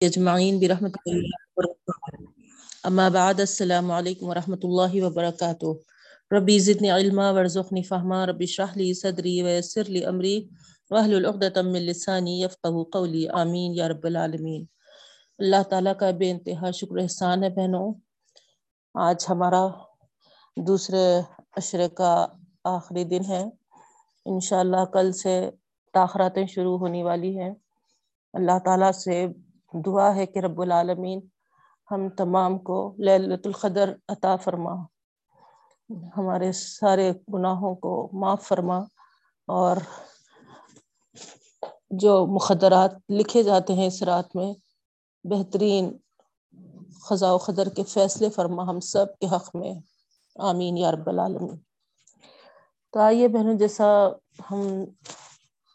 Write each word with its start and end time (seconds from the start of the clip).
اجمعین 0.00 0.58
برحمت 0.58 0.96
اللہ 1.06 1.60
اما 2.84 3.08
بعد، 3.08 3.40
السلام 3.40 3.90
علیکم 3.90 4.26
ورحمۃ 4.26 4.62
اللہ 4.62 5.04
وبرکاتہ۔ 5.04 5.66
ربی 6.34 6.58
زدنی 6.58 6.90
علما، 6.90 7.30
ورزقنی 7.30 7.82
فہما، 7.82 8.26
ربی 8.26 8.44
اشرح 8.44 8.72
لی 8.76 8.94
صدری، 8.94 9.42
ویسر 9.42 9.84
لی 9.84 10.04
امری، 10.04 10.48
واحلل 10.90 11.26
عقدۃ 11.26 11.62
من 11.62 11.82
لسانی 11.82 12.42
یفقهوا 12.42 12.84
قولی۔ 12.92 13.28
آمین 13.28 13.74
یا 13.74 13.88
رب 13.88 14.06
العالمین۔ 14.06 14.64
اللہ 15.38 15.62
تعالیٰ 15.62 15.92
کا 15.98 16.10
بے 16.10 16.30
انتہا 16.30 16.70
شکر 16.70 16.98
احسان 16.98 17.44
ہے 17.44 17.48
بہنوں۔ 17.48 17.94
آج 18.94 19.26
ہمارا 19.28 19.66
دوسرے 20.56 21.20
عشرے 21.56 21.88
کا 21.88 22.26
آخری 22.64 23.04
دن 23.04 23.24
ہے۔ 23.28 23.44
انشاءاللہ 24.26 24.84
کل 24.92 25.12
سے 25.12 25.50
تاخراتیں 25.92 26.46
شروع 26.46 26.78
ہونے 26.78 27.02
والی 27.02 27.38
ہیں۔ 27.38 27.54
اللہ 28.32 28.58
تعالیٰ 28.64 28.92
سے 28.92 29.26
دعا 29.72 30.14
ہے 30.14 30.26
کہ 30.26 30.38
رب 30.38 30.60
العالمین 30.60 31.20
ہم 31.90 32.08
تمام 32.08 32.58
کو 32.58 32.94
للت 32.98 33.46
القدر 33.46 33.92
عطا 34.08 34.36
فرما، 34.36 34.72
ہمارے 36.16 36.52
سارے 36.52 37.12
گناہوں 37.34 37.74
کو 37.74 38.10
معاف 38.12 38.42
فرما 38.42 38.78
اور 39.46 39.76
جو 41.90 42.26
مخدرات 42.26 42.90
لکھے 43.08 43.42
جاتے 43.42 43.72
ہیں 43.72 43.86
اس 43.86 44.02
رات 44.02 44.36
میں، 44.36 44.54
بہترین 45.24 45.96
خزا 47.02 47.32
و 47.32 47.36
قدر 47.36 47.68
کے 47.68 47.84
فیصلے 47.84 48.30
فرما 48.30 48.62
ہم 48.62 48.80
سب 48.80 49.06
کے 49.18 49.26
حق 49.26 49.56
میں۔ 49.56 49.74
آمین 50.36 50.78
یا 50.78 50.92
رب 50.92 51.08
العالمین۔ 51.08 51.56
تو 52.92 53.00
آئیے 53.00 53.28
بہنوں، 53.28 53.54
جیسا 53.54 54.08
ہم 54.50 54.84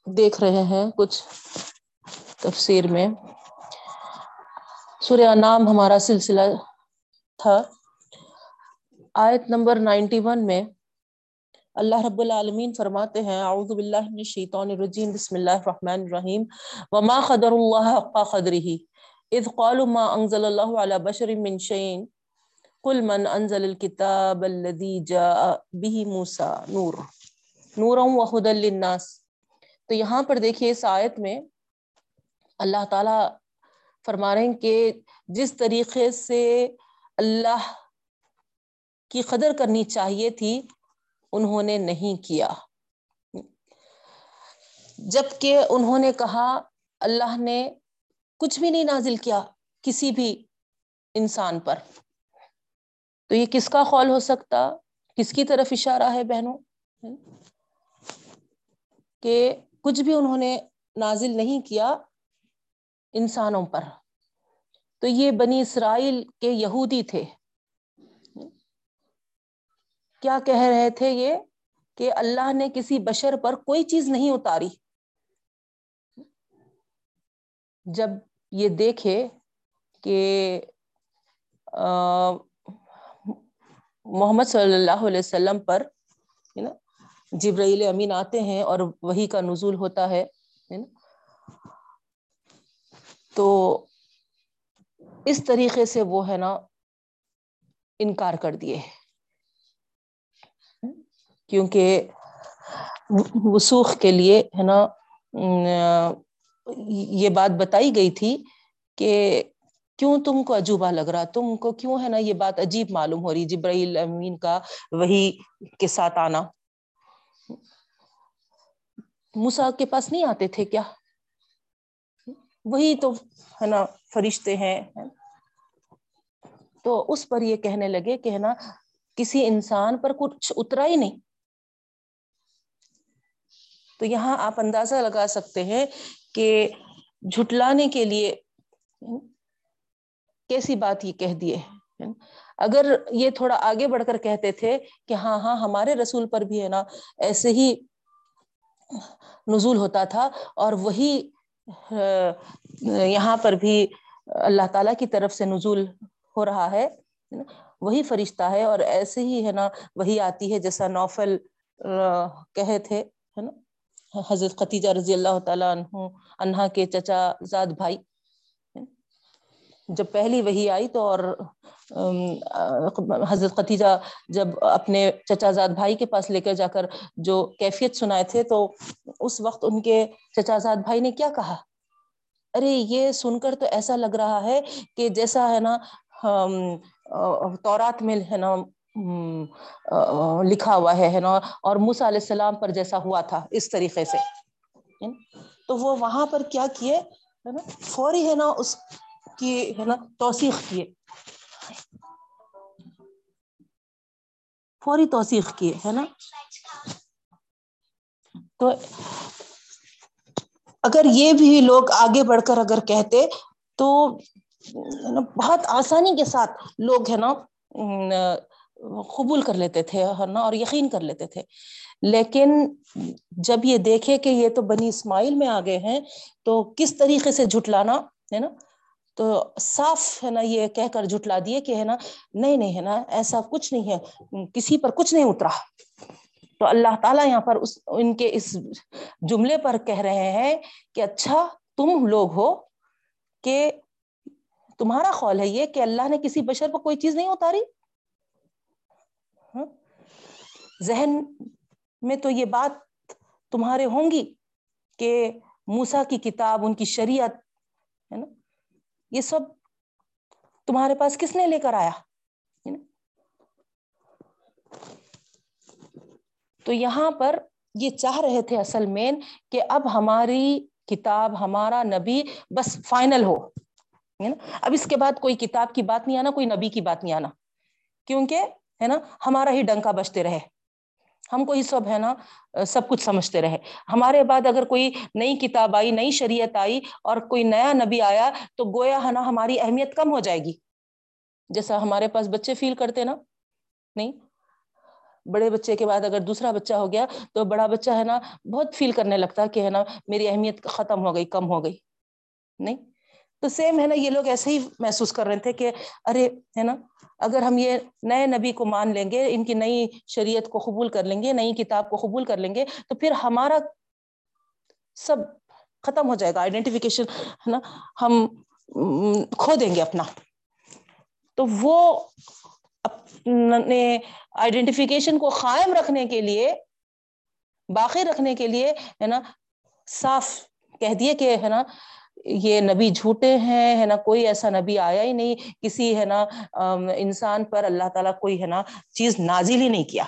دیکھ 0.06 0.42
رہے 0.42 0.64
ہیں 0.64 0.92
کچھ 0.98 1.24
تفسیر 2.42 2.88
میں۔ 2.88 3.08
سورہ 5.08 5.36
نام 5.36 5.68
ہمارا 5.68 6.00
سلسلہ 6.00 6.42
تھا۔ 7.38 7.62
آیت 9.14 9.50
نمبر 9.50 9.76
نائنٹی 9.76 10.20
ون 10.20 10.46
میں 10.46 10.64
اللہ 11.74 11.96
رب 12.06 12.22
العالمین 12.22 12.74
فرماتے 12.74 13.22
ہیں، 13.22 13.42
اعوذ 13.42 13.68
باللہ 13.68 14.02
من 14.02 14.18
الشیطان 14.18 14.72
الرجیم، 14.72 15.12
بسم 15.12 15.36
اللہ 15.36 15.52
الرحمن 15.52 16.02
الرحیم۔ 16.02 16.44
وما 16.92 17.20
قدر 17.28 17.52
اللہ 17.52 17.98
حق 17.98 18.32
قدره 18.32 18.76
اذ 19.32 19.48
قالوا 19.56 19.86
ما 19.86 20.06
انزل 20.14 20.46
اللہ 20.46 20.76
على 20.84 20.98
بشر 21.04 21.36
من 21.36 21.58
شيء 21.58 21.98
قل 22.84 23.02
من 23.02 23.28
انزل 23.28 23.64
الكتاب 23.64 24.44
الذي 24.44 25.00
جاء 25.14 25.54
به 25.74 26.04
موسى 26.16 26.52
نور۔ 26.68 26.94
نورا 27.78 28.02
وهدى 28.02 28.54
للناس۔ 28.54 29.08
تو 29.88 29.94
یہاں 29.94 30.24
پر 30.24 30.38
دیکھیے 30.38 30.72
اس 30.72 30.86
آیت 30.86 31.20
میں 31.20 31.42
اللہ 32.60 32.86
تعالی 32.90 33.45
فرما 34.06 34.36
رہے 34.36 34.46
ہیں 34.46 34.54
کہ 34.54 34.94
جس 35.28 35.58
طریقے 35.58 36.12
سے 36.12 36.68
اللہ 37.18 37.72
کی 39.10 39.22
قدر 39.22 39.52
کرنی 39.60 39.84
چاہیے 39.84 40.30
تھی، 40.30 40.62
انہوں 41.32 41.64
نے 41.64 41.78
نہیں 41.78 42.24
کیا۔ 42.24 42.50
جبکہ 44.98 45.60
انہوں 45.70 46.00
نے 46.00 46.12
کہا، 46.14 46.62
اللہ 47.00 47.38
نے 47.38 47.74
کچھ 48.40 48.60
بھی 48.60 48.70
نہیں 48.70 48.84
نازل 48.84 49.16
کیا 49.16 49.44
کسی 49.82 50.12
بھی 50.12 50.46
انسان 51.14 51.60
پر۔ 51.60 51.76
تو 53.28 53.36
یہ 53.36 53.46
کس 53.52 53.70
کا 53.70 53.84
قول 53.84 54.10
ہو 54.10 54.20
سکتا؟ 54.20 54.72
کس 55.18 55.32
کی 55.32 55.44
طرف 55.44 55.68
اشارہ 55.72 56.14
ہے 56.14 56.24
بہنوں؟ 56.24 56.58
کہ 59.22 59.56
کچھ 59.82 60.02
بھی 60.02 60.14
انہوں 60.14 60.38
نے 60.38 60.58
نازل 60.96 61.38
نہیں 61.38 61.62
کیا 61.62 61.98
انسانوں 63.16 63.66
پر۔ 63.66 63.84
تو 65.02 65.08
یہ 65.08 65.32
بنی 65.32 65.62
اسرائیل 65.62 66.24
کے 66.42 66.52
یہودی 66.52 67.04
تھے۔ 67.04 67.24
کیا 70.22 70.38
کہہ 70.46 70.62
رہے 70.62 70.90
تھے 70.90 71.10
یہ 71.10 71.36
کہ 71.98 72.12
اللہ 72.14 72.54
نے 72.54 72.68
کسی 72.74 73.00
بشر 73.00 73.36
پر 73.38 73.56
کوئی 73.56 73.84
چیز 73.84 74.10
نہیں 74.10 74.32
اتاری؟ 74.32 74.70
جب 77.86 78.10
یہ 78.52 78.70
دیکھے 78.70 79.28
کہ 80.04 80.20
محمد 84.06 84.44
صلی 84.44 84.74
اللہ 84.74 85.06
علیہ 85.08 85.20
وسلم 85.20 85.60
پر 85.60 85.84
جبرائیل 87.32 87.88
امین 87.88 88.12
آتے 88.12 88.40
ہیں 88.40 88.62
اور 88.64 88.80
وہی 89.02 89.28
کا 89.28 89.42
نزول 89.42 89.76
ہوتا 89.76 90.10
ہے 90.10 90.26
تو 93.36 93.86
اس 95.26 95.44
طریقے 95.48 95.86
سے 95.86 96.02
وہ 96.02 96.28
ہے 96.28 96.38
نا 96.38 96.58
انکار 98.00 98.34
کر 98.34 98.56
دیے 98.56 98.80
کیونکہ 101.48 102.08
وسوخ 103.36 103.98
کے 103.98 104.12
لیے 104.12 104.40
ہے 104.58 104.64
نا 104.64 104.88
یہ 106.88 107.30
بات 107.30 107.52
بتائی 107.60 107.96
گئی 107.96 108.12
تھی 108.12 108.44
کہ 108.98 109.44
کیوں 109.98 110.24
تم 110.24 110.44
کو 110.44 110.56
عجوبہ 110.58 110.92
لگ 110.92 111.10
رہا، 111.10 111.24
تم 111.24 111.56
کو 111.56 111.72
کیوں 111.72 112.04
ہے 112.04 112.10
نا 112.10 112.18
یہ 112.18 112.34
بات 112.34 112.60
عجیب 112.60 112.92
معلوم 112.92 113.24
ہو 113.24 113.34
رہی، 113.34 113.46
جبرائیل 113.46 113.98
امین 113.98 114.38
کا 114.38 114.60
وہی 114.92 115.38
کے 115.80 115.88
ساتھ 115.88 116.18
آنا۔ 116.18 116.42
موسا 119.36 119.70
کے 119.78 119.86
پاس 119.86 120.12
نہیں 120.12 120.24
آتے 120.24 120.48
تھے 120.48 120.66
کیا؟ 120.66 120.82
وہی 122.66 122.96
تو 122.96 123.12
ہے 123.62 123.66
نا، 123.66 123.86
فرشتے 124.14 124.58
ہیں۔ 124.58 124.82
تو 126.84 127.06
اس 127.08 127.30
پر 127.30 127.42
یہ 127.42 127.56
کہنے 127.56 127.88
لگے 127.88 128.18
کہ 128.18 128.30
ہے 128.30 128.38
نا، 128.38 128.54
کسی 129.16 129.46
انسان 129.46 129.98
پر 129.98 130.14
کچھ 130.14 130.54
اترا 130.56 130.86
ہی 130.86 130.96
نہیں۔ 130.96 131.16
تو 134.00 134.06
یہاں 134.06 134.38
آپ 134.40 134.60
اندازہ 134.60 134.96
لگا 134.96 135.28
سکتے 135.28 135.64
ہیں 135.64 135.86
کہ 136.34 136.70
جھٹلانے 137.32 137.88
کے 137.88 138.06
لیے 138.06 138.36
کیسی 140.50 140.76
بات 140.76 141.06
یہ 141.06 141.12
کہہ 141.12 141.34
دیے۔ 141.34 141.58
اگر 142.58 142.86
یہ 143.12 143.30
تھوڑا 143.30 143.58
آگے 143.62 143.88
بڑھ 143.88 144.04
کر 144.08 144.18
کہتے 144.18 144.52
تھے 144.52 144.78
کہ 145.08 145.14
ہاں 145.14 145.40
ہاں 145.40 145.58
ہمارے 145.58 145.96
رسول 145.96 146.28
پر 146.28 146.42
بھی 146.42 146.62
ہے 146.62 146.70
نا، 146.70 146.84
ایسے 147.18 147.50
ہی 147.50 147.76
نزول 149.48 149.78
ہوتا 149.78 150.04
تھا 150.04 150.30
اور 150.56 150.74
وہی 150.74 151.30
یہاں 151.68 153.36
پر 153.42 153.54
بھی 153.62 153.76
اللہ 154.46 154.68
تعالیٰ 154.72 154.94
کی 155.00 155.08
طرف 155.08 155.34
سے 155.34 155.46
نزول 155.46 155.86
ہو 156.38 156.46
رہا 156.46 156.70
ہے 156.72 156.88
وہی 157.82 158.02
فرشتہ 158.04 158.44
ہے 158.52 158.64
اور 158.64 158.80
ایسے 158.80 159.22
ہی، 159.24 159.46
ہے 159.46 159.52
نا، 159.52 159.68
وہی 159.96 160.20
آتی 160.20 160.52
ہے 160.54 160.60
جیسا 160.60 160.88
نوفل 160.88 161.38
کہے 162.56 162.78
تھے، 162.88 163.00
ہے 163.38 163.42
نا؟ 163.42 163.52
حضرت 164.30 164.56
ختیجہ 164.58 164.90
رضی 164.98 165.14
اللہ 165.14 165.40
تعالیٰ 165.46 165.72
عنہ، 165.72 166.08
انہا 166.40 166.68
کے 166.76 166.86
چچا 166.86 167.32
زاد 167.52 167.68
بھائی 167.78 167.98
جب 169.90 170.06
پہلی 170.12 170.42
وہی 170.42 170.70
آئی 170.70 170.88
تو 170.88 171.02
اور 171.02 171.20
حضرت 173.32 173.56
ختیجہ 173.56 173.98
جب 174.36 174.48
اپنے 174.66 175.10
چچا 175.28 175.52
زاد 175.52 175.70
بھائی 175.76 175.96
کے 175.96 176.06
پاس 176.06 176.30
لے 176.30 176.42
کر 176.42 176.54
جا 176.54 176.68
کر 176.68 176.86
جو 177.28 177.46
کیفیت 177.60 177.96
سنائے 177.96 178.24
تھے 178.32 178.44
تو 178.44 178.66
اس 179.20 179.40
وقت 179.42 179.66
ان 179.68 179.82
کے 179.82 180.06
چچا 180.36 180.58
زاد 180.58 180.78
بھائی 180.86 181.00
نے 181.00 181.12
کیا 181.12 181.30
کہا؟ 181.36 181.56
ارے، 182.54 182.72
یہ 182.90 183.12
سن 183.12 183.40
کر 183.40 183.56
تو 183.60 183.66
ایسا 183.72 183.96
لگ 183.96 184.16
رہا 184.16 184.44
ہے 184.44 184.60
کہ 184.98 185.10
جیسا 185.10 185.50
ہے 185.50 185.60
نا 185.60 185.78
تورات 187.64 188.02
میں 188.02 188.16
ہے 188.32 188.38
نا 188.38 188.56
لکھا 190.44 190.76
ہوا 190.76 190.96
ہے 190.98 191.20
نا، 191.20 191.36
اور 191.64 191.76
موسا 191.78 192.08
علیہ 192.08 192.20
السلام 192.22 192.56
پر 192.56 192.72
جیسا 192.72 192.98
ہوا 192.98 193.22
تھا 193.22 193.46
اس 193.52 193.70
طریقے 193.70 194.06
سے۔ 194.06 194.18
تو 195.68 195.78
وہ 195.78 195.96
وہاں 196.00 196.26
پر 196.26 196.42
کیا 196.52 196.66
کیے؟ 196.78 196.96
ہے 196.96 197.52
نا، 197.52 197.62
فوری 197.82 198.28
ہے 198.28 198.36
نا 198.36 198.46
اس 198.58 198.76
کی، 199.40 199.54
ہے 199.80 199.86
نا، 199.86 199.96
توثیق 200.20 200.70
کیے۔ 200.70 200.86
فوری 204.84 205.06
توثیق 205.08 205.58
کیے، 205.58 205.74
ہے 205.86 205.92
نا؟ 205.92 206.04
تو 208.60 208.70
اگر 210.84 211.06
یہ 211.12 211.34
بھی 211.34 211.62
لوگ 211.62 211.92
آگے 211.92 212.24
بڑھ 212.24 212.42
کر 212.42 212.58
اگر 212.58 212.80
کہتے 212.80 213.26
تو 213.78 213.88
بہت 215.36 215.66
آسانی 215.68 216.16
کے 216.16 216.26
ساتھ 216.26 216.52
لوگ 216.78 217.10
ہے 217.10 217.18
نا، 217.18 217.34
قبول 219.18 219.42
کر 219.42 219.54
لیتے 219.54 219.84
تھے 219.84 220.04
نا، 220.28 220.40
اور 220.40 220.54
یقین 220.54 220.90
کر 220.90 221.02
لیتے 221.02 221.28
تھے۔ 221.28 221.42
لیکن 222.02 222.50
جب 223.48 223.66
یہ 223.66 223.78
دیکھے 223.78 224.18
کہ 224.18 224.30
یہ 224.30 224.50
تو 224.50 224.62
بنی 224.62 224.88
اسماعیل 224.88 225.36
میں 225.36 225.48
آگے 225.48 225.78
ہیں، 225.78 226.00
تو 226.46 226.64
کس 226.78 226.98
طریقے 226.98 227.32
سے 227.32 227.46
جھٹلانا 227.46 227.96
ہے 228.34 228.40
نا؟ 228.40 228.48
تو 229.18 229.44
صاف 229.60 230.24
ہے 230.24 230.30
نا 230.32 230.42
یہ 230.42 230.68
کہہ 230.68 230.88
کر 230.94 231.06
جھٹلا 231.06 231.38
دیے 231.46 231.62
کہ 231.62 231.76
ہے 231.76 231.84
نا، 231.84 231.96
نہیں 232.34 232.58
نہیں 232.58 232.76
ہے 232.76 232.82
نا، 232.82 233.04
ایسا 233.08 233.40
کچھ 233.50 233.74
نہیں 233.74 233.92
ہے، 233.92 234.46
کسی 234.54 234.78
پر 234.78 234.90
کچھ 234.90 235.14
نہیں 235.14 235.24
اترا۔ 235.24 235.50
تو 236.58 236.66
اللہ 236.66 236.96
تعالیٰ 237.02 237.28
یہاں 237.28 237.42
پر 237.42 237.56
اس 237.56 237.80
ان 237.88 238.14
کے 238.16 238.30
اس 238.34 238.56
جملے 239.22 239.58
پر 239.58 239.78
کہہ 239.78 240.00
رہے 240.00 240.32
ہیں 240.32 240.56
کہ 240.94 241.02
اچھا 241.02 241.48
تم 241.78 242.06
لوگ 242.08 242.32
ہو 242.32 242.54
کہ 243.44 243.72
تمہارا 244.80 245.12
خول 245.12 245.40
ہے 245.40 245.48
یہ 245.48 245.66
کہ 245.66 245.80
اللہ 245.80 246.08
نے 246.10 246.18
کسی 246.18 246.42
بشر 246.42 246.72
پر 246.72 246.80
کوئی 246.80 246.96
چیز 246.96 247.16
نہیں 247.16 247.28
اتاری؟ 247.28 247.62
ہاں؟ 249.56 249.66
ذہن 250.84 251.20
میں 252.02 252.16
تو 252.16 252.30
یہ 252.30 252.46
بات 252.46 252.72
تمہارے 253.52 253.86
ہوں 253.86 254.12
گی 254.12 254.34
کہ 255.00 255.32
موسا 255.68 256.04
کی 256.04 256.18
کتاب، 256.18 256.66
ان 256.66 256.74
کی 256.74 256.86
شریعت، 256.86 257.36
ہے 258.12 258.18
نا؟ 258.18 258.26
یہ 259.12 259.22
سب 259.22 259.40
تمہارے 260.66 260.96
پاس 260.96 261.18
کس 261.18 261.36
نے 261.36 261.48
لے 261.48 261.60
کر 261.60 261.74
آیا؟ 261.74 261.92
تو 266.66 266.74
یہاں 266.74 267.12
پر 267.12 267.40
یہ 267.82 267.90
چاہ 267.90 268.20
رہے 268.20 268.42
تھے 268.42 268.58
اصل 268.58 268.86
مین 268.86 269.20
کہ 269.52 269.62
اب 269.70 269.94
ہماری 269.94 270.60
کتاب، 270.88 271.40
ہمارا 271.40 271.84
نبی 271.84 272.24
بس 272.50 272.86
فائنل 272.86 273.24
ہو 273.24 273.36
اب 274.62 274.74
اس 274.74 274.86
کے 274.86 274.98
بعد 274.98 275.12
کوئی 275.20 275.36
کتاب 275.36 275.76
کی 275.76 275.82
بات 275.82 276.08
نہیں 276.08 276.18
آنا، 276.18 276.30
کوئی 276.30 276.46
نبی 276.46 276.70
کی 276.70 276.82
بات 276.82 277.04
نہیں 277.04 277.14
آنا۔ 277.14 277.30
کیونکہ، 278.08 278.40
ہے 278.82 278.88
نا، 278.88 278.96
ہمارا 279.26 279.52
ہی 279.52 279.62
ڈنکا 279.62 279.92
بچتے 279.92 280.24
رہے۔ 280.24 280.40
ہم 281.34 281.46
کو 281.46 281.52
ہی 281.52 281.64
سب، 281.64 281.88
ہے 281.88 281.98
نا، 281.98 282.14
سب 282.68 282.88
کچھ 282.88 283.04
سمجھتے 283.04 283.42
رہے۔ 283.42 283.58
ہمارے 283.94 284.24
بعد 284.24 284.48
اگر 284.48 284.66
کوئی 284.66 284.92
نئی 285.16 285.36
کتاب 285.36 285.76
آئی، 285.76 285.92
نئی 285.92 286.12
شریعت 286.12 286.56
آئی 286.56 286.80
اور 287.04 287.18
کوئی 287.18 287.44
نیا 287.44 287.74
نبی 287.74 288.02
آیا، 288.02 288.32
تو 288.58 288.66
گویا، 288.66 289.00
ہے 289.04 289.12
نا، 289.12 289.22
ہماری 289.28 289.60
اہمیت 289.60 289.96
کم 289.96 290.12
ہو 290.12 290.20
جائے 290.20 290.40
گی۔ 290.40 290.54
جیسا 291.50 291.82
ہمارے 291.82 292.08
پاس 292.08 292.28
بچے 292.28 292.54
فیل 292.54 292.76
کرتے 292.76 293.04
نا، 293.04 293.16
نہیں؟ 293.96 294.12
بڑے 295.34 295.50
بچے 295.50 295.76
کے 295.76 295.86
بعد 295.86 296.06
اگر 296.06 296.20
دوسرا 296.20 296.52
بچہ 296.52 296.74
ہو 296.74 296.92
گیا 296.92 297.06
تو 297.34 297.44
بڑا 297.46 297.66
بچہ 297.68 297.92
ہے 297.92 298.04
نا 298.04 298.20
بہت 298.52 298.76
فیل 298.76 298.92
کرنے 298.92 299.18
لگتا 299.18 299.46
کہ 299.46 299.60
ہے 299.60 299.70
نا 299.70 299.84
میری 300.08 300.28
اہمیت 300.28 300.64
ختم 300.64 301.06
ہو 301.06 301.16
گئی، 301.16 301.26
کم 301.26 301.50
ہو 301.50 301.64
گئی، 301.64 301.78
نہیں؟ 302.60 302.78
تو 303.42 303.50
سیم 303.50 303.80
ہے 303.80 303.88
نا 303.88 303.96
یہ 303.96 304.10
لوگ 304.10 304.28
ایسے 304.28 304.50
ہی 304.50 304.60
محسوس 304.80 305.12
کر 305.14 305.28
رہے 305.28 305.40
تھے 305.40 305.54
کہ 305.54 305.72
ارے، 306.06 306.26
ہے 306.58 306.64
نا؟ 306.64 306.76
اگر 307.20 307.42
ہم 307.42 307.58
یہ 307.58 307.78
نئے 308.04 308.26
نبی 308.28 308.52
کو 308.52 308.66
مان 308.66 308.94
لیں 308.94 309.12
گے، 309.12 309.26
ان 309.30 309.44
کی 309.44 309.54
نئی 309.54 309.88
شریعت 310.08 310.50
کو 310.50 310.60
قبول 310.60 310.90
کر 310.90 311.04
لیں 311.04 311.22
گے، 311.24 311.34
نئی 311.34 311.54
کتاب 311.54 311.90
کو 311.90 311.96
قبول 311.96 312.26
کر 312.26 312.38
لیں 312.38 312.56
گے، 312.56 312.66
تو 312.90 312.96
پھر 312.96 313.12
ہمارا 313.24 313.58
سب 314.96 315.18
ختم 315.84 316.10
ہو 316.10 316.16
جائے 316.16 316.34
گا 316.36 316.42
آئیڈینٹیفیکیشن 316.42 317.04
ہے 317.04 317.52
نا؟ 317.52 317.60
ہم 318.02 318.28
کھو 319.38 319.56
دیں 319.56 319.76
گے 319.76 319.82
اپنا۔ 319.82 320.04
تو 321.36 321.46
وہ 321.62 322.00
اپنے 323.26 323.98
آئیڈینٹیفیکیشن 324.32 325.20
کو 325.20 325.30
قائم 325.30 325.74
رکھنے 325.74 326.06
کے 326.06 326.22
لیے، 326.22 326.54
باقی 327.70 328.04
رکھنے 328.04 328.36
کے 328.36 328.48
لیے، 328.48 328.72
ہے 328.72 329.08
نا، 329.08 329.22
صاف 329.88 330.42
کہہ 330.80 330.94
دیے 330.94 331.14
کہ، 331.14 331.36
ہے 331.44 331.50
نا، 331.50 331.64
یہ 332.26 332.62
نبی 332.62 332.90
جھوٹے 332.90 333.38
ہیں، 333.38 333.80
ہے 333.80 333.86
نا، 333.86 333.96
کوئی 333.96 334.28
ایسا 334.28 334.50
نبی 334.50 334.80
آیا 334.80 335.04
ہی 335.04 335.14
نہیں، 335.14 335.36
کسی، 335.62 335.98
ہے 335.98 336.06
نا 336.06 336.26
انسان 336.96 337.44
پر 337.44 337.64
اللہ 337.64 337.90
تعالیٰ 337.94 338.20
کوئی، 338.20 338.42
ہے 338.42 338.48
نا، 338.48 338.64
چیز 338.94 339.20
نازل 339.20 339.62
ہی 339.62 339.70
نہیں 339.70 339.84
کیا۔ 339.84 340.04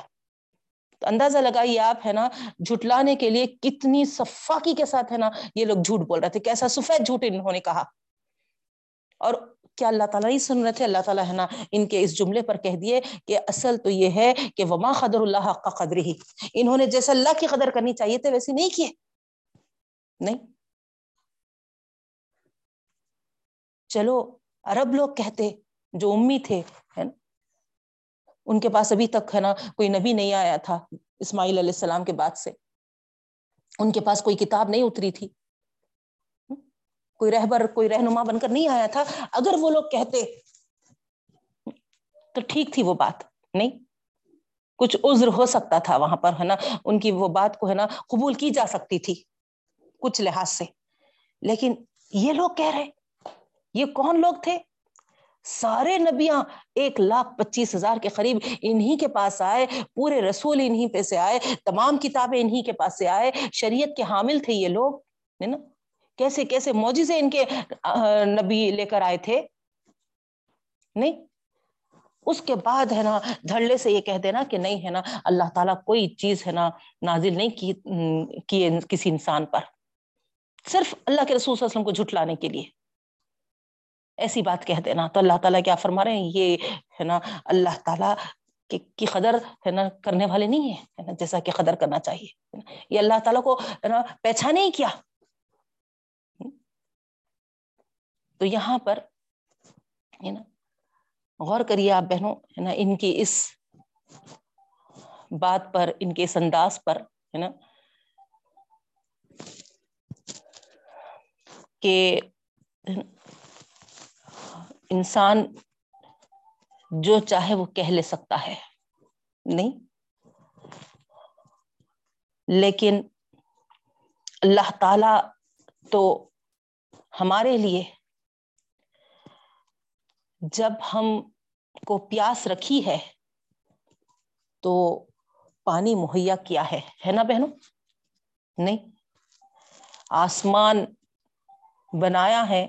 تو 0.99 1.07
اندازہ 1.07 1.37
لگائیے 1.37 1.79
آپ، 1.79 2.07
ہے 2.07 2.13
نا، 2.13 2.29
جھٹلانے 2.59 3.15
کے 3.15 3.29
لیے 3.29 3.45
کتنی 3.45 4.05
صفاقی 4.05 4.73
کے 4.73 4.85
ساتھ، 4.85 5.11
ہے 5.11 5.17
نا، 5.17 5.29
یہ 5.55 5.65
لوگ 5.65 5.77
جھوٹ 5.77 5.99
بول 5.99 6.19
رہے 6.19 6.29
تھے۔ 6.29 6.39
کیسا 6.39 6.67
سفید 6.67 7.05
جھوٹ 7.05 7.25
انہوں 7.27 7.51
نے 7.51 7.59
کہا۔ 7.59 7.83
اور 9.19 9.56
کیا 9.77 9.87
اللہ 9.87 10.03
تعالیٰ 10.11 10.31
ہی 10.31 10.39
سن 10.39 10.63
رہے 10.63 10.71
تھے 10.71 10.85
اللہ 10.85 10.97
تعالیٰ 11.05 11.25
ہے 11.27 11.33
نا 11.33 11.47
ان 11.71 11.87
کے 11.87 12.01
اس 12.01 12.17
جملے 12.17 12.41
پر 12.41 12.57
کہہ 12.57 12.77
دیے 12.81 13.01
کہ 13.27 13.39
اصل 13.47 13.77
تو 13.77 13.89
یہ 13.89 14.09
ہے 14.15 14.33
کہ 14.55 14.63
وما 14.65 14.91
قدر 14.93 15.19
اللہ 15.21 15.49
حق 15.49 15.63
کا 15.63 15.69
قدر 15.69 15.97
ہی 15.97 16.13
انہوں 16.53 16.77
نے 16.77 16.85
جیسے 16.85 17.11
اللہ 17.11 17.29
کی 17.39 17.47
قدر 17.47 17.69
کرنی 17.69 17.93
چاہیے 17.93 18.17
تھے 18.17 18.31
ویسے 18.31 18.51
نہیں 18.51 18.69
کیے۔ 18.69 18.87
نہیں۔ 20.19 20.37
چلو، 23.89 24.37
عرب 24.63 24.93
لوگ 24.95 25.09
کہتے، 25.15 25.49
جو 25.93 26.11
امی 26.11 26.39
تھے 26.39 26.61
ان 28.45 28.59
کے 28.59 28.69
پاس 28.69 28.91
ابھی 28.91 29.07
تک 29.07 29.35
ہے 29.35 29.39
نا 29.39 29.53
کوئی 29.53 29.89
نبی 29.89 30.13
نہیں 30.13 30.33
آیا 30.33 30.57
تھا 30.57 30.79
اسماعیل 31.19 31.57
علیہ 31.57 31.69
السلام 31.69 32.05
کے 32.05 32.13
بعد 32.13 32.37
سے۔ 32.37 32.51
ان 33.79 33.91
کے 33.91 33.99
پاس 33.99 34.21
کوئی 34.21 34.35
کتاب 34.37 34.69
نہیں 34.69 34.83
اتری 34.83 35.11
تھی۔ 35.11 35.29
کوئی 37.19 37.31
رہبر، 37.31 37.67
کوئی 37.67 37.89
رہنما 37.89 38.23
بن 38.23 38.39
کر 38.39 38.49
نہیں 38.49 38.67
آیا 38.67 38.87
تھا۔ 38.87 39.03
اگر 39.31 39.55
وہ 39.59 39.69
لوگ 39.69 39.83
کہتے 39.91 40.39
تو 42.35 42.41
ٹھیک 42.47 42.73
تھی 42.73 42.83
وہ 42.83 42.93
بات، 42.93 43.23
نہیں؟ 43.53 43.71
کچھ 44.77 44.97
عذر 45.03 45.27
ہو 45.27 45.45
سکتا 45.45 45.79
تھا 45.79 45.97
وہاں 45.97 46.15
پر، 46.15 46.33
ہے 46.39 46.43
نا؟ 46.43 46.55
ان 46.85 46.99
کی 46.99 47.11
وہ 47.11 47.27
بات 47.27 47.59
کو، 47.59 47.69
ہے 47.69 47.73
نا، 47.73 47.87
قبول 47.87 48.33
کی 48.33 48.49
جا 48.49 48.65
سکتی 48.67 48.99
تھی 48.99 49.23
کچھ 49.99 50.21
لحاظ 50.21 50.49
سے۔ 50.49 50.65
لیکن 51.41 51.73
یہ 52.13 52.33
لوگ 52.33 52.49
کہہ 52.49 52.75
رہے، 52.75 52.85
یہ 53.73 53.85
کون 53.85 54.21
لوگ 54.21 54.33
تھے؟ 54.33 54.57
سارے 55.43 55.97
نبیاں 55.97 56.43
ایک 56.75 56.99
لاکھ 56.99 57.37
پچیس 57.37 57.75
ہزار 57.75 57.97
کے 57.97 58.09
قریب 58.09 58.37
انہی 58.61 58.97
کے 58.97 59.07
پاس 59.07 59.41
آئے، 59.41 59.65
پورے 59.95 60.21
رسول 60.21 60.57
انہی 60.61 60.87
پہ 60.87 61.01
سے 61.01 61.17
آئے، 61.17 61.39
تمام 61.65 61.97
کتابیں 61.97 62.41
انہی 62.41 62.61
کے 62.61 62.71
پاس 62.71 62.97
سے 62.97 63.07
آئے، 63.07 63.31
شریعت 63.53 63.97
کے 63.97 64.03
حامل 64.03 64.39
تھے 64.39 64.53
یہ 64.53 64.67
لوگ، 64.67 64.95
ہے 65.41 65.45
نا؟ 65.45 65.57
کیسے 66.17 66.45
کیسے 66.45 66.71
موجے 66.71 67.19
ان 67.19 67.29
کے 67.29 67.45
نبی 68.25 68.71
لے 68.71 68.85
کر 68.85 69.01
آئے 69.01 69.17
تھے؟ 69.17 69.41
نہیں۔ 70.95 71.27
اس 72.25 72.41
کے 72.41 72.55
بعد 72.55 72.91
ہے 72.91 73.03
نا، 73.03 73.19
دھڑلے 73.49 73.77
سے 73.77 73.91
یہ 73.91 74.01
کہہ 74.01 74.17
دینا 74.17 74.43
کہ 74.51 74.57
نہیں 74.57 74.85
ہے 74.85 74.89
نا، 74.89 75.01
اللہ 75.25 75.43
تعالیٰ 75.55 75.83
کوئی 75.85 76.07
چیز 76.07 76.47
ہے 76.47 76.51
نا 76.51 76.69
نازل 77.01 77.37
نہیں 77.37 77.49
کی 78.47 78.69
کسی 78.89 79.09
انسان 79.09 79.45
پر۔ 79.45 79.59
صرف 80.67 80.95
اللہ 81.05 81.21
کے 81.27 81.35
رسول 81.35 81.55
صلی 81.55 81.65
اللہ 81.65 81.65
علیہ 81.65 81.65
وسلم 81.65 81.83
کو 81.83 81.91
جھٹلانے 81.91 82.35
کے 82.35 82.49
لیے۔ 82.49 82.63
ایسی 84.17 84.41
بات 84.41 84.65
کہہ 84.65 84.81
دینا۔ 84.85 85.07
تو 85.07 85.19
اللہ 85.19 85.37
تعالیٰ 85.41 85.63
کیا 85.63 85.75
فرما 85.75 86.03
رہے 86.03 86.17
ہیں؟ 86.17 86.31
یہ 86.33 86.57
ہے 86.99 87.03
نا، 87.03 87.19
اللہ 87.45 87.79
تعالیٰ 87.85 88.15
کی 88.95 89.05
قدر 89.05 89.35
ہے 89.35 89.71
نا 89.71 89.89
کرنے 89.89 90.25
والے 90.25 90.47
نہیں 90.47 90.73
ہے 90.73 91.03
جیسا 91.19 91.39
کہ 91.39 91.51
قدر 91.51 91.75
کرنا 91.75 91.99
چاہیے۔ 91.99 92.57
یہ 92.89 92.99
اللہ 92.99 93.19
تعالیٰ 93.23 93.43
کو 93.43 93.59
ہے 93.59 93.87
نا 93.87 94.01
پہچانے 94.21 94.61
ہی 94.61 94.71
کیا۔ 94.71 94.87
تو 98.37 98.45
یہاں 98.45 98.77
پر، 98.77 98.99
ہے 100.25 100.31
نا، 100.31 100.41
غور 101.39 101.61
کریے 101.69 101.91
آپ 101.91 102.03
بہنوں، 102.03 102.35
ہے 102.35 102.61
نا، 102.61 102.71
ان 102.75 102.95
کی 102.97 103.13
اس 103.21 103.33
بات 105.39 105.73
پر، 105.73 105.91
ان 105.99 106.13
کے 106.13 106.23
اس 106.23 106.37
انداز 106.37 106.79
پر، 106.83 107.01
ہے 107.33 107.37
نا، 107.37 107.49
کہ 111.79 112.19
انسان 114.89 115.43
جو 116.91 117.19
چاہے 117.19 117.55
وہ 117.55 117.65
کہہ 117.65 117.89
لے 117.89 118.01
سکتا 118.01 118.45
ہے، 118.47 118.55
نہیں؟ 119.45 119.71
لیکن 122.47 123.01
اللہ 124.41 124.69
تعالی 124.79 125.15
تو 125.91 126.01
ہمارے 127.19 127.57
لیے 127.57 127.83
جب 130.41 130.71
ہم 130.93 131.05
کو 131.87 131.97
پیاس 131.97 132.47
رکھی 132.47 132.85
ہے 132.85 132.97
تو 134.63 135.05
پانی 135.63 135.95
مہیا 135.95 136.35
کیا 136.35 136.71
ہے 136.71 136.79
ہے 137.07 137.11
نا 137.11 137.23
بہنوں؟ 137.23 137.47
نہیں۔ 138.57 138.77
آسمان 140.09 140.85
بنایا 141.93 142.49
ہے، 142.49 142.67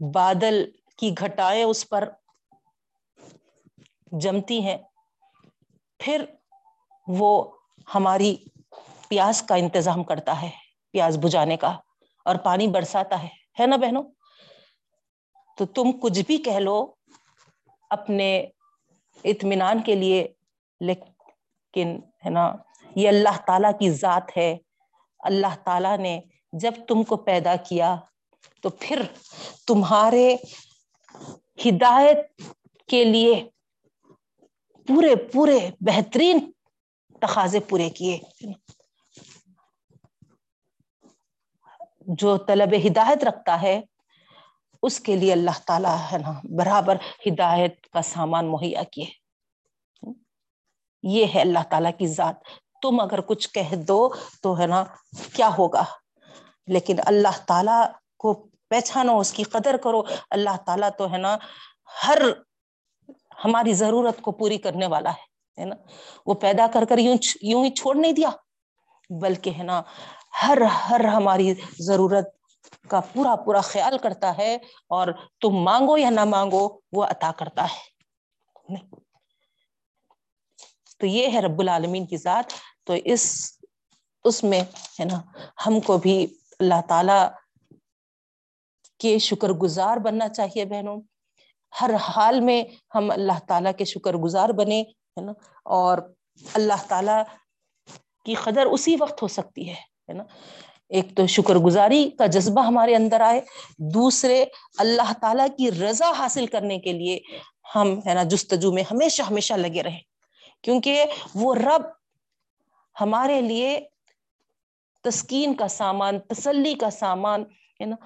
بادل 0.00 0.64
کی 0.96 1.14
گھٹائیں 1.18 1.64
اس 1.64 1.88
پر 1.88 2.08
جمتی 4.12 4.60
ہیں، 4.62 4.76
پھر 5.98 6.24
وہ 7.08 7.52
ہماری 7.94 8.36
پیاس 9.08 9.42
کا 9.42 9.54
انتظام 9.54 10.04
کرتا 10.04 10.42
ہے، 10.42 10.50
پیاس 10.90 11.16
بجھانے 11.16 11.56
کا 11.56 11.76
اور 12.24 12.36
پانی 12.36 12.66
برساتا 12.66 13.22
ہے 13.22 13.28
ہے 13.60 13.66
نا 13.66 13.76
بہنوں؟ 13.76 14.02
تو 15.58 15.66
تم 15.66 15.90
کچھ 16.02 16.20
بھی 16.20 16.36
کہہ 16.36 16.58
لو، 16.58 16.94
اپنے 17.90 18.46
اطمینان 19.24 19.82
کے 19.82 19.94
لیے، 19.94 20.28
لیکن 20.80 22.00
ہے 22.24 22.30
نا، 22.30 22.56
یہ 22.94 23.08
اللہ 23.08 23.36
تعالی 23.46 23.68
کی 23.80 23.90
ذات 23.90 24.36
ہے۔ 24.36 24.58
اللہ 25.18 25.54
تعالی 25.64 25.96
نے 25.96 26.20
جب 26.52 26.70
تم 26.88 27.02
کو 27.02 27.16
پیدا 27.16 27.56
کیا، 27.56 27.96
تو 28.62 28.68
پھر 28.80 29.02
تمہارے 29.66 30.36
ہدایت 31.66 32.42
کے 32.88 33.04
لیے 33.04 33.48
پورے 34.86 35.16
پورے 35.16 35.70
بہترین 35.80 36.50
تقاضے 37.20 37.60
پورے 37.60 37.90
کیے۔ 37.90 38.18
جو 42.00 42.36
طلب 42.36 42.74
ہدایت 42.86 43.24
رکھتا 43.24 43.62
ہے 43.62 43.80
اس 44.82 45.00
کے 45.00 45.16
لیے 45.16 45.32
اللہ 45.32 45.50
تعالیٰ 45.66 45.96
ہے 46.12 46.18
نا، 46.18 46.32
برابر 46.56 46.96
ہدایت 47.26 47.86
کا 47.86 48.02
سامان 48.02 48.52
مہیا 48.52 48.82
کیے۔ 48.82 49.06
یہ 51.02 51.26
ہے 51.34 51.40
اللہ 51.40 51.58
تعالیٰ 51.70 51.90
کی 51.98 52.06
ذات۔ 52.06 52.34
تم 52.82 53.00
اگر 53.00 53.20
کچھ 53.20 53.50
کہہ 53.50 53.76
دو 53.76 54.08
تو 54.42 54.58
ہے 54.58 54.66
نا، 54.66 54.84
کیا 55.32 55.50
ہوگا؟ 55.58 55.84
لیکن 56.66 56.96
اللہ 57.06 57.44
تعالیٰ 57.46 57.86
کو 58.18 58.48
پہچانو، 58.68 59.18
اس 59.18 59.32
کی 59.32 59.42
قدر 59.42 59.76
کرو۔ 59.76 60.02
اللہ 60.30 60.56
تعالیٰ 60.66 60.90
تو 60.98 61.12
ہے 61.12 61.18
نا، 61.18 61.38
ہر 62.06 62.18
ہماری 63.44 63.72
ضرورت 63.72 64.20
کو 64.20 64.32
پوری 64.32 64.58
کرنے 64.58 64.86
والا 64.86 65.10
ہے 65.10 65.64
نا۔ 65.64 65.74
وہ 66.26 66.34
پیدا 66.34 66.66
کر 66.72 66.84
کر 66.88 66.98
یوں 66.98 67.16
یوں 67.42 67.64
ہی 67.64 67.70
چھوڑ 67.70 67.96
نہیں 67.96 68.12
دیا، 68.12 68.30
بلکہ 69.20 69.50
ہے 69.58 69.62
نا، 69.62 69.82
ہر 70.42 70.58
ہر 70.60 71.04
ہماری 71.04 71.54
ضرورت 71.78 72.37
کا 72.88 73.00
پورا 73.12 73.34
پورا 73.36 73.60
خیال 73.60 73.98
کرتا 73.98 74.36
ہے 74.38 74.54
اور 74.88 75.08
تم 75.40 75.62
مانگو 75.64 75.98
یا 75.98 76.10
نہ 76.10 76.24
مانگو 76.24 76.68
وہ 76.92 77.04
عطا 77.04 77.30
کرتا 77.38 77.64
ہے۔ 77.64 78.76
تو 81.00 81.06
یہ 81.06 81.28
ہے 81.32 81.40
رب 81.40 81.60
العالمین 81.60 82.06
کی 82.06 82.16
ذات۔ 82.16 82.52
تو 82.84 82.94
اس 83.04 83.24
اس 84.24 84.42
میں 84.44 84.60
ہے 85.00 85.04
نا، 85.04 85.20
ہم 85.66 85.80
کو 85.80 85.96
بھی 85.98 86.26
اللہ 86.60 86.80
تعالی 86.88 87.20
کے 89.00 89.18
شکر 89.18 89.48
گزار 89.48 89.96
بننا 89.96 90.28
چاہیے 90.28 90.64
بہنوں۔ 90.64 91.00
ہر 91.80 91.90
حال 91.94 92.40
میں 92.40 92.62
ہم 92.94 93.10
اللہ 93.10 93.38
تعالیٰ 93.48 93.72
کے 93.78 93.84
شکر 93.84 94.14
گزار 94.14 94.48
بنے 94.48 94.80
ہے 94.82 95.20
نا، 95.20 95.32
اور 95.64 95.98
اللہ 96.54 96.86
تعالیٰ 96.88 97.22
کی 98.24 98.34
قدر 98.34 98.66
اسی 98.66 98.96
وقت 99.00 99.22
ہو 99.22 99.28
سکتی 99.28 99.68
ہے 99.70 100.12
نا۔ 100.12 100.24
ایک 100.90 101.16
تو 101.16 101.26
شکر 101.26 101.56
گزاری 101.56 102.08
کا 102.10 102.26
جذبہ 102.26 102.62
ہمارے 102.66 102.94
اندر 102.96 103.20
آئے، 103.20 103.40
دوسرے 103.94 104.44
اللہ 104.78 105.12
تعالیٰ 105.20 105.46
کی 105.56 105.70
رضا 105.70 106.10
حاصل 106.18 106.46
کرنے 106.46 106.78
کے 106.78 106.92
لیے 106.92 107.18
ہم، 107.74 107.98
ہے 108.06 108.14
نا، 108.14 108.22
جستجو 108.22 108.72
میں 108.72 108.82
ہمیشہ 108.90 109.22
ہمیشہ 109.22 109.54
لگے 109.54 109.82
رہے 109.82 109.98
کیونکہ 110.62 111.04
وہ 111.34 111.54
رب 111.54 111.82
ہمارے 113.00 113.40
لیے 113.40 113.78
تسکین 115.04 115.54
کا 115.54 115.68
سامان، 115.68 116.18
تسلی 116.20 116.74
کا 116.74 116.90
سامان، 116.90 117.44
ہے 117.80 117.86
نا، 117.86 117.96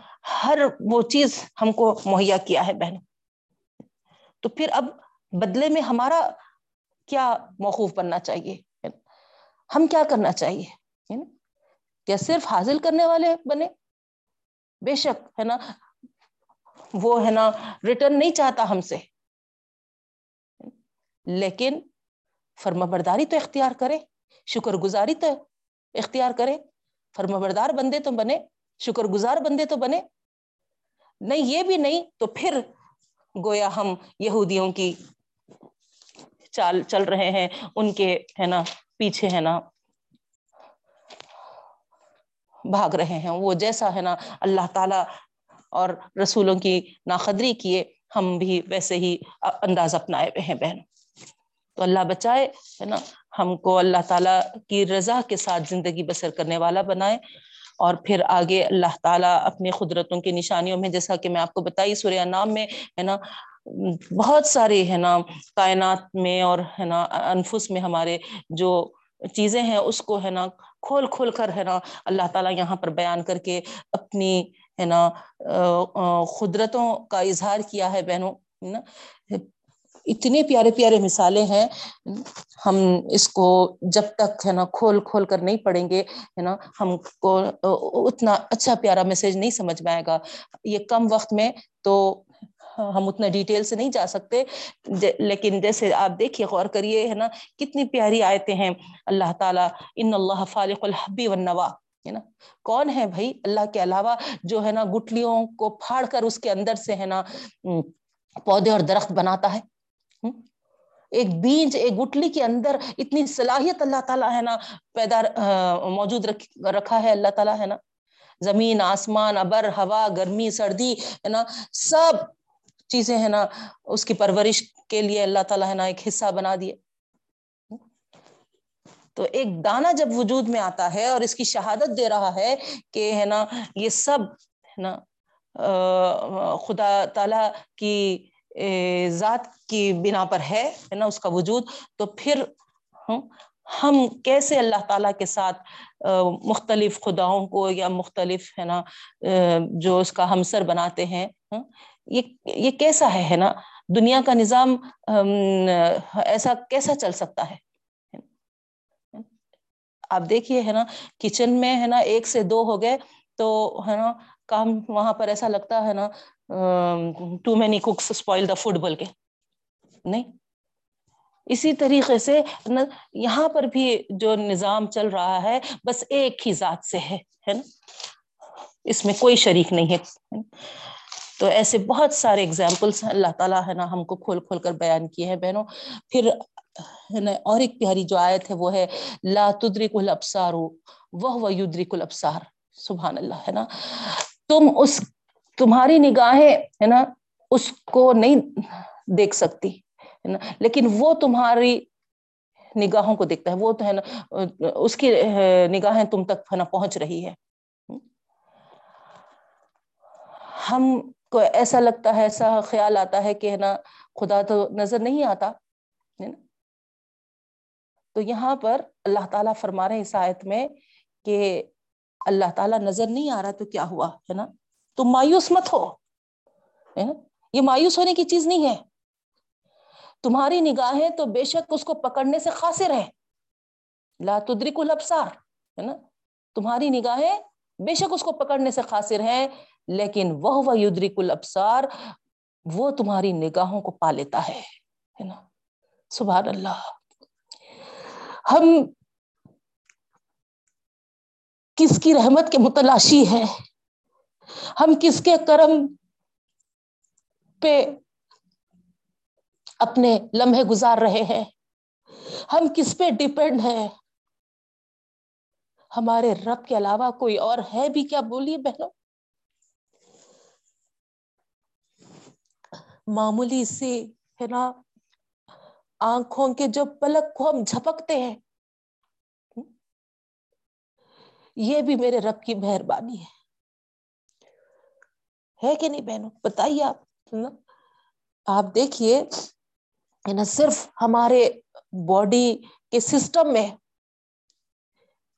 ہر 0.44 0.58
وہ 0.92 1.02
چیز 1.02 1.38
ہم 1.62 1.72
کو 1.72 1.94
مہیا 2.06 2.36
کیا 2.36 2.66
ہے 2.66 2.72
بہن 2.72 2.96
تو 4.42 4.48
پھر 4.48 4.68
اب 4.72 4.84
بدلے 5.32 5.68
میں 5.68 5.82
ہمارا 5.82 6.20
کیا 7.08 7.36
موقوف 7.58 7.94
بننا 7.94 8.18
چاہیے؟ 8.18 8.56
ہم 9.70 9.86
کیا 9.86 10.02
کرنا 10.10 10.32
چاہیے؟ 10.32 10.81
کیا 12.06 12.16
صرف 12.16 12.46
حاصل 12.46 12.78
کرنے 12.78 13.06
والے 13.06 13.26
بنے؟ 13.44 13.68
بے 14.80 14.94
شک، 14.94 15.40
ہے 15.40 15.44
نا؟ 15.44 15.56
وہ، 16.94 17.26
ہے 17.26 17.30
نا 17.30 17.50
ریٹرن 17.86 18.18
نہیں 18.18 18.30
چاہتا 18.30 18.70
ہم 18.70 18.80
سے۔ 18.80 18.96
لیکن 21.26 21.80
فرما 22.62 22.84
برداری 22.84 23.26
تو 23.26 23.36
اختیار 23.36 23.72
کرے، 23.78 23.98
شکر 24.46 24.74
گزاری 24.74 25.14
تو 25.14 25.44
اختیار 25.94 26.30
کرے۔ 26.38 26.56
فرما 27.16 27.38
بردار 27.38 27.70
بندے 27.70 27.98
تو 27.98 28.10
بنے، 28.10 28.38
شکر 28.78 29.04
گزار 29.04 29.36
بندے 29.36 29.64
تو 29.64 29.76
بنے۔ 29.76 30.00
نہیں، 31.20 31.38
یہ 31.38 31.62
بھی 31.62 31.76
نہیں 31.76 32.02
تو 32.16 32.26
پھر 32.26 32.60
گویا 33.44 33.76
ہم 33.76 33.94
یہودیوں 34.18 34.72
کی 34.72 34.94
چال 36.50 36.82
چل 36.82 37.02
رہے 37.02 37.30
ہیں، 37.30 37.48
ان 37.76 37.92
کے، 37.92 38.14
ہے 38.40 38.46
نا، 38.46 38.62
پیچھے، 38.96 39.28
ہے 39.32 39.40
نا 39.40 39.60
بھاگ 42.64 42.94
رہے 42.94 43.18
ہیں۔ 43.18 43.30
وہ 43.30 43.54
جیسا 43.54 43.94
ہے 43.94 44.00
نا 44.00 44.16
اللہ 44.40 44.66
تعالی 44.72 45.02
اور 45.70 45.88
رسولوں 46.22 46.54
کی 46.54 46.80
ناقدری 47.06 47.52
کیے، 47.52 47.84
ہم 48.16 48.38
بھی 48.38 48.62
ویسے 48.68 48.96
ہی 48.96 49.16
انداز 49.42 49.94
اپنائے 49.94 50.28
ہوئے 50.28 50.42
ہیں 50.42 50.54
بہن۔ 50.54 50.76
تو 51.76 51.82
اللہ 51.82 52.04
بچائے، 52.08 52.46
ہے 52.46 52.84
نا، 52.84 52.96
ہم 53.38 53.56
کو 53.56 53.78
اللہ 53.78 53.96
تعالیٰ 54.08 54.40
کی 54.68 54.86
رضا 54.86 55.20
کے 55.28 55.36
ساتھ 55.36 55.62
زندگی 55.68 56.02
بسر 56.02 56.30
کرنے 56.30 56.56
والا 56.56 56.82
بنائے۔ 56.82 57.18
اور 57.78 57.94
پھر 57.94 58.22
آگے 58.28 58.62
اللہ 58.62 58.96
تعالیٰ 59.02 59.38
اپنی 59.42 59.70
قدرتوں 59.70 60.20
کی 60.20 60.30
نشانیوں 60.30 60.78
میں، 60.78 60.88
جیسا 60.88 61.16
کہ 61.16 61.28
میں 61.28 61.40
آپ 61.40 61.54
کو 61.54 61.60
بتائی 61.60 61.94
سوریہ 61.94 62.20
نام 62.20 62.54
میں، 62.54 62.66
ہے 62.66 63.02
نا، 63.02 63.16
بہت 64.16 64.46
سارے 64.46 64.84
ہے 64.84 64.96
نا، 64.96 65.18
کائنات 65.56 66.14
میں 66.14 66.42
اور، 66.42 66.58
ہے 66.58 66.84
نا، 66.84 67.02
انفس 67.04 67.70
میں 67.70 67.80
ہمارے 67.80 68.18
جو 68.50 68.92
چیزیں 69.34 69.62
ہیں، 69.62 69.76
اس 69.76 70.00
کو 70.02 70.22
ہے 70.24 70.30
نا 70.30 70.46
کھول 70.82 71.06
کھول 71.10 71.30
کر 71.30 71.50
ہے 71.56 71.64
نا 71.64 71.78
اللہ 72.04 72.26
تعالیٰ 72.32 72.52
یہاں 72.52 72.76
پر 72.76 72.90
بیان 72.90 73.22
کر 73.24 73.38
کے 73.38 73.60
اپنی 73.92 74.40
ہے 74.78 74.84
نا 74.84 75.08
قدرتوں 76.40 76.94
کا 77.10 77.20
اظہار 77.20 77.60
کیا 77.70 77.92
ہے 77.92 78.02
بہنوں 78.02 78.32
نا؟ 78.62 78.80
اتنے 80.06 80.42
پیارے 80.42 80.70
پیارے 80.76 80.98
مثالیں 80.98 81.44
ہیں، 81.46 81.66
ہم 82.66 82.76
اس 83.10 83.28
کو 83.28 83.46
جب 83.94 84.02
تک 84.18 84.46
ہے 84.46 84.52
نا 84.52 84.64
کھول 84.72 84.98
کھول 85.06 85.24
کر 85.24 85.42
نہیں 85.42 85.56
پڑھیں 85.56 85.88
گے، 85.90 86.00
ہے 86.00 86.42
نا، 86.42 86.56
ہم 86.80 86.96
کو 87.20 87.38
اتنا 88.06 88.32
اچھا 88.50 88.74
پیارا 88.82 89.02
میسج 89.02 89.36
نہیں 89.36 89.50
سمجھ 89.50 89.82
میں 89.82 89.92
آئے 89.92 90.02
گا۔ 90.06 90.18
یہ 90.64 90.78
کم 90.88 91.06
وقت 91.10 91.32
میں 91.32 91.50
تو 91.84 91.94
ہم 92.78 93.08
اتنا 93.08 93.28
ڈیٹیل 93.28 93.64
سے 93.64 93.76
نہیں 93.76 93.90
جا 93.90 94.06
سکتے۔ 94.06 94.42
لیکن 95.18 95.60
جیسے 95.60 95.92
آپ 95.94 96.18
دیکھیے، 96.18 96.46
غور 96.46 96.66
کریے، 96.66 97.08
ہے 97.08 97.14
نا، 97.14 97.28
کتنی 97.58 97.84
پیاری 97.84 98.22
آیتیں 98.22 98.54
ہیں۔ 98.54 98.70
اللہ 99.06 99.32
تعالیٰ، 99.38 99.68
ان 99.96 100.14
اللہ 100.14 100.44
فالق 100.50 100.84
الحبی 100.84 101.26
والنوا 101.26 101.68
ہے 102.06 102.10
نا، 102.10 102.20
کون 102.64 102.90
ہے 102.90 103.06
بھائی؟ 103.06 103.32
اللہ 103.44 103.66
کے 103.72 103.82
علاوہ 103.82 104.14
جو 104.42 104.64
ہے 104.64 104.72
نا 104.72 104.84
گٹلیوں 104.94 105.46
کو 105.58 105.68
پھاڑ 105.86 106.04
کر 106.06 106.22
اس 106.22 106.38
کے 106.38 106.50
اندر 106.50 106.74
سے 106.74 106.96
ہے 106.96 107.06
نا 107.06 107.22
پودے 108.46 108.70
اور 108.70 108.80
درخت 108.80 109.12
بناتا 109.12 109.52
ہے۔ 109.54 109.60
ایک 111.12 111.28
بیج 111.40 111.76
ایک 111.76 111.98
گٹلی 112.00 112.28
کے 112.28 112.42
اندر 112.44 112.76
اتنی 112.98 113.26
صلاحیت 113.26 113.82
اللہ 113.82 114.00
تعالیٰ 114.06 114.30
ہے 114.32 114.42
نا، 114.42 114.56
پیدا 114.94 115.20
موجود 115.90 116.26
رکھا 116.66 117.02
ہے 117.02 117.10
اللہ 117.10 117.28
تعالیٰ، 117.28 117.58
ہے 117.60 117.66
نا۔ 117.66 117.76
زمین، 118.40 118.80
آسمان، 118.80 119.36
ابر، 119.36 119.68
ہوا، 119.76 120.06
گرمی، 120.16 120.50
سردی، 120.50 120.92
ہے 120.92 121.28
نا، 121.28 121.42
سب 121.72 122.12
چیزیں 122.92 123.18
ہے 123.22 123.28
نا، 123.28 123.44
اس 123.84 124.04
کی 124.04 124.14
پرورش 124.14 124.62
کے 124.88 125.02
لیے 125.02 125.22
اللہ 125.22 125.42
تعالیٰ 125.48 125.68
ہے 125.68 125.74
نا 125.74 125.84
ایک 125.84 126.06
حصہ 126.08 126.30
بنا 126.36 126.54
دیے۔ 126.60 126.74
تو 129.14 129.22
ایک 129.32 129.48
دانہ 129.64 129.88
جب 129.96 130.08
وجود 130.16 130.48
میں 130.48 130.60
آتا 130.60 130.92
ہے 130.94 131.06
اور 131.06 131.20
اس 131.20 131.34
کی 131.34 131.44
شہادت 131.44 131.96
دے 131.96 132.08
رہا 132.08 132.34
ہے 132.34 132.54
کہ 132.92 133.12
ہے 133.14 133.24
نا، 133.24 133.44
یہ 133.76 133.88
سب 133.88 134.18
ہے 134.68 134.82
نا 134.82 134.98
خدا 136.66 137.04
تعالی 137.14 137.42
کی 137.76 137.96
ذات 139.10 139.46
کی 139.68 139.92
بنا 140.04 140.24
پر 140.24 140.40
ہے 140.50 140.64
نا، 140.92 141.06
اس 141.06 141.18
کا 141.20 141.28
وجود۔ 141.28 141.64
تو 141.96 142.06
پھر 142.16 142.42
ہم 143.66 144.06
کیسے 144.24 144.58
اللہ 144.58 144.84
تعالیٰ 144.88 145.10
کے 145.18 145.26
ساتھ 145.26 145.62
مختلف 146.48 147.00
خداؤں 147.00 147.46
کو 147.46 147.68
یا 147.70 147.88
مختلف، 147.88 148.52
ہے 148.58 148.64
نا 148.64 148.82
جو 149.82 149.98
اس 149.98 150.12
کا 150.12 150.30
ہمسر 150.32 150.62
بناتے 150.66 151.06
ہیں 151.06 151.26
یہ 152.08 152.70
کیسا 152.78 153.12
ہے 153.14 153.22
ہے 153.30 153.36
نا، 153.36 153.52
دنیا 153.96 154.20
کا 154.26 154.34
نظام 154.34 154.76
ایسا 156.24 156.52
کیسا 156.70 156.94
چل 156.94 157.12
سکتا 157.12 157.50
ہے؟ 157.50 157.56
آپ 160.10 160.22
دیکھیے، 160.30 160.60
ہے 160.62 160.72
نا، 160.72 160.84
کچن 161.20 161.50
میں، 161.60 161.74
ہے 161.80 161.86
نا، 161.86 161.98
ایک 162.12 162.26
سے 162.26 162.42
دو 162.42 162.62
ہو 162.64 162.80
گئے 162.82 162.96
تو، 163.38 163.48
ہے 163.86 163.96
نا، 163.96 164.12
کام 164.48 164.78
وہاں 164.88 165.12
پر 165.12 165.28
ایسا 165.28 165.48
لگتا، 165.48 165.86
ہے 165.86 165.92
نا 165.92 166.08
too 167.44 167.56
many 167.56 167.78
cooks 167.78 168.10
spoil 168.10 168.48
the 168.48 168.54
food 168.54 168.78
بول 168.78 168.94
کے۔ 168.94 169.04
نہیں 170.04 170.22
اسی 171.46 171.72
طریقے 171.72 172.18
سے 172.18 172.40
یہاں 173.12 173.48
پر 173.48 173.62
بھی 173.62 174.02
جو 174.10 174.34
نظام 174.36 174.90
چل 174.90 175.08
رہا 175.08 175.42
ہے، 175.42 175.58
بس 175.84 176.04
ایک 176.08 176.46
ہی 176.46 176.52
ذات 176.52 176.84
سے 176.84 176.98
ہے 176.98 177.18
نا؟ 177.46 177.60
اس 178.84 179.04
میں 179.04 179.14
کوئی 179.18 179.36
شریک 179.36 179.72
نہیں 179.72 179.90
ہے۔ 179.90 180.40
تو 181.40 181.46
ایسے 181.46 181.78
بہت 181.78 182.12
سارے 182.14 182.42
اگزامپلس 182.44 183.04
اللہ 183.04 183.32
تعالیٰ 183.38 183.60
ہے 183.66 183.74
نا، 183.74 183.92
ہم 183.92 184.04
کو 184.04 184.16
کھول 184.16 184.40
کھول 184.40 184.58
کر 184.58 184.72
بیان 184.72 185.08
کیے 185.08 185.26
ہیں 185.26 185.36
بہنوں۔ 185.36 185.64
پھر 186.08 186.28
ہے 187.14 187.20
نا، 187.20 187.30
اور 187.30 187.60
ایک 187.60 187.78
پیاری 187.80 188.04
جو 188.04 188.16
آیت 188.16 188.50
ہے 188.50 188.54
وہ 188.54 188.72
ہے، 188.72 188.86
لا 189.24 189.50
تدرک 189.60 189.90
الابصار 189.94 190.52
وہ 191.12 191.52
یدرک 191.52 191.94
الابصار۔ 191.94 192.40
سبحان 192.72 193.18
اللہ، 193.18 193.34
ہے 193.34 193.52
نا؟ 193.52 193.64
تم 194.48 194.68
اس، 194.76 195.00
تمہاری 195.58 195.98
نگاہیں، 195.98 196.56
ہے 196.56 196.86
نا، 196.86 197.04
اس 197.50 197.72
کو 197.92 198.12
نہیں 198.12 198.40
دیکھ 199.06 199.36
سکتی۔ 199.36 199.70
ہے 200.24 200.32
نا؟ 200.32 200.38
لیکن 200.60 200.86
وہ 200.98 201.12
تمہاری 201.14 201.78
نگاہوں 202.76 203.14
کو 203.16 203.24
دیکھتا 203.24 203.50
ہے، 203.50 203.56
وہ 203.60 203.72
تو 203.72 203.84
ہے 203.84 203.92
نا، 203.92 204.02
اس 204.74 204.96
کی 204.96 205.14
نگاہیں 205.68 206.04
تم 206.04 206.24
تک 206.24 206.52
ہے 206.52 206.56
نا 206.56 206.64
پہنچ 206.64 206.96
رہی 206.96 207.24
ہے۔ 207.26 207.34
ہم 210.70 211.10
کو 211.30 211.38
ایسا 211.38 211.80
لگتا 211.80 212.14
ہے، 212.16 212.22
ایسا 212.22 212.60
خیال 212.60 212.96
آتا 212.96 213.22
ہے 213.24 213.34
کہ 213.34 213.50
ہے 213.50 213.56
نا، 213.56 213.76
خدا 214.20 214.40
تو 214.42 214.68
نظر 214.68 214.98
نہیں 214.98 215.24
آتا، 215.24 215.50
ہے 216.20 216.26
نا؟ 216.28 216.36
تو 218.14 218.20
یہاں 218.20 218.54
پر 218.56 218.80
اللہ 219.04 219.26
تعالیٰ 219.30 219.52
فرما 219.60 219.88
رہے 219.88 220.00
اس 220.00 220.14
آیت 220.14 220.44
میں 220.44 220.66
کہ 221.24 221.62
اللہ 222.26 222.50
تعالیٰ 222.56 222.78
نظر 222.78 223.06
نہیں 223.06 223.30
آ 223.30 223.42
رہا 223.42 223.50
تو 223.50 223.64
کیا 223.64 223.84
ہوا، 223.90 224.08
ہے 224.08 224.34
نا؟ 224.34 224.46
تم 224.96 225.04
مایوس 225.04 225.50
مت 225.50 225.72
ہو، 225.72 225.84
ہے 226.96 227.04
نا؟ 227.04 227.12
یہ 227.52 227.60
مایوس 227.62 227.98
ہونے 227.98 228.14
کی 228.14 228.24
چیز 228.24 228.46
نہیں 228.46 228.66
ہے۔ 228.66 228.76
تمہاری 230.24 230.60
نگاہیں 230.60 231.08
تو 231.08 231.24
بے 231.26 231.44
شک 231.44 231.72
اس 231.74 231.84
کو 231.84 231.94
پکڑنے 231.94 232.38
سے 232.38 232.50
خاصر 232.50 232.90
ہے 232.90 233.04
لا 234.20 234.38
تدرک 234.38 234.78
الابصار، 234.78 235.26
ہے 235.78 235.82
نا؟ 235.82 235.96
تمہاری 236.56 236.88
نگاہیں 236.90 237.38
بے 237.78 237.94
شک 237.94 238.12
اس 238.12 238.22
کو 238.22 238.32
پکڑنے 238.32 238.70
سے 238.70 238.82
خاصر 238.82 239.20
ہیں، 239.20 239.48
لیکن 239.88 240.32
وہ 240.40 240.78
یدرک 240.78 241.18
الابصار، 241.18 241.84
وہ 242.64 242.90
تمہاری 242.90 243.32
نگاہوں 243.32 243.80
کو 243.80 243.90
پا 243.90 244.10
لیتا 244.10 244.46
ہے 244.48 244.60
نا؟ 245.24 245.40
سبحان 246.10 246.48
اللہ۔ 246.48 246.80
ہم 248.52 248.64
کس 251.78 251.98
کی 252.02 252.14
رحمت 252.14 252.52
کے 252.52 252.58
متلاشی 252.58 253.24
ہے 253.30 253.42
ہم 254.80 254.94
کس 255.02 255.20
کے 255.24 255.34
کرم 255.46 255.86
پہ 257.62 257.84
اپنے 259.82 260.18
لمحے 260.34 260.62
گزار 260.62 260.98
رہے 260.98 261.22
ہیں۔ 261.22 261.44
ہم 262.52 262.58
کس 262.76 262.98
پہ 262.98 263.10
ڈپینڈ 263.10 263.60
ہیں؟ 263.60 263.88
ہمارے 265.96 266.34
رب 266.34 266.66
کے 266.66 266.76
علاوہ 266.76 267.10
کوئی 267.10 267.36
اور 267.36 267.58
ہے 267.74 267.88
بھی 267.88 268.08
کیا؟ 268.08 268.20
بولیے 268.20 268.56
بہنوں۔ 268.56 268.90
معمولی 273.06 273.64
سے 273.64 274.04
ہے 274.40 274.46
نا، 274.46 274.72
آنکھوں 276.00 276.54
کے 276.54 276.66
جو 276.68 276.84
پلک 277.00 277.34
کو 277.34 277.50
ہم 277.50 277.64
جھپکتے 277.66 278.22
ہیں۔ 278.22 278.36
یہ 281.56 281.82
بھی 281.82 281.96
میرے 281.96 282.18
رب 282.18 282.42
کی 282.42 282.54
مہربانی 282.54 283.24
ہے۔ 283.24 283.42
ہے 285.66 285.74
کہ 285.74 285.88
نہیں 285.88 286.00
بہنوں؟ 286.00 286.30
بتائیے 286.44 286.82
آپ۔ 286.82 286.96
آپ 288.46 288.64
دیکھیے 288.74 289.24
نہ 290.26 290.44
صرف 290.44 290.88
ہمارے 291.00 291.50
باڈی 292.08 292.62
کے 292.90 293.00
سسٹم 293.00 293.52
میں 293.52 293.70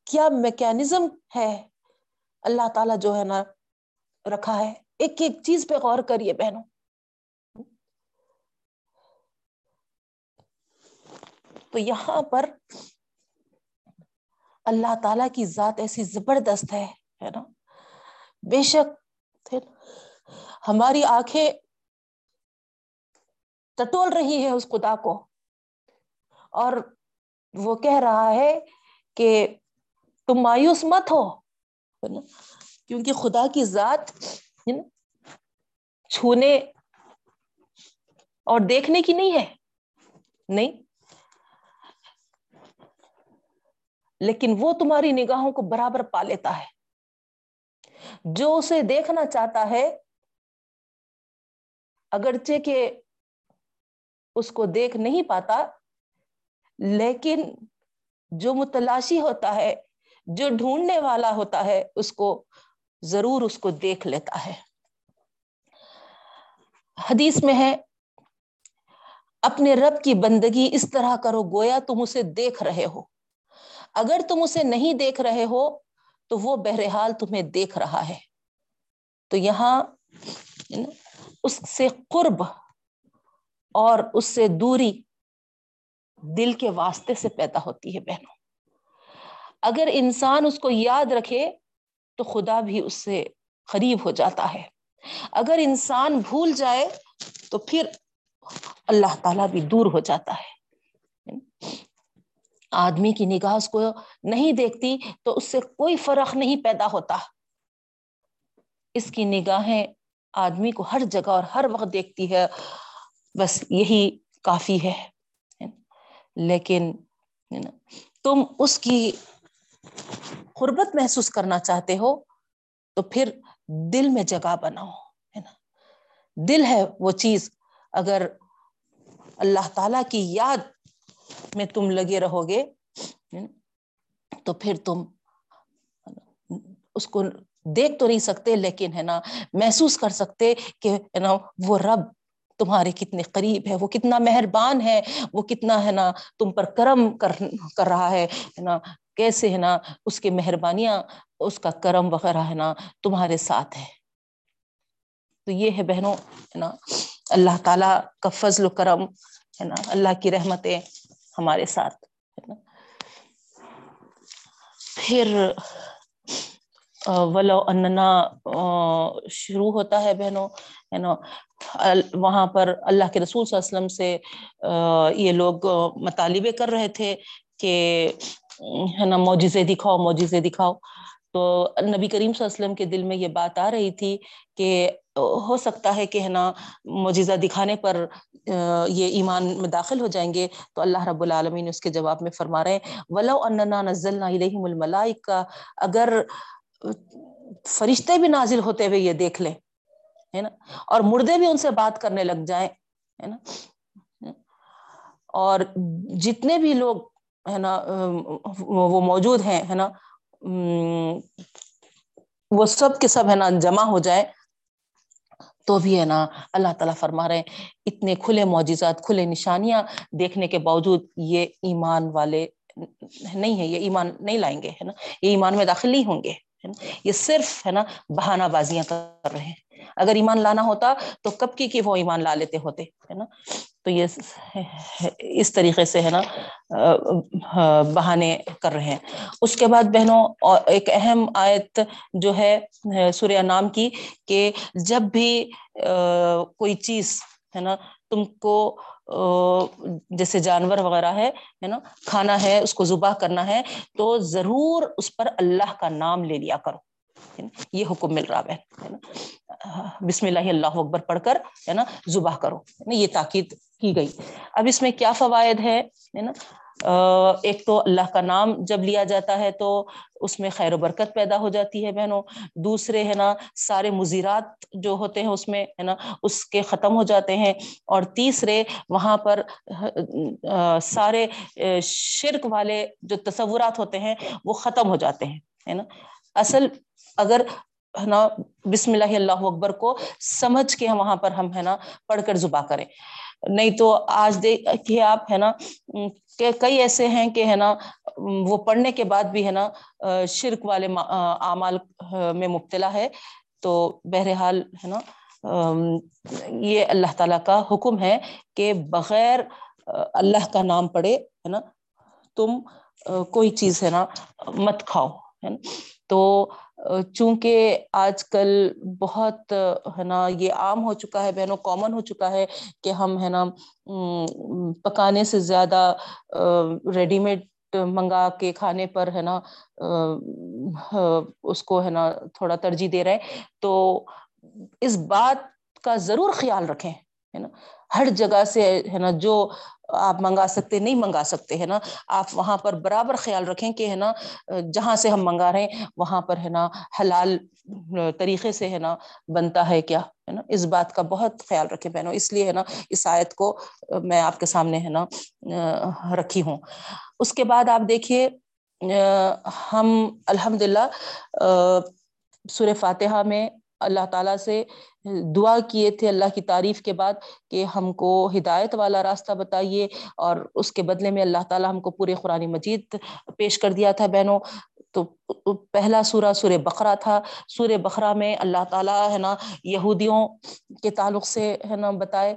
کیا 0.04 0.28
میکینزم 0.28 1.02
ہے؟ 1.36 1.68
اللہ 2.42 2.68
تعالی 2.74 2.92
جو 3.00 3.16
ہے 3.16 3.24
نا 3.24 3.44
رکھا 4.34 4.58
ہے۔ 4.58 4.72
ایک 4.98 5.22
ایک 5.22 5.32
چیز 5.42 5.66
پہ 5.68 5.74
غور 5.74 5.98
کریے 5.98 6.32
بہنوں۔ 6.32 6.62
تو 11.70 11.78
یہاں 11.78 12.22
پر 12.22 12.50
اللہ 14.64 14.94
تعالی 15.02 15.28
کی 15.34 15.44
ذات 15.44 15.74
ایسی 15.78 16.02
زبردست 16.02 16.72
ہے 16.72 16.86
نا؟ 17.22 17.42
بے 18.50 18.62
شک 18.62 19.54
ہماری 20.68 21.04
آنکھیں 21.04 21.50
ٹٹول 23.76 24.12
رہی 24.12 24.44
ہے 24.44 24.50
اس 24.50 24.68
خدا 24.68 24.96
کو۔ 24.96 25.26
اور 26.50 26.72
وہ 27.54 27.74
کہہ 27.74 28.00
رہا 28.00 28.34
ہے 28.34 28.60
کہ 29.16 29.56
تم 30.26 30.34
مایوس 30.34 30.84
مت 30.84 31.10
ہو، 31.10 31.40
کیونکہ 32.86 33.12
خدا 33.12 33.46
کی 33.54 33.64
ذات 33.64 34.10
چھونے 36.08 36.56
اور 38.44 38.60
دیکھنے 38.68 39.02
کی 39.02 39.12
نہیں 39.12 39.32
ہے۔ 39.32 39.54
نہیں۔ 40.48 40.72
لیکن 44.20 44.56
وہ 44.58 44.72
تمہاری 44.72 45.12
نگاہوں 45.12 45.52
کو 45.52 45.62
برابر 45.62 46.02
پا 46.02 46.22
لیتا 46.22 46.58
ہے۔ 46.58 46.64
جو 48.24 48.56
اسے 48.56 48.82
دیکھنا 48.82 49.26
چاہتا 49.26 49.70
ہے، 49.70 49.96
اگرچہ 52.10 52.52
کہ 52.64 53.00
اس 54.36 54.50
کو 54.50 54.64
دیکھ 54.66 54.96
نہیں 54.96 55.22
پاتا، 55.22 55.66
لیکن 56.78 57.42
جو 58.30 58.54
متلاشی 58.54 59.20
ہوتا 59.20 59.54
ہے، 59.54 59.74
جو 60.26 60.48
ڈھونڈنے 60.48 60.98
والا 60.98 61.34
ہوتا 61.36 61.64
ہے، 61.64 61.84
اس 61.96 62.12
کو 62.12 62.44
ضرور 63.02 63.42
اس 63.42 63.58
کو 63.58 63.70
دیکھ 63.70 64.06
لیتا 64.06 64.46
ہے۔ 64.46 64.54
حدیث 67.10 67.44
میں 67.44 67.54
ہے، 67.54 67.76
اپنے 69.42 69.74
رب 69.74 70.04
کی 70.04 70.14
بندگی 70.14 70.70
اس 70.72 70.90
طرح 70.92 71.16
کرو 71.16 71.42
گویا 71.42 71.78
تم 71.86 72.02
اسے 72.02 72.22
دیکھ 72.22 72.62
رہے 72.62 72.84
ہو۔ 72.84 73.02
اگر 73.94 74.20
تم 74.28 74.42
اسے 74.42 74.62
نہیں 74.62 74.94
دیکھ 74.94 75.20
رہے 75.20 75.44
ہو، 75.44 75.78
تو 76.28 76.38
وہ 76.38 76.56
بہرحال 76.56 77.12
تمہیں 77.20 77.42
دیکھ 77.42 77.78
رہا 77.78 78.08
ہے۔ 78.08 78.18
تو 79.28 79.36
یہاں، 79.36 79.82
اس 81.44 81.60
سے 81.68 81.88
قرب 82.08 82.42
اور 83.74 83.98
اس 84.14 84.24
سے 84.24 84.48
دوری 84.48 85.00
دل 86.36 86.52
کے 86.52 86.70
واسطے 86.70 87.14
سے 87.14 87.28
پیدا 87.28 87.58
ہوتی 87.66 87.94
ہے 87.94 88.00
بہنوں۔ 88.00 88.34
اگر 89.62 89.88
انسان 89.92 90.46
اس 90.46 90.58
کو 90.58 90.70
یاد 90.70 91.12
رکھے 91.12 91.50
تو 92.16 92.24
خدا 92.24 92.60
بھی 92.60 92.80
اس 92.80 92.94
سے 92.94 93.24
قریب 93.68 93.98
ہو 94.04 94.10
جاتا 94.10 94.54
ہے۔ 94.54 94.62
اگر 95.32 95.58
انسان 95.62 96.18
بھول 96.18 96.52
جائے 96.52 96.88
تو 97.50 97.58
پھر 97.58 97.86
اللہ 98.86 99.14
تعالی 99.22 99.42
بھی 99.50 99.60
دور 99.60 99.86
ہو 99.86 99.98
جاتا 99.98 100.32
ہے۔ 100.32 100.54
آدمی 102.70 103.12
کی 103.12 103.26
نگاہ 103.26 103.54
اس 103.54 103.68
کو 103.68 103.82
نہیں 104.22 104.52
دیکھتی 104.52 104.98
تو 105.22 105.34
اس 105.36 105.44
سے 105.44 105.60
کوئی 105.60 105.96
فرق 105.96 106.36
نہیں 106.36 106.56
پیدا 106.56 106.86
ہوتا۔ 106.92 107.16
اس 108.94 109.10
کی 109.10 109.24
نگاہیں 109.24 109.86
آدمی 110.32 110.70
کو 110.70 110.82
ہر 110.82 111.02
جگہ 111.10 111.30
اور 111.30 111.42
ہر 111.42 111.64
وقت 111.72 111.92
دیکھتی 111.92 112.34
ہے۔ 112.34 112.46
بس 113.38 113.64
یہی 113.70 114.18
کافی 114.42 114.78
ہے۔ 114.84 115.08
لیکن 116.36 116.92
تم 118.22 118.42
اس 118.58 118.78
کی 118.78 119.10
قربت 120.54 120.94
محسوس 120.94 121.30
کرنا 121.30 121.58
چاہتے 121.58 121.98
ہو 121.98 122.16
تو 122.94 123.02
پھر 123.02 123.30
دل 123.92 124.08
میں 124.08 124.22
جگہ 124.22 124.54
بناؤ، 124.62 124.90
ہے 125.36 125.40
نا۔ 125.40 125.52
دل 126.36 126.64
ہے 126.64 126.82
وہ 127.00 127.10
چیز، 127.10 127.50
اگر 127.92 128.26
اللہ 129.36 129.68
تعالی 129.74 129.98
کی 130.10 130.34
یاد 130.34 130.58
میں 131.54 131.66
تم 131.66 131.90
لگے 131.90 132.20
رہو 132.20 132.48
گے 132.48 132.64
تو 134.44 134.52
پھر 134.52 134.74
تم 134.84 135.04
اس 136.94 137.06
کو 137.08 137.22
دیکھ 137.76 137.98
تو 137.98 138.06
نہیں 138.06 138.18
سکتے، 138.18 138.56
لیکن، 138.56 138.92
ہے 138.92 139.02
نا، 139.02 139.20
محسوس 139.52 139.98
کر 139.98 140.08
سکتے 140.08 140.54
کہ، 140.80 140.88
ہے 140.88 141.18
نا، 141.18 141.32
وہ 141.66 141.78
رب 141.78 142.00
تمہارے 142.58 142.92
کتنے 142.92 143.22
قریب 143.22 143.66
ہے، 143.66 143.74
وہ 143.80 143.86
کتنا 143.86 144.18
مہربان 144.18 144.80
ہے، 144.80 145.00
وہ 145.32 145.42
کتنا 145.42 145.84
ہے 145.84 145.92
نا 145.92 146.10
تم 146.38 146.52
پر 146.52 146.64
کرم 146.76 147.16
کر 147.18 147.32
کر 147.76 147.86
رہا 147.86 148.10
ہے 148.10 148.26
نا؟ 148.58 148.78
کیسے 149.16 149.48
ہے 149.50 149.58
نا 149.58 149.76
اس 150.06 150.20
کی 150.20 150.30
مہربانیاں، 150.30 151.02
اس 151.40 151.58
کا 151.58 151.70
کرم 151.82 152.12
وغیرہ 152.12 152.42
ہے 152.48 152.54
نا 152.54 152.72
تمہارے 153.02 153.36
ساتھ 153.36 153.78
ہے۔ 153.78 153.84
تو 155.46 155.50
یہ 155.50 155.70
ہے 155.76 155.82
بہنوں، 155.82 156.14
ہے 156.14 156.58
نا؟ 156.58 156.70
اللہ 157.30 157.56
تعالی 157.64 157.92
کا 158.20 158.28
فضل 158.28 158.64
و 158.66 158.70
کرم، 158.70 159.02
ہے 159.60 159.64
نا؟ 159.64 159.74
اللہ 159.86 160.20
کی 160.22 160.30
رحمتیں 160.30 160.78
ہمارے 161.38 161.66
ساتھ، 161.66 162.04
ہے 162.38 162.46
نا؟ 162.46 162.54
پھر 164.96 165.26
ولو 167.34 167.58
اننا 167.68 168.08
شروع 169.30 169.70
ہوتا 169.72 170.02
ہے 170.02 170.12
بہنوں 170.14 170.48
ہے 170.94 171.94
وہاں 172.20 172.46
پر 172.54 172.74
اللہ 172.82 173.12
کے 173.12 173.20
رسول 173.20 173.44
صلی 173.44 173.56
اللہ 173.56 173.68
علیہ 173.68 173.86
وسلم 173.86 173.88
سے 173.88 175.22
یہ 175.22 175.32
لوگ 175.32 175.66
مطالبے 176.04 176.52
کر 176.52 176.68
رہے 176.68 176.88
تھے 176.88 177.14
کہ، 177.58 177.74
ہے 179.00 179.04
نا، 179.04 179.16
معجزے 179.16 179.62
دکھاؤ 179.64 179.98
معجزے 180.04 180.40
دکھاؤ۔ 180.40 180.72
تو 181.32 181.42
نبی 181.82 182.08
کریم 182.08 182.32
صلی 182.32 182.44
اللہ 182.44 182.54
علیہ 182.54 182.64
وسلم 182.64 182.74
کے 182.74 182.84
دل 182.84 183.02
میں 183.02 183.16
یہ 183.16 183.28
بات 183.28 183.58
آ 183.58 183.70
رہی 183.70 183.90
تھی 183.90 184.16
کہ، 184.56 184.90
ہو 185.16 185.56
سکتا 185.56 185.94
ہے 185.96 186.04
کہ، 186.06 186.20
ہے 186.20 186.28
نا، 186.28 186.52
معجزہ 187.02 187.32
دکھانے 187.42 187.76
پر 187.82 188.04
یہ 188.46 189.06
ایمان 189.16 189.46
میں 189.60 189.68
داخل 189.68 190.00
ہو 190.00 190.06
جائیں 190.06 190.32
گے۔ 190.34 190.46
تو 190.74 190.82
اللہ 190.82 191.08
رب 191.08 191.22
العالمین 191.22 191.68
اس 191.68 191.80
کے 191.80 191.90
جواب 191.90 192.22
میں 192.22 192.30
فرما 192.38 192.62
رہے 192.64 192.72
ہیں، 192.72 193.00
ولو 193.10 193.42
اننا 193.42 193.82
نزلنا 193.82 194.26
الیہم 194.26 194.64
الملائکہ، 194.64 195.42
اگر 195.86 196.08
فرشتے 197.68 198.18
بھی 198.18 198.28
نازل 198.28 198.60
ہوتے 198.64 198.86
ہوئے 198.86 198.98
یہ 198.98 199.12
دیکھ 199.12 199.42
لیں 199.42 199.54
ہے 200.34 200.42
نا؟ 200.42 200.48
اور 200.86 201.00
مردے 201.00 201.38
بھی 201.38 201.46
ان 201.46 201.56
سے 201.56 201.70
بات 201.70 202.00
کرنے 202.00 202.24
لگ 202.24 202.44
جائیں، 202.46 202.68
ہے 203.18 203.26
نا؟ 203.26 203.36
اور 205.34 205.60
جتنے 206.22 206.58
بھی 206.58 206.72
لوگ، 206.74 206.96
ہے 207.46 207.58
نا، 207.58 207.78
وہ 208.58 209.00
موجود 209.00 209.40
ہیں، 209.40 209.62
ہے 209.68 209.74
نا، 209.74 209.88
وہ 212.50 212.66
سب 212.66 213.00
کے 213.00 213.08
سب، 213.08 213.30
ہے 213.30 213.34
نا، 213.34 213.50
جمع 213.62 213.84
ہو 213.84 213.98
جائے 213.98 214.24
تو 215.66 215.78
بھی، 215.78 215.98
ہے 216.00 216.04
نا، 216.04 216.26
اللہ 216.52 216.72
تعالیٰ 216.78 216.94
فرما 216.96 217.28
رہے 217.28 217.36
ہیں، 217.36 217.44
اتنے 217.86 218.14
کھلے 218.14 218.44
معجزات، 218.44 219.02
کھلے 219.04 219.24
نشانیاں 219.26 219.82
دیکھنے 220.18 220.48
کے 220.48 220.58
باوجود 220.58 221.06
یہ 221.16 221.46
ایمان 221.62 222.08
والے 222.12 222.46
نہیں 222.76 223.58
ہے 223.58 223.66
یہ 223.66 223.78
ایمان 223.78 224.10
نہیں 224.20 224.38
لائیں 224.38 224.62
گے، 224.62 224.70
ہے 224.70 224.84
نا؟ 224.84 224.92
یہ 225.22 225.28
ایمان 225.30 225.56
میں 225.56 225.64
داخل 225.64 225.88
نہیں 225.88 226.04
ہوں 226.04 226.22
گے 226.24 226.32
یہ 227.04 227.12
صرف، 227.12 227.66
ہے 227.66 227.72
نا، 227.72 227.82
بہانہ 228.08 228.44
بازیاں 228.52 228.84
کر 228.88 229.32
رہے 229.32 229.44
ہیں۔ 229.44 229.54
اگر 229.96 230.14
ایمان 230.14 230.38
لانا 230.42 230.62
ہوتا 230.62 230.92
تو 231.22 231.30
کب 231.30 231.54
کی 231.56 231.68
کہ 231.68 231.80
وہ 231.84 231.96
ایمان 231.96 232.22
لا 232.22 232.34
لیتے 232.34 232.58
ہوتے، 232.64 232.82
ہے 232.82 233.14
نا؟ 233.14 233.24
تو 233.84 233.90
یہ 233.90 234.06
اس 235.40 235.52
طریقے 235.52 235.84
سے، 235.84 236.00
ہے 236.02 236.10
نا 236.10 236.20
بہانے 237.94 238.36
کر 238.60 238.72
رہے 238.72 238.84
ہیں۔ 238.84 238.96
اس 239.42 239.56
کے 239.56 239.66
بعد 239.66 239.84
بہنوں 239.94 240.22
ایک 240.66 240.88
اہم 240.92 241.26
آیت 241.34 241.80
جو 242.22 242.36
ہے 242.36 242.58
سوریہ 243.14 243.38
نام 243.42 243.68
کی 243.68 243.88
کہ 244.26 244.50
جب 244.86 245.02
بھی 245.12 245.50
کوئی 245.74 246.74
چیز، 246.76 247.20
ہے 247.54 247.60
نا، 247.60 247.74
تم 248.10 248.24
کو 248.40 248.56
جیسے 250.18 250.38
جانور 250.40 250.78
وغیرہ 250.78 251.12
ہے 251.14 251.30
نا، 251.66 251.78
کھانا 252.06 252.40
ہے، 252.42 252.58
اس 252.58 252.74
کو 252.74 252.84
ذبح 252.84 253.12
کرنا 253.20 253.46
ہے، 253.46 253.60
تو 253.98 254.16
ضرور 254.18 254.82
اس 254.98 255.16
پر 255.16 255.28
اللہ 255.38 255.72
کا 255.80 255.88
نام 255.88 256.24
لے 256.24 256.38
لیا 256.38 256.56
کرو۔ 256.64 256.78
یہ 257.72 257.84
حکم 257.90 258.14
مل 258.14 258.24
رہا 258.28 258.42
ہے 258.48 258.88
نا؟ 258.90 258.96
بسم 260.00 260.26
اللہ 260.26 260.48
اللہ 260.48 260.66
اکبر 260.66 261.00
پڑھ 261.00 261.20
کر، 261.24 261.36
ہے 261.68 261.72
نا، 261.74 261.84
ذبح 262.08 262.36
کرو 262.36 262.58
یہ 262.86 263.06
تاکید 263.12 263.54
کی 263.80 263.96
گئی۔ 263.96 264.08
اب 264.52 264.64
اس 264.68 264.82
میں 264.82 264.90
کیا 264.98 265.12
فوائد 265.12 265.60
ہے 265.60 265.82
نا؟ 266.22 266.32
ایک 267.42 267.64
تو 267.66 267.80
اللہ 267.80 268.06
کا 268.12 268.20
نام 268.20 268.52
جب 268.58 268.82
لیا 268.82 269.04
جاتا 269.04 269.38
ہے 269.38 269.50
تو 269.50 269.86
اس 270.20 270.38
میں 270.40 270.50
خیر 270.50 270.72
و 270.72 270.76
برکت 270.76 271.14
پیدا 271.14 271.38
ہو 271.38 271.48
جاتی 271.48 271.84
ہے 271.86 271.92
بہنوں۔ 271.92 272.22
دوسرے، 272.56 273.04
ہے 273.04 273.14
نا، 273.14 273.34
سارے 273.56 273.90
مزیرات 273.90 274.64
جو 274.72 274.92
ہوتے 274.92 275.22
ہیں 275.22 275.28
اس 275.28 275.48
میں، 275.48 275.64
ہے 275.64 275.82
نا، 275.82 275.94
اس 276.22 276.44
کے 276.44 276.62
ختم 276.62 276.96
ہو 276.96 277.02
جاتے 277.02 277.36
ہیں۔ 277.36 277.52
اور 277.86 278.02
تیسرے، 278.02 278.62
وہاں 278.88 279.16
پر 279.16 279.42
سارے 280.82 281.26
شرک 281.82 282.46
والے 282.50 282.86
جو 283.02 283.16
تصورات 283.24 283.78
ہوتے 283.78 283.98
ہیں 283.98 284.14
وہ 284.44 284.52
ختم 284.52 284.88
ہو 284.88 284.96
جاتے 284.96 285.24
ہیں، 285.26 285.38
ہے 285.68 285.74
نا؟ 285.74 285.82
اصل 286.34 286.66
اگر 287.18 287.40
ہے 287.94 288.06
نا 288.06 288.26
بسم 288.72 288.92
اللہ 288.92 289.14
اللہ 289.16 289.44
اکبر 289.46 289.72
کو 289.82 289.96
سمجھ 290.20 290.76
کے 290.76 290.88
وہاں 290.98 291.16
پر 291.16 291.30
ہم 291.30 291.52
ہے 291.54 291.62
نا 291.62 291.76
پڑھ 292.08 292.22
کر 292.26 292.36
زبا 292.36 292.60
کریں۔ 292.68 292.84
نہیں 293.48 293.70
تو 293.78 293.92
آج 294.08 294.42
دیکھیے 294.42 295.00
آپ 295.02 295.30
ہے 295.32 295.38
نا 295.38 295.50
کہ 296.38 296.50
کئی 296.60 296.76
ایسے 296.80 297.08
ہیں 297.08 297.28
کہ 297.34 297.44
ہے 297.46 297.56
نا 297.56 297.74
وہ 298.48 298.56
پڑھنے 298.66 298.92
کے 298.92 299.04
بعد 299.04 299.24
بھی 299.32 299.44
ہے 299.46 299.50
نا 299.50 299.68
شرک 300.28 300.64
والے 300.64 300.86
اعمال 301.40 301.78
میں 302.38 302.48
مبتلا 302.48 302.92
ہے۔ 302.92 303.08
تو 303.62 303.72
بہرحال 304.12 304.62
ہے 304.82 304.88
نا 304.88 304.98
یہ 306.62 306.84
اللہ 306.88 307.12
تعالیٰ 307.16 307.38
کا 307.46 307.62
حکم 307.70 307.98
ہے 307.98 308.16
کہ 308.56 308.72
بغیر 308.90 309.40
اللہ 310.14 310.52
کا 310.52 310.62
نام 310.62 310.88
پڑھے 310.88 311.14
ہے 311.14 311.48
نا 311.48 311.60
تم 312.36 312.58
کوئی 313.30 313.50
چیز 313.50 313.82
ہے 313.82 313.90
نا 313.90 314.04
مت 314.56 314.84
کھاؤ۔ 314.86 315.08
ہے 315.44 315.50
نا 315.50 315.56
تو 316.10 316.20
چونکہ 317.14 317.78
آج 317.92 318.24
کل 318.30 318.48
بہت 319.00 319.52
ہے 319.98 320.04
نا، 320.04 320.26
یہ 320.38 320.52
عام 320.52 320.84
ہو 320.84 320.92
چکا 320.94 321.22
ہے، 321.24 321.32
بہنوں 321.32 321.56
کامن 321.64 321.92
ہو 321.94 322.00
چکا 322.10 322.30
ہے 322.30 322.44
کہ 322.82 322.92
ہم، 323.00 323.18
ہے 323.22 323.28
نا 323.28 323.44
پکانے 324.84 325.24
سے 325.24 325.40
زیادہ 325.40 325.82
ریڈی 326.94 327.18
میڈ 327.18 327.40
منگا 327.72 328.28
کے 328.40 328.52
کھانے 328.52 328.86
پر، 328.86 329.08
ہے 329.14 329.22
نا 329.22 329.38
اس 331.50 331.62
کو، 331.62 331.82
ہے 331.84 331.90
نا، 331.90 332.10
تھوڑا 332.34 332.56
ترجیح 332.56 332.88
دے 332.92 333.04
رہے 333.04 333.18
تو 333.62 333.72
اس 334.80 334.96
بات 335.08 335.42
کا 335.84 335.96
ضرور 336.00 336.32
خیال 336.32 336.66
رکھیں۔ 336.66 336.92
ہے 337.34 337.38
نا؟ 337.38 337.48
ہر 337.98 338.08
جگہ 338.10 338.44
سے 338.44 338.82
ہے 338.92 338.98
نا، 338.98 339.10
جو 339.10 339.48
آپ 339.88 340.20
منگا 340.20 340.46
سکتے، 340.48 340.78
نہیں 340.78 340.94
منگا 340.94 341.22
سکتے، 341.26 341.58
ہے 341.58 341.66
نا؟ 341.66 341.78
آپ 342.08 342.26
وہاں 342.32 342.56
پر 342.56 342.72
برابر 342.72 343.16
خیال 343.16 343.48
رکھیں 343.48 343.72
کہ 343.72 343.88
ہے 343.88 343.96
نا، 343.96 344.12
جہاں 344.74 344.96
سے 344.96 345.08
ہم 345.08 345.24
منگا 345.24 345.52
رہے 345.52 345.62
ہیں، 345.62 345.86
وہاں 345.96 346.20
پر 346.20 346.36
ہے 346.36 346.48
نا 346.48 346.68
حلال 347.00 347.36
طریقے 348.18 348.52
سے 348.52 348.68
ہے 348.68 348.78
نا 348.78 348.94
بنتا 349.34 349.68
ہے 349.68 349.80
کیا؟ 349.82 350.00
ہے 350.00 350.32
نا؟ 350.32 350.42
اس 350.48 350.64
بات 350.66 350.94
کا 350.94 351.02
بہت 351.02 351.42
خیال 351.48 351.66
رکھے 351.66 351.90
بہنوں۔ 351.90 352.12
اس 352.12 352.32
لیے 352.32 352.46
ہے 352.46 352.52
نا، 352.52 352.62
اس 352.90 353.06
آیت 353.06 353.34
کو 353.34 353.58
میں 354.02 354.20
آپ 354.20 354.38
کے 354.40 354.46
سامنے 354.46 354.78
ہے 354.78 354.88
نا 354.88 355.04
رکھی 356.16 356.42
ہوں۔ 356.42 356.58
اس 357.20 357.32
کے 357.32 357.44
بعد 357.44 357.68
آپ 357.68 357.88
دیکھیے 357.88 358.28
ہم 359.72 360.18
الحمد 360.26 360.62
للہ 360.62 360.86
سور 362.44 362.68
فاتحہ 362.80 363.22
میں 363.22 363.48
اللہ 363.84 364.06
تعالیٰ 364.10 364.36
سے 364.36 364.62
دعا 365.36 365.58
کیے 365.68 365.90
تھے 365.90 366.08
اللہ 366.08 366.24
کی 366.34 366.40
تعریف 366.40 366.82
کے 366.82 366.92
بعد 366.92 367.14
کہ 367.50 367.64
ہم 367.64 367.92
کو 367.92 368.30
ہدایت 368.36 368.74
والا 368.74 369.02
راستہ 369.02 369.32
بتائیے 369.32 369.88
اور 370.16 370.36
اس 370.54 370.72
کے 370.72 370.82
بدلے 370.82 371.10
میں 371.10 371.22
اللہ 371.22 371.42
تعالیٰ 371.48 371.70
ہم 371.70 371.80
کو 371.80 371.90
پورے 371.90 372.14
قرآن 372.14 372.46
مجید 372.52 372.94
پیش 373.38 373.58
کر 373.58 373.72
دیا 373.72 373.92
تھا 373.92 374.06
بہنوں۔ 374.06 374.38
تو 374.92 375.04
پہلا 375.72 376.02
سورہ 376.02 376.32
سور 376.32 376.50
بقرہ 376.64 376.94
تھا۔ 377.00 377.20
سور 377.48 377.68
بقرہ 377.82 378.12
میں 378.12 378.34
اللہ 378.38 378.64
تعالیٰ 378.70 379.10
ہے 379.10 379.18
نا 379.18 379.34
یہودیوں 379.64 380.26
کے 380.82 380.90
تعلق 380.90 381.26
سے 381.26 381.56
ہے 381.70 381.76
نا 381.76 381.90
بتائے، 381.90 382.34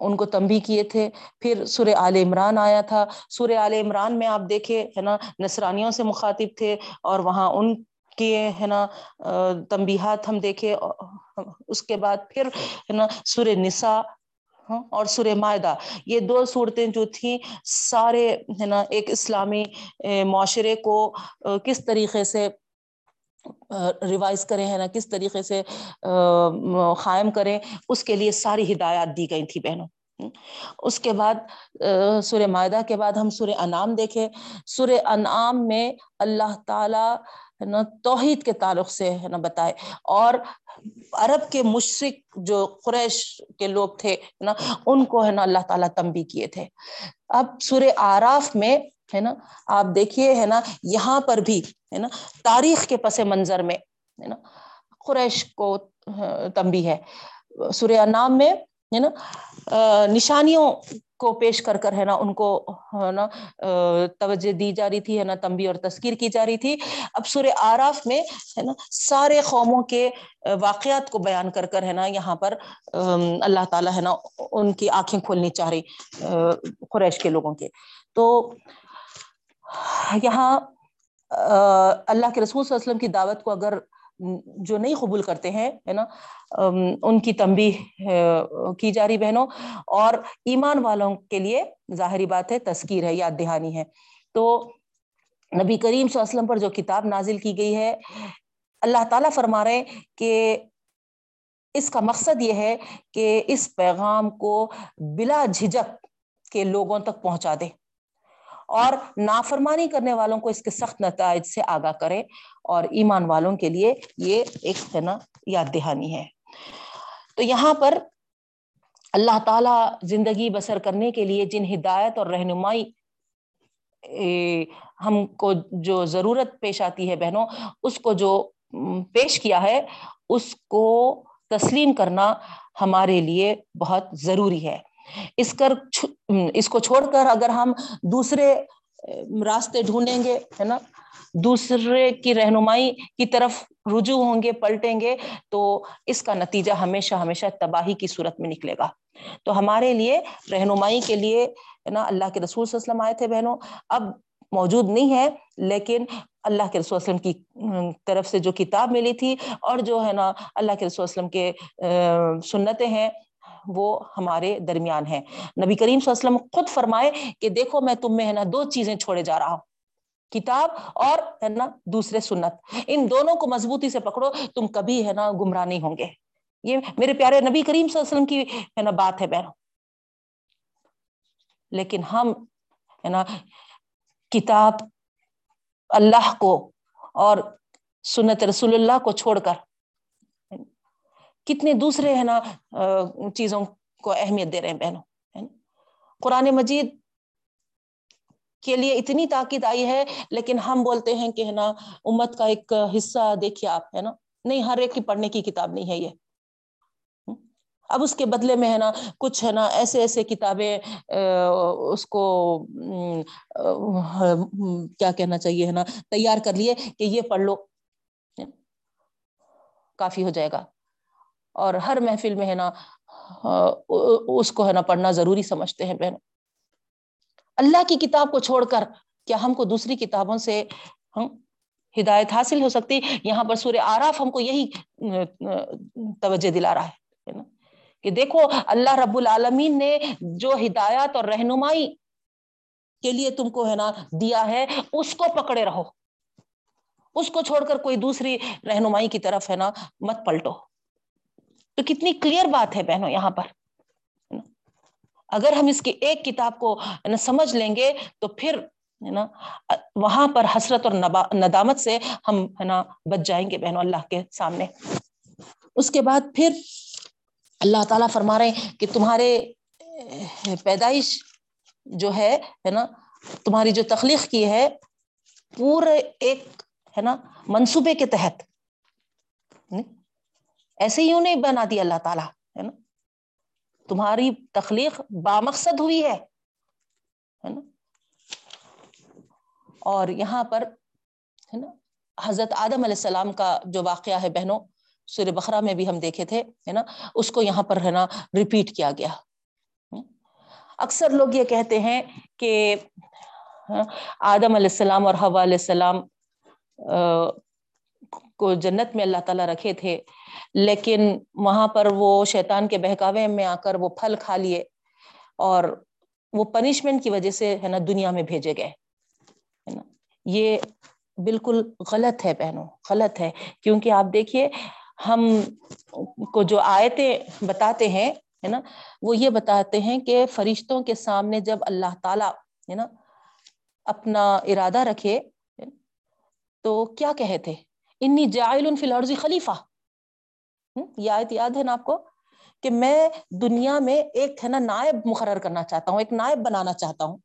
ان 0.00 0.16
کو 0.16 0.24
تمبی 0.24 0.60
کیے 0.60 0.82
تھے۔ 0.82 1.08
پھر 1.40 1.64
سور 1.64 1.86
عال 1.96 2.16
عمران 2.16 2.58
آیا 2.58 2.80
تھا۔ 2.80 3.04
سور 3.30 3.50
عال 3.58 3.72
عمران 3.74 4.18
میں 4.18 4.26
آپ 4.26 4.40
دیکھے 4.48 4.82
ہے 4.96 5.02
نا 5.02 5.16
نصرانیوں 5.38 5.90
سے 5.90 6.02
مخاطب 6.02 6.56
تھے 6.56 6.76
اور 7.02 7.18
وہاں 7.20 7.48
ان 7.48 7.74
کے 8.18 8.50
ہے 8.60 8.66
نا 8.66 8.86
تمبیحات 9.70 10.28
ہم 10.28 10.38
دیکھے 10.40 10.74
اس 11.68 11.82
کے 11.82 11.96
بعد 11.96 12.16
پھر 12.30 12.46
ہے 12.88 12.92
نا 12.92 13.06
سور 13.24 13.46
نسا 13.56 14.00
ہاں، 14.68 14.82
اور 14.90 15.06
سور 15.12 15.26
معدہ 15.36 15.74
یہ 16.06 16.20
دو 16.20 16.44
صورتیں 16.44 16.86
جو 16.86 17.04
تھیں، 17.14 17.38
سارے 17.64 18.28
ہے 18.60 18.66
نا 18.66 18.82
ایک 18.90 19.10
اسلامی 19.10 19.62
معاشرے 20.26 20.74
کو 20.84 20.96
کس 21.64 21.84
طریقے 21.86 22.24
سے 22.24 22.48
ریوائز 24.02 24.44
کریں 24.46 24.66
ہے 24.66 24.76
نا، 24.78 24.86
کس 24.86 25.08
طریقے 25.10 25.42
سے 25.42 25.62
قائم 27.02 27.30
کریں، 27.30 27.58
اس 27.88 28.04
کے 28.04 28.16
لیے 28.16 28.30
ساری 28.32 28.72
ہدایات 28.72 29.16
دی 29.16 29.30
گئی 29.30 29.46
تھی 29.46 29.60
بہنوں۔ 29.60 29.86
اس 30.88 30.98
کے 31.00 31.12
بعد 31.12 31.34
سورہ 32.24 32.46
معدہ 32.46 32.80
کے 32.88 32.96
بعد 32.96 33.12
ہم 33.12 33.30
سورہ 33.30 33.54
انعام 33.58 33.94
دیکھیں۔ 33.94 34.28
سورہ 34.66 34.98
انعام 35.06 35.66
میں 35.68 35.92
اللہ 36.18 36.56
تعالی 36.66 37.06
نا، 37.64 37.82
توحید 38.02 38.42
کے 38.42 38.52
تعلق 38.52 38.90
سے 38.90 39.10
ہے 39.10 39.28
نا 39.28 39.36
بتائے۔ 39.36 39.72
اور 40.04 40.34
عرب 41.12 41.52
کے 41.52 41.62
مشرق 41.62 42.36
جو 42.36 42.66
قریش 42.84 43.42
کے 43.58 43.66
لوگ 43.66 43.88
تھے 43.88 44.16
نا، 44.40 44.52
ان 44.86 45.04
کو 45.04 45.24
ہے 45.24 45.30
نا 45.30 45.42
اللہ 45.42 45.58
تعالیٰ 45.68 45.88
تمبی 45.88 46.24
کیے 46.24 46.46
تھے۔ 46.46 46.66
اب 47.28 47.46
سورہ 47.62 47.90
آراف 47.96 48.56
میں 48.56 48.78
ہے 49.14 49.20
نا، 49.20 49.34
آپ 49.66 49.86
دیکھیے 49.94 50.34
ہے 50.34 50.46
نا، 50.46 50.60
یہاں 50.82 51.20
پر 51.20 51.36
بھی 51.36 51.60
ہے 51.92 51.98
نا، 51.98 52.08
تاریخ 52.44 52.86
کے 52.86 52.96
پس 52.96 53.18
منظر 53.18 53.62
میں 53.62 53.76
ہے 54.22 54.26
نا، 54.26 54.36
قریش 55.06 55.54
کو 55.54 55.78
تمبی 56.54 56.86
ہے۔ 56.86 56.96
سورہ 57.74 58.06
نام 58.06 58.38
میں 58.38 58.52
ہے 58.94 58.98
نا 58.98 59.08
نشانیوں 60.06 60.72
کو 61.22 61.32
پیش 61.40 61.62
کر 61.62 61.76
کر 61.76 61.92
ہے 61.92 62.04
نا، 62.04 62.14
ان 62.14 62.32
کو، 62.34 62.48
ہے 62.94 63.10
نا 63.12 63.26
توجہ 64.18 64.52
دی 64.52 64.70
جا 64.72 64.88
رہی 64.90 65.00
تھی، 65.00 65.18
ہے 65.18 65.24
نا 65.24 65.34
تمبی 65.42 65.66
اور 65.66 65.74
تذکیر 65.82 66.14
کی 66.20 66.28
جا 66.28 66.46
رہی 66.46 66.56
تھی۔ 66.56 66.76
اب 67.14 67.26
سورہ 67.26 67.52
آراف 67.62 68.00
میں، 68.06 68.20
ہے 68.56 68.62
نا، 68.62 68.72
سارے 68.90 69.40
قوموں 69.46 69.82
کے 69.82 70.08
واقعات 70.60 71.10
کو 71.10 71.18
بیان 71.18 71.50
کر 71.50 71.66
کر، 71.66 71.82
ہے 71.82 71.92
نا، 71.92 72.06
یہاں 72.06 72.36
پر 72.36 72.54
اللہ 72.92 73.64
تعالیٰ، 73.70 73.92
ہے 73.96 74.00
نا، 74.00 74.14
ان 74.52 74.72
کی 74.72 74.88
آنکھیں 74.90 75.20
کھولنی 75.20 75.50
چاہ 75.50 75.70
رہی 75.70 75.82
قریش 76.90 77.18
کے 77.18 77.30
لوگوں 77.30 77.54
کے۔ 77.54 77.68
تو 78.14 78.24
یہاں 80.22 80.60
اللہ 81.30 82.26
کے 82.34 82.40
رسول 82.40 82.64
صلی 82.64 82.74
اللہ 82.74 82.82
علیہ 82.82 82.90
وسلم 82.90 82.98
کی 82.98 83.08
دعوت 83.08 83.42
کو 83.42 83.50
اگر 83.50 83.78
جو 84.44 84.78
نہیں 84.78 84.94
قبول 84.94 85.22
کرتے 85.22 85.50
ہیں، 85.50 85.70
ہے 85.70 85.92
نا؟ 85.92 86.04
ان 87.02 87.20
کی 87.20 87.32
تمبی 87.32 87.70
کی 88.78 88.92
جا 88.92 89.08
رہی 89.08 89.18
بہنوں۔ 89.18 89.46
اور 89.86 90.14
ایمان 90.44 90.78
والوں 90.78 91.14
کے 91.14 91.38
لیے 91.38 91.62
ظاہری 91.94 92.26
بات 92.26 92.52
ہے، 92.52 92.58
تذکیر 92.58 93.04
ہے، 93.04 93.14
یاد 93.14 93.30
دہانی 93.38 93.76
ہے۔ 93.76 93.84
تو 94.34 94.72
نبی 95.62 95.76
کریم 95.76 96.08
صلی 96.08 96.20
اللہ 96.20 96.22
علیہ 96.22 96.38
وسلم 96.38 96.46
پر 96.46 96.56
جو 96.56 96.70
کتاب 96.70 97.04
نازل 97.04 97.38
کی 97.38 97.58
گئی 97.58 97.76
ہے، 97.76 97.96
اللہ 98.80 99.04
تعالیٰ 99.10 99.30
فرما 99.32 99.64
رہے 99.64 99.84
کہ 100.16 100.58
اس 101.74 101.90
کا 101.90 102.00
مقصد 102.00 102.42
یہ 102.42 102.52
ہے 102.52 102.76
کہ 103.12 103.42
اس 103.46 103.76
پیغام 103.76 104.30
کو 104.30 104.72
بلا 105.18 105.44
جھجک 105.54 106.06
کے 106.52 106.64
لوگوں 106.64 106.98
تک 106.98 107.22
پہنچا 107.22 107.54
دے۔ 107.60 107.81
اور 108.72 108.92
نافرمانی 109.16 109.86
کرنے 109.88 110.12
والوں 110.12 110.38
کو 110.40 110.48
اس 110.48 110.62
کے 110.62 110.70
سخت 110.70 111.00
نتائج 111.00 111.46
سے 111.46 111.60
آگاہ 111.66 111.92
کرے 111.92 112.22
اور 112.64 112.84
ایمان 112.90 113.24
والوں 113.24 113.56
کے 113.56 113.68
لیے 113.68 113.94
یہ 114.18 114.44
ایک 114.62 114.76
ہے 114.94 115.00
نا، 115.00 115.18
یاد 115.46 115.74
دہانی 115.74 116.14
ہے۔ 116.16 116.24
تو 117.36 117.42
یہاں 117.42 117.74
پر 117.74 117.98
اللہ 119.12 119.38
تعالی 119.44 120.06
زندگی 120.06 120.48
بسر 120.50 120.78
کرنے 120.78 121.10
کے 121.10 121.24
لیے 121.24 121.44
جن 121.44 121.64
ہدایت 121.74 122.18
اور 122.18 122.26
رہنمائی 122.26 122.84
ہم 125.06 125.26
کو 125.26 125.52
جو 125.82 126.04
ضرورت 126.04 126.60
پیش 126.60 126.80
آتی 126.82 127.10
ہے 127.10 127.16
بہنوں، 127.16 127.46
اس 127.82 127.98
کو 127.98 128.12
جو 128.12 128.42
پیش 129.12 129.40
کیا 129.40 129.62
ہے، 129.62 129.80
اس 130.28 130.54
کو 130.70 130.84
تسلیم 131.50 131.92
کرنا 131.92 132.34
ہمارے 132.80 133.20
لیے 133.20 133.54
بہت 133.80 134.04
ضروری 134.12 134.66
ہے۔ 134.66 134.78
اس 135.36 135.52
کر 135.58 135.72
اس 136.54 136.68
کو 136.68 136.78
چھوڑ 136.78 137.04
کر 137.12 137.26
اگر 137.30 137.48
ہم 137.48 137.72
دوسرے 138.12 138.54
راستے 139.46 139.82
ڈھونڈیں 139.82 140.22
گے، 140.24 140.38
ہے 140.60 140.64
نا؟ 140.64 140.78
دوسرے 141.44 142.10
کی 142.12 142.34
رہنمائی 142.34 142.90
کی 142.92 143.26
طرف 143.26 143.62
رجوع 143.94 144.22
ہوں 144.24 144.42
گے، 144.42 144.52
پلٹیں 144.52 145.00
گے، 145.00 145.16
تو 145.50 145.60
اس 146.06 146.22
کا 146.22 146.34
نتیجہ 146.34 146.72
ہمیشہ 146.80 147.14
ہمیشہ 147.14 147.46
تباہی 147.60 147.94
کی 148.00 148.06
صورت 148.06 148.40
میں 148.40 148.50
نکلے 148.50 148.74
گا۔ 148.78 148.88
تو 149.44 149.58
ہمارے 149.58 149.92
لیے 149.94 150.20
رہنمائی 150.52 151.00
کے 151.06 151.16
لیے 151.16 151.46
نا، 151.90 152.04
اللہ 152.06 152.28
کے 152.34 152.40
رسول 152.40 152.66
صلی 152.66 152.76
اللہ 152.76 152.82
علیہ 152.82 152.92
وسلم 152.92 153.00
آئے 153.00 153.14
تھے 153.14 153.26
بہنوں۔ 153.28 153.56
اب 153.88 154.02
موجود 154.52 154.88
نہیں 154.88 155.14
ہے، 155.14 155.28
لیکن 155.68 156.04
اللہ 156.44 156.70
کے 156.72 156.78
رسول 156.78 156.96
وسلم 156.96 157.18
کی 157.18 157.32
طرف 158.06 158.26
سے 158.26 158.38
جو 158.38 158.52
کتاب 158.52 158.90
ملی 158.92 159.12
تھی 159.12 159.34
اور 159.60 159.78
جو، 159.78 160.04
ہے 160.06 160.12
نا، 160.12 160.32
اللہ 160.54 160.72
کے 160.78 160.86
رسول 160.86 161.02
وسلم 161.02 161.28
کے 161.28 161.52
سنتیں 162.44 162.86
ہیں 162.86 163.08
وہ 163.66 163.98
ہمارے 164.16 164.58
درمیان 164.58 165.06
ہیں۔ 165.06 165.20
نبی 165.64 165.74
کریم 165.76 166.00
صلی 166.00 166.10
اللہ 166.10 166.20
علیہ 166.20 166.36
وسلم 166.36 166.36
خود 166.52 166.68
فرمائے 166.68 167.10
کہ 167.40 167.48
دیکھو 167.48 167.80
میں 167.80 167.94
تم 167.94 168.16
میں 168.16 168.26
ہے 168.26 168.32
نا 168.32 168.42
دو 168.52 168.62
چیزیں 168.70 168.94
چھوڑے 168.96 169.22
جا 169.22 169.38
رہا 169.38 169.50
ہوں، 169.50 169.58
کتاب 170.32 170.70
اور 170.94 171.18
ہے 171.42 171.48
نا 171.48 171.66
دوسرے 171.92 172.20
سنت۔ 172.20 172.74
ان 172.86 173.10
دونوں 173.10 173.34
کو 173.36 173.46
مضبوطی 173.46 173.90
سے 173.90 174.00
پکڑو، 174.00 174.30
تم 174.54 174.66
کبھی 174.68 175.06
ہے 175.06 175.12
نا 175.12 175.30
گمراہ 175.40 175.64
نہیں 175.64 175.82
ہوں 175.82 175.96
گے۔ 175.96 176.06
یہ 176.64 176.78
میرے 176.98 177.14
پیارے 177.14 177.40
نبی 177.40 177.62
کریم 177.62 177.88
صلی 177.88 178.00
اللہ 178.00 178.08
علیہ 178.08 178.16
وسلم 178.16 178.26
کی 178.26 178.40
ہے 178.76 178.82
نا 178.82 178.90
بات 178.90 179.20
ہے 179.22 179.26
بہنوں 179.26 179.52
لیکن 181.72 182.02
ہم 182.12 182.32
ہے 183.04 183.08
نا 183.08 183.22
کتاب 184.32 184.74
اللہ 185.90 186.32
کو 186.40 186.54
اور 187.14 187.38
سنت 188.04 188.42
رسول 188.44 188.74
اللہ 188.74 188.98
کو 189.04 189.12
چھوڑ 189.12 189.38
کر 189.38 189.54
کتنے 191.46 191.72
دوسرے 191.74 192.14
ہے 192.14 192.24
نا 192.24 192.38
چیزوں 193.34 193.64
کو 194.04 194.12
اہمیت 194.12 194.52
دے 194.52 194.60
رہے 194.60 194.68
ہیں 194.68 194.78
بہنوں 194.78 195.02
قرآن 196.22 196.48
مجید 196.54 196.90
کے 198.62 198.76
لیے 198.76 198.92
اتنی 198.98 199.26
تاکید 199.26 199.64
آئی 199.64 199.84
ہے، 199.86 200.04
لیکن 200.30 200.58
ہم 200.58 200.82
بولتے 200.84 201.14
ہیں 201.14 201.30
کہ 201.32 201.44
ہے 201.44 201.52
نا، 201.52 201.66
امت 202.04 202.36
کا 202.38 202.46
ایک 202.46 202.72
حصہ 202.96 203.34
دیکھیے 203.40 203.70
آپ، 203.70 203.94
ہے 203.96 204.00
نا؟ 204.02 204.12
نہیں، 204.44 204.62
ہر 204.62 204.78
ایک 204.78 204.92
کی 204.94 205.00
پڑھنے 205.00 205.28
کی 205.28 205.42
کتاب 205.42 205.72
نہیں 205.72 205.90
ہے 205.90 205.96
یہ۔ 205.96 206.08
اب 207.90 208.02
اس 208.02 208.14
کے 208.16 208.26
بدلے 208.26 208.56
میں 208.56 208.72
ہے 208.72 208.78
نا، 208.78 208.90
کچھ 209.20 209.42
ہے 209.44 209.52
نا، 209.52 209.66
ایسے 209.78 210.00
ایسے 210.00 210.22
کتابیں 210.24 210.78
اس 211.92 212.06
کو 212.06 212.22
کیا 214.98 215.10
کہنا 215.12 215.38
چاہیے 215.38 215.66
ہے 215.66 215.72
نا، 215.72 215.84
تیار 216.10 216.38
کر 216.44 216.54
لیے 216.54 216.74
کہ 216.74 217.04
یہ 217.04 217.20
پڑھ 217.30 217.40
لو 217.40 217.56
کافی 219.98 220.24
ہو 220.24 220.30
جائے 220.30 220.48
گا۔ 220.52 220.64
اور 221.54 221.74
ہر 221.86 221.98
محفل 222.00 222.34
میں 222.34 222.46
ہے 222.46 222.54
نا 222.54 222.70
اس 224.38 224.52
کو 224.52 224.66
ہے 224.66 224.72
نا 224.72 224.82
پڑھنا 224.82 225.10
ضروری 225.10 225.42
سمجھتے 225.42 225.86
ہیں 225.86 225.94
بہن۔ 225.94 226.14
اللہ 227.58 227.82
کی 227.88 227.96
کتاب 227.96 228.30
کو 228.32 228.38
چھوڑ 228.38 228.64
کر 228.64 228.84
کیا 229.26 229.36
ہم 229.42 229.54
کو 229.54 229.64
دوسری 229.64 229.96
کتابوں 229.96 230.36
سے 230.36 230.62
ہدایت 231.96 232.32
حاصل 232.32 232.62
ہو 232.62 232.68
سکتی؟ 232.68 233.00
یہاں 233.24 233.44
پر 233.44 233.54
سورہ 233.54 233.80
آراف 233.84 234.20
ہم 234.20 234.30
کو 234.30 234.40
یہی 234.40 234.66
توجہ 236.22 236.50
دلا 236.50 236.74
رہا 236.74 236.88
ہے 236.88 237.32
کہ 238.04 238.10
دیکھو، 238.10 238.38
اللہ 238.66 238.94
رب 238.98 239.16
العالمین 239.18 239.78
نے 239.78 239.98
جو 240.38 240.52
ہدایات 240.66 241.16
اور 241.16 241.24
رہنمائی 241.24 241.86
کے 243.02 243.12
لیے 243.12 243.30
تم 243.30 243.50
کو 243.50 243.68
ہے 243.68 243.76
نا 243.76 243.90
دیا 244.20 244.46
ہے، 244.46 244.64
اس 244.92 245.14
کو 245.14 245.24
پکڑے 245.34 245.64
رہو۔ 245.64 245.82
اس 247.14 247.30
کو 247.30 247.42
چھوڑ 247.42 247.64
کر 247.64 247.76
کوئی 247.76 247.96
دوسری 247.96 248.36
رہنمائی 248.66 249.08
کی 249.08 249.18
طرف 249.18 249.50
ہے 249.50 249.56
نا 249.56 249.70
مت 250.00 250.24
پلٹو۔ 250.26 250.52
تو 251.76 251.82
کتنی 251.86 252.12
کلیئر 252.12 252.44
بات 252.44 252.76
ہے 252.76 252.82
بہنوں 252.82 253.10
یہاں 253.10 253.30
پر۔ 253.30 253.46
اگر 255.28 255.52
ہم 255.52 255.66
اس 255.66 255.80
کی 255.82 255.90
ایک 256.00 256.24
کتاب 256.24 256.58
کو 256.58 256.80
سمجھ 257.18 257.54
لیں 257.56 257.74
گے 257.76 257.92
تو 258.18 258.28
پھر 258.28 258.58
ہے 259.00 259.10
نا، 259.10 259.26
وہاں 259.96 260.26
پر 260.34 260.46
حسرت 260.56 260.86
اور 260.86 260.94
ندامت 261.34 261.80
سے 261.80 261.98
ہم 262.28 262.44
ہے 262.60 262.64
نا 262.64 262.82
بچ 263.10 263.26
جائیں 263.26 263.50
گے 263.50 263.58
بہنوں 263.58 263.80
اللہ 263.80 264.02
کے 264.10 264.22
سامنے۔ 264.32 264.66
اس 265.76 265.90
کے 265.90 266.02
بعد 266.02 266.20
پھر 266.34 266.50
اللہ 267.60 267.84
تعالیٰ 267.88 268.08
فرما 268.12 268.38
رہے 268.38 268.48
ہیں 268.48 268.78
کہ 268.80 268.86
تمہارے 268.92 269.38
پیدائش 270.62 271.18
جو 271.86 272.14
ہے 272.14 272.38
نا، 272.70 272.86
تمہاری 273.44 273.70
جو 273.70 273.82
تخلیق 273.90 274.22
کی 274.30 274.44
ہے، 274.50 274.68
پورے 275.56 275.98
ایک 276.20 276.62
ہے 276.96 277.02
نا 277.02 277.16
منصوبے 277.48 277.94
کے 277.94 278.06
تحت۔ 278.06 278.42
ایسے 280.82 281.02
ہی 281.02 281.12
انہیں 281.12 281.34
بنا 281.42 281.64
دیا 281.70 281.82
اللہ 281.82 281.98
تعالیٰ، 282.02 282.26
ہے 282.56 282.62
نا؟ 282.62 282.70
تمہاری 283.88 284.30
تخلیق 284.52 285.00
بامقصد 285.24 285.80
ہوئی 285.80 286.02
ہے 286.04 286.16
نا؟ 287.44 287.60
اور 289.82 290.08
یہاں 290.08 290.42
پر، 290.44 290.62
ہے 291.52 291.56
نا؟ 291.58 291.70
حضرت 292.18 292.52
آدم 292.56 292.84
علیہ 292.84 292.98
السلام 292.98 293.32
کا 293.32 293.58
جو 293.64 293.82
واقعہ 293.84 294.20
ہے 294.22 294.28
بہنوں 294.30 294.58
سور 295.08 295.30
بخرا 295.32 295.60
میں 295.60 295.74
بھی 295.74 295.88
ہم 295.88 295.98
دیکھے 296.00 296.24
تھے، 296.24 296.42
ہے 296.66 296.72
نا؟ 296.72 296.82
اس 297.14 297.30
کو 297.30 297.42
یہاں 297.42 297.62
پر 297.62 297.80
ہے 297.84 297.90
نا 297.90 298.06
ریپیٹ 298.38 298.74
کیا 298.76 298.90
گیا۔ 298.98 299.08
اکثر 300.78 301.10
لوگ 301.10 301.34
یہ 301.34 301.44
کہتے 301.44 301.80
ہیں 301.80 302.00
کہ، 302.36 302.74
آدم 304.32 304.54
علیہ 304.54 304.70
السلام 304.70 305.06
اور 305.06 305.14
حوا 305.14 305.42
علیہ 305.42 305.60
السلام 305.60 305.96
کو 308.12 308.54
جنت 308.54 308.96
میں 308.96 309.04
اللہ 309.04 309.20
تعالیٰ 309.26 309.46
رکھے 309.46 309.72
تھے، 309.72 310.00
لیکن 310.54 311.18
وہاں 311.34 311.68
پر 311.68 311.86
وہ 311.86 312.24
شیطان 312.24 312.68
کے 312.68 312.78
بہکاوے 312.78 313.26
میں 313.26 313.44
آ 313.44 313.54
کر 313.54 313.74
وہ 313.74 313.88
پھل 313.88 314.14
کھا 314.20 314.36
لیے 314.36 314.64
اور 315.38 315.84
وہ 316.32 316.44
پنشمنٹ 316.44 317.02
کی 317.02 317.10
وجہ 317.10 317.30
سے، 317.30 317.56
ہے 317.62 317.68
نا، 317.68 317.78
دنیا 317.88 318.10
میں 318.10 318.22
بھیجے 318.22 318.52
گئے، 318.56 318.66
ہے 318.66 319.74
نا۔ 319.74 319.82
یہ 320.24 320.58
بالکل 321.16 321.62
غلط 321.92 322.24
ہے 322.26 322.32
بہنوں، 322.38 322.66
غلط 322.90 323.20
ہے۔ 323.20 323.30
کیونکہ 323.60 323.90
آپ 323.90 324.06
دیکھیے، 324.12 324.48
ہم 325.06 325.40
کو 326.32 326.42
جو 326.42 326.60
آیتیں 326.60 327.18
بتاتے 327.44 327.88
ہیں، 327.88 328.10
ہے 328.10 328.48
نا، 328.48 328.60
وہ 329.02 329.16
یہ 329.16 329.30
بتاتے 329.30 329.80
ہیں 329.80 329.98
کہ 329.98 330.26
فرشتوں 330.26 330.82
کے 330.82 330.94
سامنے 330.94 331.40
جب 331.40 331.58
اللہ 331.60 331.94
تعالی، 332.02 332.28
ہے 332.68 332.74
نا، 332.74 332.86
اپنا 333.84 334.36
ارادہ 334.36 334.78
رکھے، 334.78 335.20
تو 336.64 336.84
کیا 336.84 337.12
کہے 337.18 337.38
تھے؟ 337.38 337.54
انی 338.04 338.26
جائل 338.26 338.76
فی 338.76 338.86
الارض 338.86 339.12
خلیفہ۔ 339.20 339.50
یہ 340.96 341.10
آیت 341.10 341.32
یاد 341.32 341.56
ہے 341.56 341.62
نا 341.62 341.72
آپ 341.72 341.84
کو؟ 341.84 341.98
کہ 342.62 342.70
میں 342.70 343.08
دنیا 343.30 343.78
میں 343.78 343.96
ایک 343.96 344.44
ہے 344.44 344.48
نا 344.48 344.58
نائب 344.58 344.96
مقرر 345.04 345.38
کرنا 345.38 345.62
چاہتا 345.62 345.92
ہوں، 345.92 345.98
ایک 345.98 346.12
نائب 346.12 346.38
بنانا 346.38 346.72
چاہتا 346.72 347.04
ہوں۔ 347.04 347.16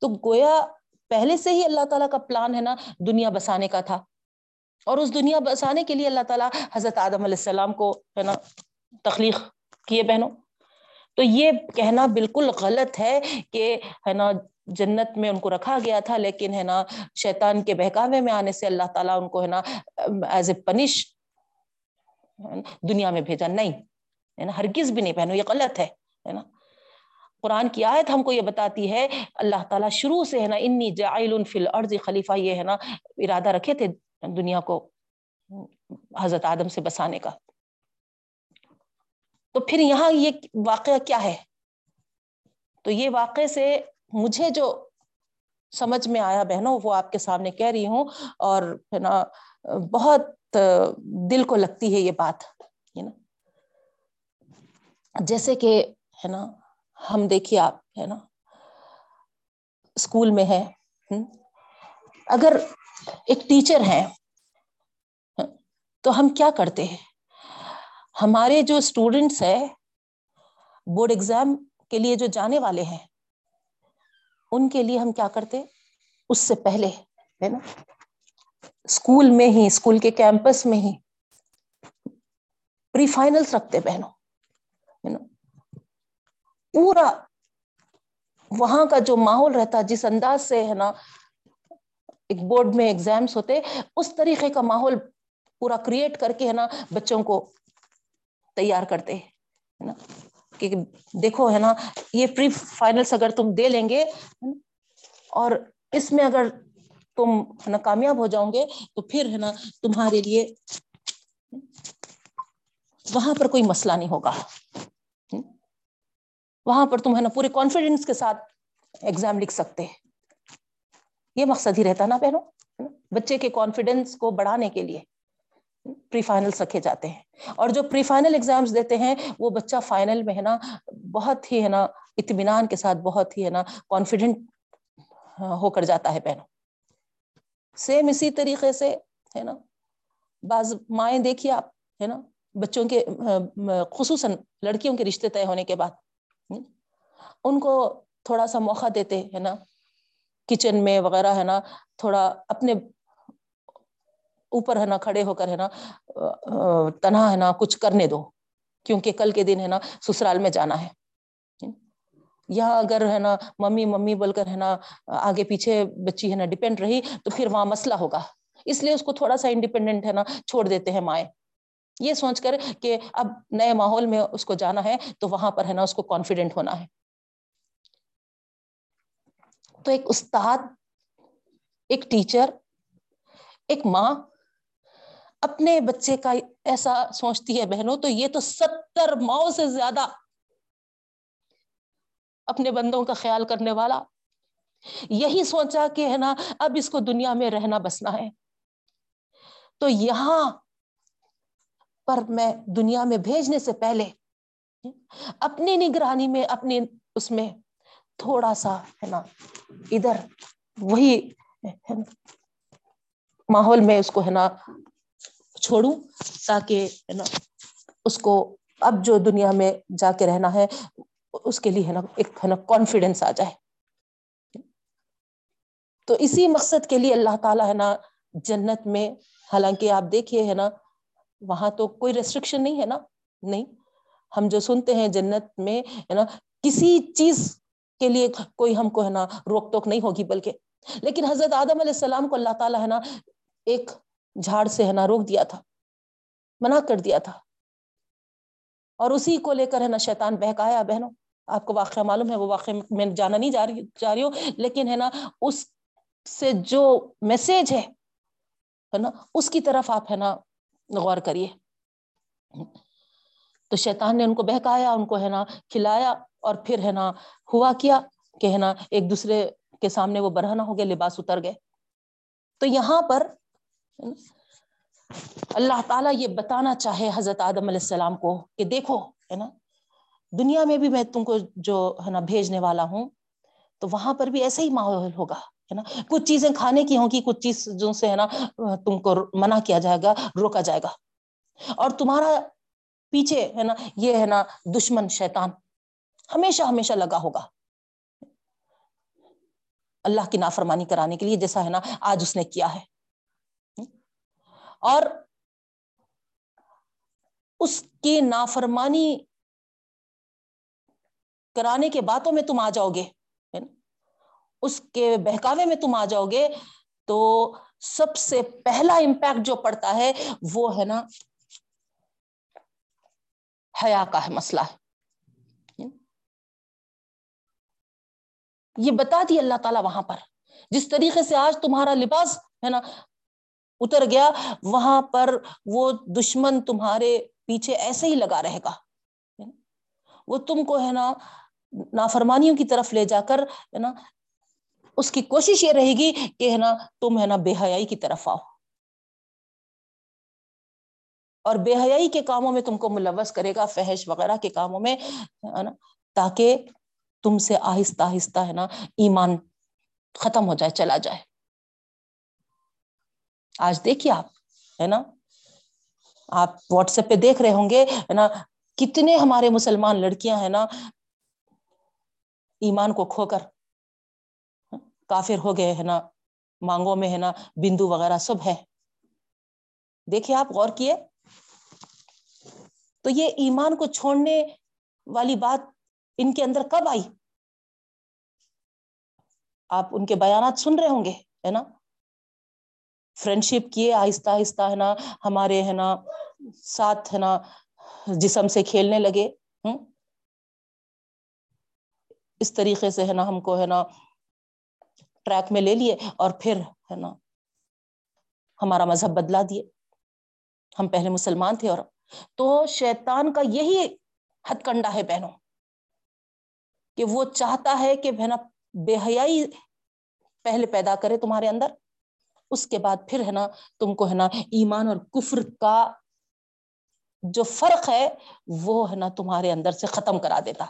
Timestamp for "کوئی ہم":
238.56-238.90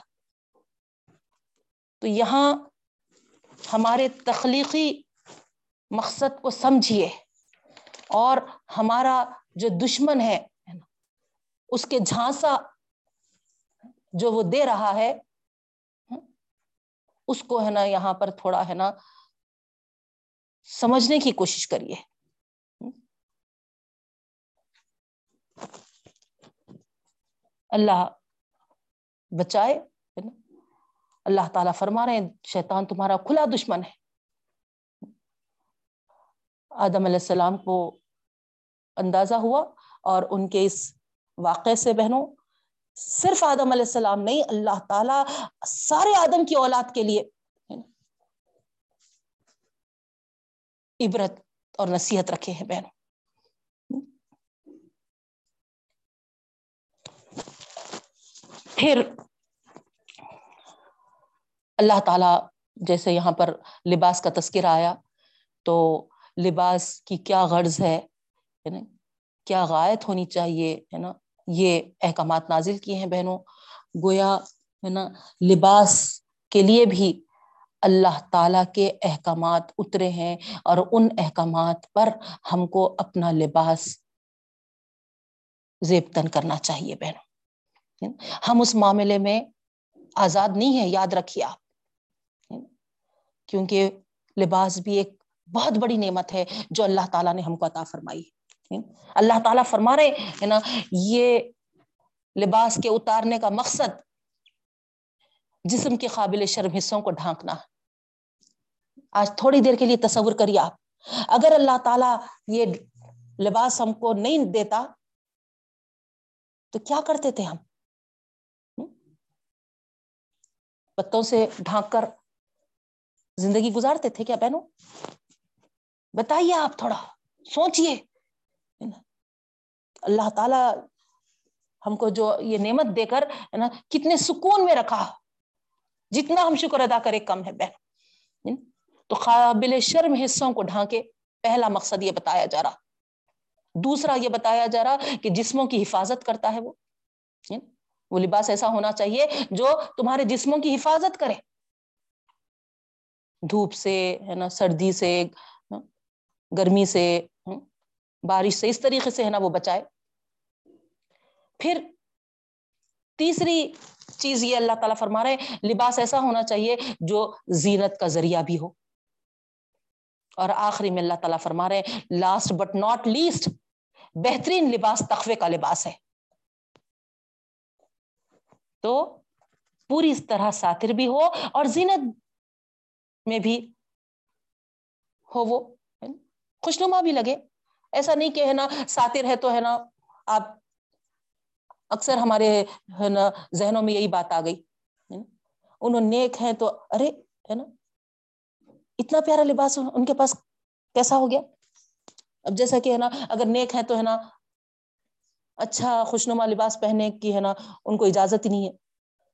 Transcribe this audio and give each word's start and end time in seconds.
تو 1.98 2.06
یہاں 2.06 2.54
ہمارے 3.72 4.08
تخلیقی 4.08 5.02
مقصد 5.90 6.42
کو 6.42 6.50
سمجھیے۔ 6.50 7.08
اور 8.14 8.36
ہمارا 8.76 9.24
جو 9.54 9.68
دشمن 9.84 10.20
ہے، 10.20 10.46
اس 11.68 11.84
کے 11.84 11.98
جھانسا 11.98 12.56
جو 14.12 14.32
وہ 14.32 14.42
دے 14.42 14.66
رہا 14.66 14.94
ہے، 14.94 15.18
اس 17.28 17.42
کو 17.42 17.64
ہے 17.64 17.70
نا 17.70 17.84
یہاں 17.84 18.14
پر 18.14 18.30
تھوڑا 18.30 18.68
ہے 18.68 18.74
نا 18.74 18.90
سمجھنے 20.64 21.18
کی 21.18 21.30
کوشش 21.30 21.68
کریے۔ 21.68 21.94
اللہ 27.68 28.04
بچائے 29.30 29.74
اللہ 31.24 31.48
تعالیٰ 31.52 31.72
فرما 31.74 32.06
رہے 32.06 32.16
ہیں، 32.18 32.28
شیطان 32.44 32.86
تمہارا 32.86 33.16
کھلا 33.16 33.44
دشمن 33.54 33.84
ہے۔ 33.84 33.90
آدم 36.70 37.04
علیہ 37.04 37.20
السلام 37.20 37.56
کو 37.56 37.76
اندازہ 38.96 39.34
ہوا 39.34 39.60
اور 40.02 40.22
ان 40.30 40.48
کے 40.48 40.64
اس 40.64 40.94
واقعے 41.38 41.74
سے 41.74 41.92
بہنوں، 41.92 42.26
صرف 42.96 43.44
آدم 43.44 43.72
علیہ 43.72 43.84
السلام 43.84 44.20
نہیں، 44.20 44.42
اللہ 44.48 44.78
تعالی 44.88 45.22
سارے 45.66 46.16
آدم 46.16 46.44
کی 46.44 46.54
اولاد 46.54 46.94
کے 46.94 47.02
لیے 47.02 47.22
عبرت 51.06 51.40
اور 51.78 51.88
نصیحت 51.88 52.30
رکھے 52.30 52.52
ہیں 52.52 52.64
بہنوں۔ 52.64 52.90
پھر 58.74 59.00
اللہ 61.78 62.00
تعالی 62.06 62.46
جیسے 62.76 63.12
یہاں 63.12 63.32
پر 63.32 63.56
لباس 63.92 64.20
کا 64.20 64.30
تذکرہ 64.40 64.66
آیا، 64.66 64.94
تو 65.62 66.08
لباس 66.44 67.00
کی 67.00 67.16
کیا 67.16 67.46
غرض 67.46 67.80
ہے؟ 67.80 68.00
یعنی 68.64 68.80
کیا 69.44 69.64
غائط 69.64 70.08
ہونی 70.08 70.24
چاہیے؟ 70.24 70.74
ہے 70.74 70.98
نا؟ 70.98 71.12
یہ 71.46 71.80
احکامات 72.02 72.50
نازل 72.50 72.78
کیے 72.78 72.94
ہیں 72.94 73.06
بہنوں۔ 73.06 73.38
گویا، 74.02 74.36
ہے 74.84 74.88
نا، 74.88 75.08
لباس 75.50 76.20
کے 76.50 76.62
لیے 76.62 76.86
بھی 76.86 77.24
اللہ 77.84 78.28
تعالی 78.32 78.58
کے 78.74 78.92
احکامات 79.02 79.62
اترے 79.78 80.08
ہیں 80.08 80.36
اور 80.64 80.76
ان 80.92 81.08
احکامات 81.18 81.92
پر 81.92 82.08
ہم 82.52 82.66
کو 82.66 82.94
اپنا 82.98 83.30
لباس 83.30 83.98
زیب 85.82 86.02
تن 86.14 86.28
کرنا 86.28 86.56
چاہیے 86.56 86.94
بہنوں۔ 86.94 88.14
ہم 88.48 88.60
اس 88.60 88.74
معاملے 88.74 89.18
میں 89.18 89.40
آزاد 90.14 90.48
نہیں 90.56 90.80
ہے 90.80 90.88
یاد 90.88 91.12
رکھیے 91.12 91.44
آپ۔ 91.44 91.58
کیونکہ 93.46 93.90
لباس 94.40 94.78
بھی 94.78 94.96
ایک 94.96 95.24
بہت 95.52 95.72
بڑی 95.72 95.96
نعمت 95.96 96.34
ہے 96.34 96.44
جو 96.70 96.84
اللہ 96.84 97.06
تعالیٰ 97.12 97.34
نے 97.34 97.42
ہم 97.42 97.56
کو 97.56 97.66
عطا 97.66 97.84
فرمائی۔ 97.84 98.22
اللہ 99.14 99.38
تعالیٰ 99.44 99.62
فرما 99.66 99.96
رہے 99.96 100.08
ہے 100.42 100.46
نا، 100.46 100.60
یہ 100.92 101.38
لباس 102.44 102.80
کے 102.82 102.88
اتارنے 102.88 103.38
کا 103.38 103.48
مقصد 103.48 103.88
جسم 105.64 105.96
کے 105.96 106.06
قابل 106.06 106.46
شرم 106.46 106.74
حصوں 106.74 107.00
کو 107.00 107.10
ڈھانکنا۔ 107.10 107.54
آج 109.14 109.32
تھوڑی 109.36 109.60
دیر 109.60 109.74
کے 109.78 109.86
لیے 109.86 109.96
تصور 109.96 110.32
کریے 110.38 110.58
آپ۔ 110.58 110.72
اگر 111.28 111.52
اللہ 111.54 111.78
تعالیٰ 111.84 112.16
یہ 112.48 112.64
لباس 113.48 113.80
ہم 113.80 113.92
کو 113.92 114.12
نہیں 114.12 114.38
دیتا، 114.38 114.86
تو 116.70 116.78
کیا 116.78 117.00
کرتے 117.06 117.32
تھے 117.32 117.44
ہم؟ 117.44 117.56
پتوں 120.96 121.22
سے 121.22 121.46
ڈھانک 121.58 121.92
کر 121.92 122.04
زندگی 123.36 123.72
گزارتے 123.72 124.08
تھے 124.08 124.24
کیا 124.24 124.36
بہنوں؟ 124.36 124.60
بتائیے 126.12 126.54
آپ 126.54 126.78
تھوڑا، 126.78 127.02
سوچئے۔ 127.50 127.96
اللہ 130.02 130.30
تعالی 130.36 130.80
ہم 131.86 131.96
کو 131.96 132.08
جو 132.08 132.36
یہ 132.40 132.58
نعمت 132.58 132.96
دے 132.96 133.04
کر، 133.04 133.30
ہے 133.30 133.56
نا، 133.56 133.68
کتنے 133.88 134.16
سکون 134.16 134.64
میں 134.64 134.74
رکھا۔ 134.74 135.12
جتنا 136.10 136.42
ہم 136.42 136.54
شکر 136.54 136.80
ادا 136.80 136.98
کرے، 137.04 137.18
کم 137.18 137.44
ہے 137.44 137.52
بہن۔ 137.52 138.73
تو 139.14 139.20
قابل 139.24 139.80
شرم 139.80 140.14
حصوں 140.24 140.52
کو 140.52 140.62
ڈھانکے 140.62 141.02
پہلا 141.42 141.68
مقصد 141.68 142.02
یہ 142.02 142.10
بتایا 142.10 142.46
جا 142.46 142.62
رہا۔ 142.62 142.74
دوسرا 143.74 144.14
یہ 144.14 144.28
بتایا 144.28 144.66
جا 144.66 144.84
رہا 144.84 144.96
کہ 145.22 145.30
جسموں 145.30 145.66
کی 145.66 145.82
حفاظت 145.82 146.24
کرتا 146.24 146.54
ہے 146.54 146.60
وہ۔ 146.60 146.72
یعنی 147.50 147.70
وہ 148.10 148.18
لباس 148.18 148.50
ایسا 148.50 148.66
ہونا 148.66 148.92
چاہیے 148.92 149.26
جو 149.50 149.68
تمہارے 149.96 150.24
جسموں 150.24 150.58
کی 150.58 150.74
حفاظت 150.74 151.20
کرے۔ 151.20 151.34
دھوپ 153.50 153.72
سے، 153.72 154.18
ہے 154.28 154.34
نا، 154.34 154.48
سردی 154.48 154.92
سے 154.92 155.24
ہاں، 155.70 155.80
گرمی 156.58 156.84
سے 156.84 157.26
ہاں، 157.46 157.60
بارش 158.26 158.54
سے 158.54 158.68
اس 158.68 158.80
طریقے 158.80 159.10
سے، 159.10 159.24
ہے 159.24 159.30
نا، 159.30 159.38
وہ 159.38 159.48
بچائے۔ 159.48 159.84
پھر 161.58 161.86
تیسری 163.18 163.72
چیز 164.18 164.44
یہ 164.44 164.56
اللہ 164.56 164.72
تعالیٰ 164.72 164.96
فرما 164.96 165.24
رہے 165.24 165.36
لباس 165.66 165.98
ایسا 165.98 166.20
ہونا 166.20 166.42
چاہیے 166.42 166.76
جو 167.00 167.34
زینت 167.48 168.00
کا 168.00 168.06
ذریعہ 168.06 168.42
بھی 168.42 168.58
ہو۔ 168.58 168.83
اور 170.36 170.48
آخری 170.48 170.90
میں 170.90 171.02
اللہ 171.02 171.14
تعالیٰ 171.14 171.38
فرما 171.38 171.68
رہے 171.68 171.82
لاسٹ 172.18 172.52
بٹ 172.52 172.74
ناٹ 172.74 173.06
لیسٹ 173.06 173.48
بہترین 174.14 174.70
لباس 174.70 175.02
تخوے 175.10 175.34
کا 175.34 175.48
لباس 175.48 175.86
ہے۔ 175.86 175.92
تو 178.80 179.18
پوری 179.88 180.10
اس 180.10 180.26
طرح 180.26 180.50
ساتر 180.50 180.88
بھی 180.88 181.06
ہو 181.06 181.20
اور 181.52 181.64
زینت 181.64 182.18
میں 183.26 183.38
بھی 183.38 183.72
ہو 185.34 185.44
وہ، 185.44 185.74
خوشنما 186.62 187.00
بھی 187.00 187.12
لگے۔ 187.12 187.36
ایسا 187.92 188.14
نہیں 188.14 188.30
کہ 188.30 188.44
ہے 188.46 188.52
نا 188.52 188.68
ساتر 188.88 189.24
ہے 189.24 189.36
تو 189.36 189.52
ہے 189.52 189.60
نا 189.60 189.78
آپ 190.26 190.42
اکثر 191.90 192.16
ہمارے 192.16 192.64
ہے 193.00 193.08
نا 193.08 193.30
ذہنوں 193.54 193.82
میں 193.82 193.94
یہی 193.94 194.08
بات 194.08 194.32
آ 194.32 194.40
گئی۔ 194.40 194.62
انہوں 195.80 196.00
نیک 196.00 196.42
ہیں 196.42 196.52
تو 196.52 196.66
ارے، 196.90 197.08
ہے 197.50 197.54
نا؟ 197.54 197.64
اتنا 198.98 199.20
پیارا 199.26 199.42
لباس 199.42 199.78
ان 199.78 200.04
کے 200.04 200.14
پاس 200.14 200.34
کیسا 200.94 201.16
ہو 201.16 201.30
گیا؟ 201.30 201.40
اب 202.44 202.52
جیسا 202.58 202.78
کہ 202.84 202.92
ہے 202.92 202.98
نا، 202.98 203.08
اگر 203.28 203.46
نیک 203.46 203.74
ہے 203.74 203.82
تو 203.82 203.96
ہے 203.96 204.02
نا 204.02 204.16
اچھا 205.56 206.02
خوشنما 206.06 206.46
لباس 206.46 206.78
پہننے 206.80 207.10
کی 207.10 207.34
ہے 207.34 207.40
نا، 207.40 207.52
ان 207.84 207.96
کو 207.98 208.04
اجازت 208.04 208.46
ہی 208.46 208.50
نہیں 208.50 208.66
ہے۔ 208.66 208.72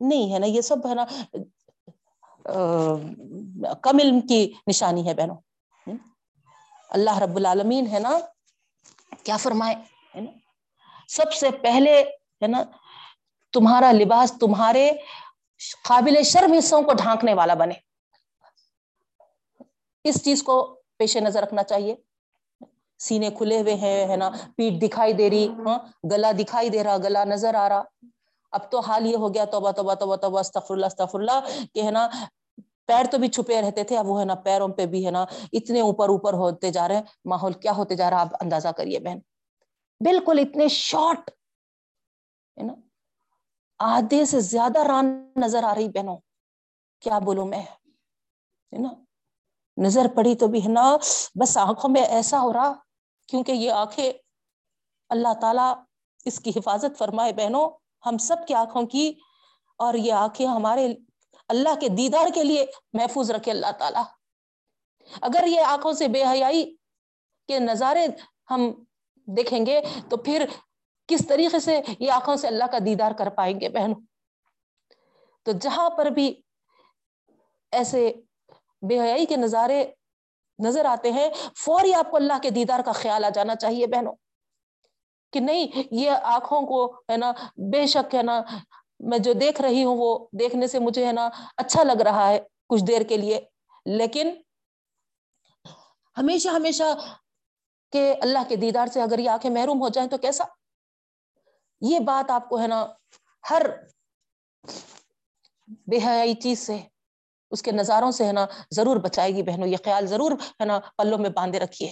نہیں 0.00 0.32
ہے 0.32 0.38
نا، 0.38 0.46
یہ 0.46 0.60
سب 0.60 0.86
ہے 0.88 0.94
نا 0.94 1.04
کم 3.82 3.98
علم 4.02 4.20
کی 4.20 4.40
نشانی 4.66 5.06
ہے 5.08 5.14
بہنوں۔ 5.14 5.36
اللہ 6.90 7.18
رب 7.18 7.36
العالمین 7.36 7.86
ہے 7.86 7.98
نا، 7.98 8.18
کیا 9.24 9.36
فرمائے؟ 9.36 9.74
ہے 10.14 10.20
نا، 10.20 10.30
سب 11.08 11.32
سے 11.32 11.50
پہلے 11.62 12.00
ہے 12.42 12.46
نا، 12.46 12.62
تمہارا 13.52 13.92
لباس 13.92 14.32
تمہارے 14.40 14.90
قابل 15.84 16.22
شرم 16.22 16.52
حصوں 16.52 16.82
کو 16.82 16.92
ڈھانکنے 16.94 17.34
والا 17.34 17.54
بنے۔ 17.54 17.74
اس 20.04 20.24
چیز 20.24 20.42
کو 20.42 20.80
پیش 20.98 21.16
نظر 21.16 21.42
رکھنا 21.42 21.62
چاہیے؟ 21.62 21.96
سینے 22.98 23.30
کھلے 23.30 23.60
ہوئے 23.60 23.74
ہیں، 23.74 24.08
ہے 24.08 24.16
نا؟ 24.16 24.30
پیٹ 24.56 24.82
دکھائی 24.82 25.12
دے 25.12 25.30
رہی 25.30 25.48
ہاں؟ 25.48 25.78
گلا 26.12 26.32
دکھائی 26.32 26.68
دے 26.68 26.84
رہا، 26.84 26.96
گلا 26.96 27.24
نظر 27.24 27.54
آ 27.54 27.68
رہا۔ 27.68 27.82
اب 28.52 28.70
تو 28.70 28.80
حال 28.80 29.06
یہ 29.06 29.16
ہو 29.16 29.34
گیا، 29.34 29.44
توبہ 29.44 29.70
توبہ 29.70 29.94
توبہ 29.94 30.16
توبہ، 30.16 30.40
استغفر 30.40 30.74
اللہ 30.74 30.86
استغفر 30.86 31.18
اللہ، 31.18 31.40
کہ 31.74 31.82
ہے 31.82 31.90
نا، 31.90 32.08
پیر 32.86 33.06
تو 33.10 33.18
بھی 33.18 33.28
چھپے 33.28 33.62
رہتے 33.62 33.84
تھے، 33.84 33.98
اب 33.98 34.06
وہ 34.06 34.20
ہے 34.20 34.24
نا، 34.24 34.34
پیروں 34.34 34.68
پہ 34.68 34.86
بھی 34.86 35.06
ہے 35.06 35.10
نا، 35.10 35.24
اتنے 35.52 35.80
اوپر 35.80 36.08
اوپر 36.08 36.32
ہوتے 36.32 36.70
جا 36.70 36.88
رہے 36.88 36.94
ہیں۔ 36.96 37.02
ماحول 37.24 37.52
کیا 37.52 37.72
ہوتے 37.72 37.94
جا 37.94 38.10
رہا، 38.10 38.20
آپ 38.20 38.28
اندازہ 38.40 38.68
کریے 38.68 38.98
بہن۔ 38.98 39.18
بالکل 40.00 40.38
اتنے 40.38 40.68
شارٹ، 40.68 41.30
ہے 42.58 42.62
نا؟ 42.62 42.72
آدھے 43.78 44.24
سے 44.24 44.40
زیادہ 44.40 44.78
ران 44.78 45.32
نظر 45.36 45.64
آ 45.64 45.74
رہی 45.74 45.88
بہنوں۔ 45.88 46.16
کیا 47.00 47.18
بولوں 47.18 47.46
میں؟ 47.46 47.62
ہے 47.62 48.78
نا؟ 48.78 48.88
نظر 49.80 50.06
پڑی 50.14 50.34
تو 50.34 50.46
بھی 50.46 50.62
ہے 50.64 50.68
نا، 50.68 50.96
بس 51.34 51.56
آنکھوں 51.56 51.90
میں 51.90 52.02
ایسا 52.02 52.40
ہو 52.40 52.52
رہا، 52.52 52.72
کیونکہ 53.28 53.52
یہ 53.52 53.72
آنکھیں 53.72 54.12
اللہ 55.10 55.34
تعالیٰ 55.40 55.72
اس 56.24 56.40
کی 56.40 56.50
حفاظت 56.56 56.98
فرمائے، 56.98 57.32
بہنوں، 57.32 57.70
ہم 58.06 58.18
سب 58.18 58.46
کی 58.48 58.54
آنکھوں 58.54 58.86
کی، 58.86 59.12
اور 59.76 59.94
یہ 59.94 60.12
آنکھیں 60.12 60.46
ہمارے 60.46 60.86
اللہ 61.48 61.80
کے 61.80 61.88
دیدار 61.88 62.26
کے 62.34 62.44
لیے 62.44 62.66
محفوظ 62.92 63.30
رکھے 63.30 63.52
اللہ 63.52 63.70
تعالیٰ۔ 63.78 64.04
اگر 65.20 65.46
یہ 65.46 65.60
آنکھوں 65.60 65.92
سے 65.92 66.08
بے 66.08 66.24
حیائی 66.24 66.76
کے 67.48 67.58
نظارے 67.58 68.06
ہم 68.50 68.70
دیکھیں 69.26 69.66
گے 69.66 69.80
تو 70.08 70.16
پھر 70.16 70.44
کس 71.06 71.26
طریقے 71.28 71.60
سے 71.60 71.80
یہ 71.98 72.10
آنکھوں 72.12 72.36
سے 72.36 72.48
اللہ 72.48 72.64
کا 72.64 72.78
دیدار 72.86 73.12
کر 73.12 73.28
پائیں 73.28 73.60
گے 73.60 73.68
بہنوں؟ 73.68 74.00
تو 75.46 75.52
جہاں 75.52 75.90
پر 75.90 76.06
بھی 76.06 76.40
ایسے 77.72 78.12
بے 78.82 79.00
حیائی 79.00 79.26
کے 79.26 79.36
نظارے 79.36 79.92
نظر 80.66 80.84
آتے 80.84 81.12
ہیں۔ 81.12 81.28
فوری 81.56 81.94
آپ 81.94 82.10
کو 82.10 82.16
اللہ 82.16 82.38
کے 82.42 82.50
دیدار 82.50 82.80
کا 82.84 82.92
خیال 82.92 83.24
آ 83.24 83.28
جانا 83.28 83.56
چاہیے 83.56 83.86
بہنوں۔ 83.86 84.12
کہ 85.32 85.40
نہیں، 85.40 85.66
یہ 85.90 86.10
آنکھوں 86.10 86.62
کو 86.62 86.94
ہے 87.10 87.16
نا، 87.16 87.32
بے 87.56 87.86
شک 87.86 88.14
ہے 88.14 88.22
نا، 88.22 88.42
میں 89.00 89.18
جو 89.18 89.32
دیکھ 89.32 89.60
رہی 89.60 89.84
ہوں 89.84 89.96
وہ 89.98 90.26
دیکھنے 90.38 90.66
سے 90.66 90.78
مجھے 90.78 91.06
ہے 91.06 91.12
نا 91.12 91.28
اچھا 91.56 91.82
لگ 91.82 92.02
رہا 92.02 92.28
ہے 92.28 92.40
کچھ 92.68 92.84
دیر 92.84 93.02
کے 93.02 93.16
لیے۔ 93.16 93.40
لیکن 93.86 94.30
ہمیشہ 96.18 96.48
ہمیشہ 96.48 96.82
کہ 97.92 98.14
اللہ 98.22 98.38
کے 98.48 98.56
دیدار 98.56 98.86
سے 98.86 99.02
اگر 99.02 99.18
یہ 99.18 99.30
آنکھیں 99.30 99.50
محروم 99.50 99.80
ہو 99.82 99.88
جائیں 99.88 100.10
تو 100.10 100.18
کیسا؟ 100.18 100.44
یہ 101.80 101.98
بات 101.98 102.30
آپ 102.30 102.48
کو 102.48 102.60
ہے 102.60 102.66
نا 102.66 102.86
ہر 103.50 103.66
بے 105.68 105.96
حیائی 105.96 106.34
چیز 106.34 106.58
سے 106.58 106.76
اس 107.50 107.62
کے 107.62 107.72
نظاروں 107.72 108.10
سے 108.10 108.26
ہے 108.26 108.32
نا 108.32 108.46
ضرور 108.70 108.96
بچائے 108.96 109.34
گی 109.34 109.42
بہنوں، 109.42 109.66
یہ 109.66 109.76
خیال 109.84 110.06
ضرور 110.06 110.30
ہے 110.30 110.64
نا 110.64 110.80
پلوں 110.98 111.18
میں 111.18 111.30
باندھے 111.30 111.58
رکھیے۔ 111.58 111.90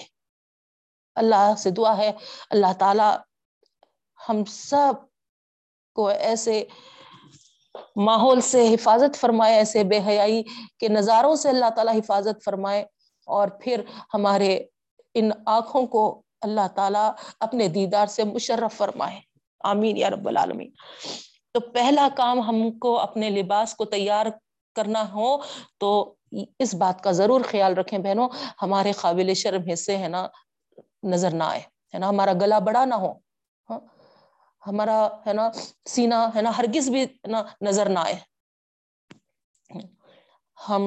اللہ 1.14 1.54
سے 1.59 1.70
دعا 1.70 1.98
ہے، 1.98 2.12
اللہ 2.50 2.72
تعالی 2.78 3.16
ہم 4.28 4.44
سب 4.44 4.92
کو 5.94 6.09
ایسے 6.09 6.64
ماحول 7.96 8.40
سے 8.40 8.74
حفاظت 8.74 9.16
فرمائے، 9.16 9.54
ایسے 9.54 9.84
بے 9.84 10.00
حیائی 10.06 10.42
کے 10.78 10.88
نظاروں 10.88 11.36
سے 11.36 11.48
اللہ 11.48 11.70
تعالی 11.76 11.98
حفاظت 11.98 12.44
فرمائے۔ 12.44 12.84
اور 13.26 13.48
پھر 13.48 13.82
ہمارے 14.14 14.64
ان 15.14 15.30
آنکھوں 15.46 15.86
کو 15.86 16.22
اللہ 16.40 16.68
تعالیٰ 16.74 17.12
اپنے 17.40 17.68
دیدار 17.68 18.06
سے 18.06 18.24
مشرف 18.24 18.76
فرمائے۔ 18.76 19.20
آمین 19.61 19.96
یا 19.96 20.11
رب 20.11 20.28
العالمین۔ 20.28 20.70
تو 21.52 21.61
پہلا 21.61 22.09
کام 22.16 22.40
ہم 22.40 22.78
کو 22.78 22.98
اپنے 22.98 23.30
لباس 23.30 23.74
کو 23.74 23.84
تیار 23.84 24.26
کرنا 24.79 25.03
ہو، 25.12 25.29
تو 25.81 25.91
اس 26.59 26.74
بات 26.74 27.03
کا 27.05 27.11
ضرور 27.11 27.41
خیال 27.51 27.74
رکھیں 27.74 27.99
بہنوں، 27.99 28.29
ہمارے 28.62 28.93
قابل 28.93 29.35
شرم 29.35 29.70
حصے 29.72 29.97
ہے 29.99 30.09
نا، 30.09 30.26
نظر 31.12 31.35
نہ 31.35 31.45
آئے، 31.45 31.61
ہے 31.95 31.99
نا، 31.99 32.09
ہمارا 32.09 32.33
گلا 32.41 32.59
بڑا 32.59 32.85
نہ 32.85 32.95
ہو 32.95 33.12
ہاں، 33.68 33.81
ہمارا، 34.62 34.99
ہے 35.26 35.33
نا 35.33 35.49
سینا 35.87 36.18
ہے 36.35 36.43
نا، 36.43 36.51
ہرگز 36.59 36.89
بھی 36.91 37.05
نا، 37.24 37.43
نظر 37.61 37.89
نہ 37.89 37.99
آئے۔ 37.99 38.16
ہم 40.57 40.83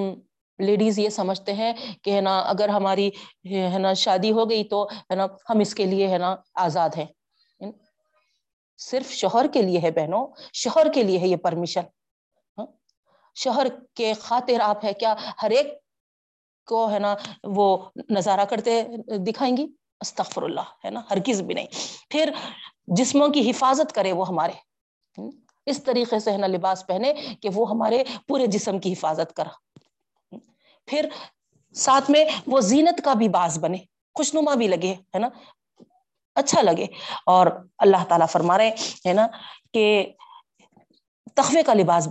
لیڈیز 0.59 0.99
یہ 0.99 1.09
سمجھتے 1.09 1.53
ہیں 1.53 1.71
کہ، 2.03 2.15
ہے 2.15 2.21
نا، 2.21 2.39
اگر 2.39 2.69
ہماری، 2.69 3.09
ہے 3.51 3.77
نا، 3.77 3.93
شادی 3.93 4.31
ہو 4.31 4.49
گئی 4.49 4.63
تو، 4.63 4.83
ہے 5.09 5.15
نا، 5.15 5.25
ہم 5.49 5.59
اس 5.59 5.73
کے 5.75 5.85
لیے، 5.85 6.07
ہے 6.07 6.17
نا، 6.17 6.35
آزاد 6.55 6.89
ہیں۔ 6.97 7.09
صرف 8.79 9.11
شوہر 9.11 9.45
کے 9.53 9.61
لیے 9.61 9.79
ہے 9.79 9.91
بہنوں، 9.91 10.27
شوہر 10.53 10.91
کے 10.93 11.03
لیے 11.03 11.19
ہے 11.19 11.27
یہ 11.27 11.35
پرمیشن 11.35 11.81
شوہر 13.35 13.67
کے 13.93 14.13
خاطر 14.13 14.59
آپ 14.59 14.85
ہے 14.85 14.93
کیا 14.93 15.15
ہر 15.41 15.49
ایک 15.49 15.67
کو 16.65 16.91
ہے 16.91 16.99
نا 16.99 17.15
وہ 17.43 17.89
نظارہ 18.09 18.45
کرتے 18.45 18.83
دکھائیں 19.07 19.57
گی؟ 19.57 19.67
استغفر 20.01 20.43
اللہ 20.43 20.61
ہے 20.85 20.89
نا؟ 20.89 21.01
ہر 21.11 21.17
کس 21.25 21.41
بھی 21.41 21.55
نہیں۔ 21.55 21.67
پھر 22.09 22.31
جسموں 22.87 23.29
کی 23.29 23.49
حفاظت 23.49 23.93
کرے 23.93 24.11
وہ 24.11 24.27
ہمارے۔ 24.27 24.51
اس 25.65 25.83
طریقے 25.83 26.19
سے 26.19 26.31
ہے 26.31 26.37
نا 26.37 26.47
لباس 26.47 26.87
پہنے 26.87 27.13
کہ 27.41 27.49
وہ 27.53 27.69
ہمارے 27.69 28.03
پورے 28.27 28.47
جسم 28.47 28.79
کی 28.79 28.93
حفاظت 28.93 29.33
کرا 29.35 29.49
پھر 30.85 31.09
ساتھ 31.75 32.11
میں 32.11 32.25
وہ 32.47 32.61
زینت 32.61 33.01
کا 33.05 33.13
بھی 33.13 33.29
باز 33.29 33.59
بنے۔ 33.59 33.77
خوشنما 34.15 34.55
بھی 34.55 34.67
لگے، 34.67 34.93
ہے 34.93 35.19
نا؟ 35.19 35.29
اچھا 36.35 36.61
لگے۔ 36.61 36.85
اور 37.25 37.47
اللہ 37.77 38.03
تعالیٰ 38.09 38.27
فرما 38.27 38.57
رہے 38.57 38.69
ہے 39.05 39.13
نا، 39.13 39.27
کہ 39.73 40.13
تخوے 41.35 41.63
کا 41.63 41.73
لباس 41.73 42.07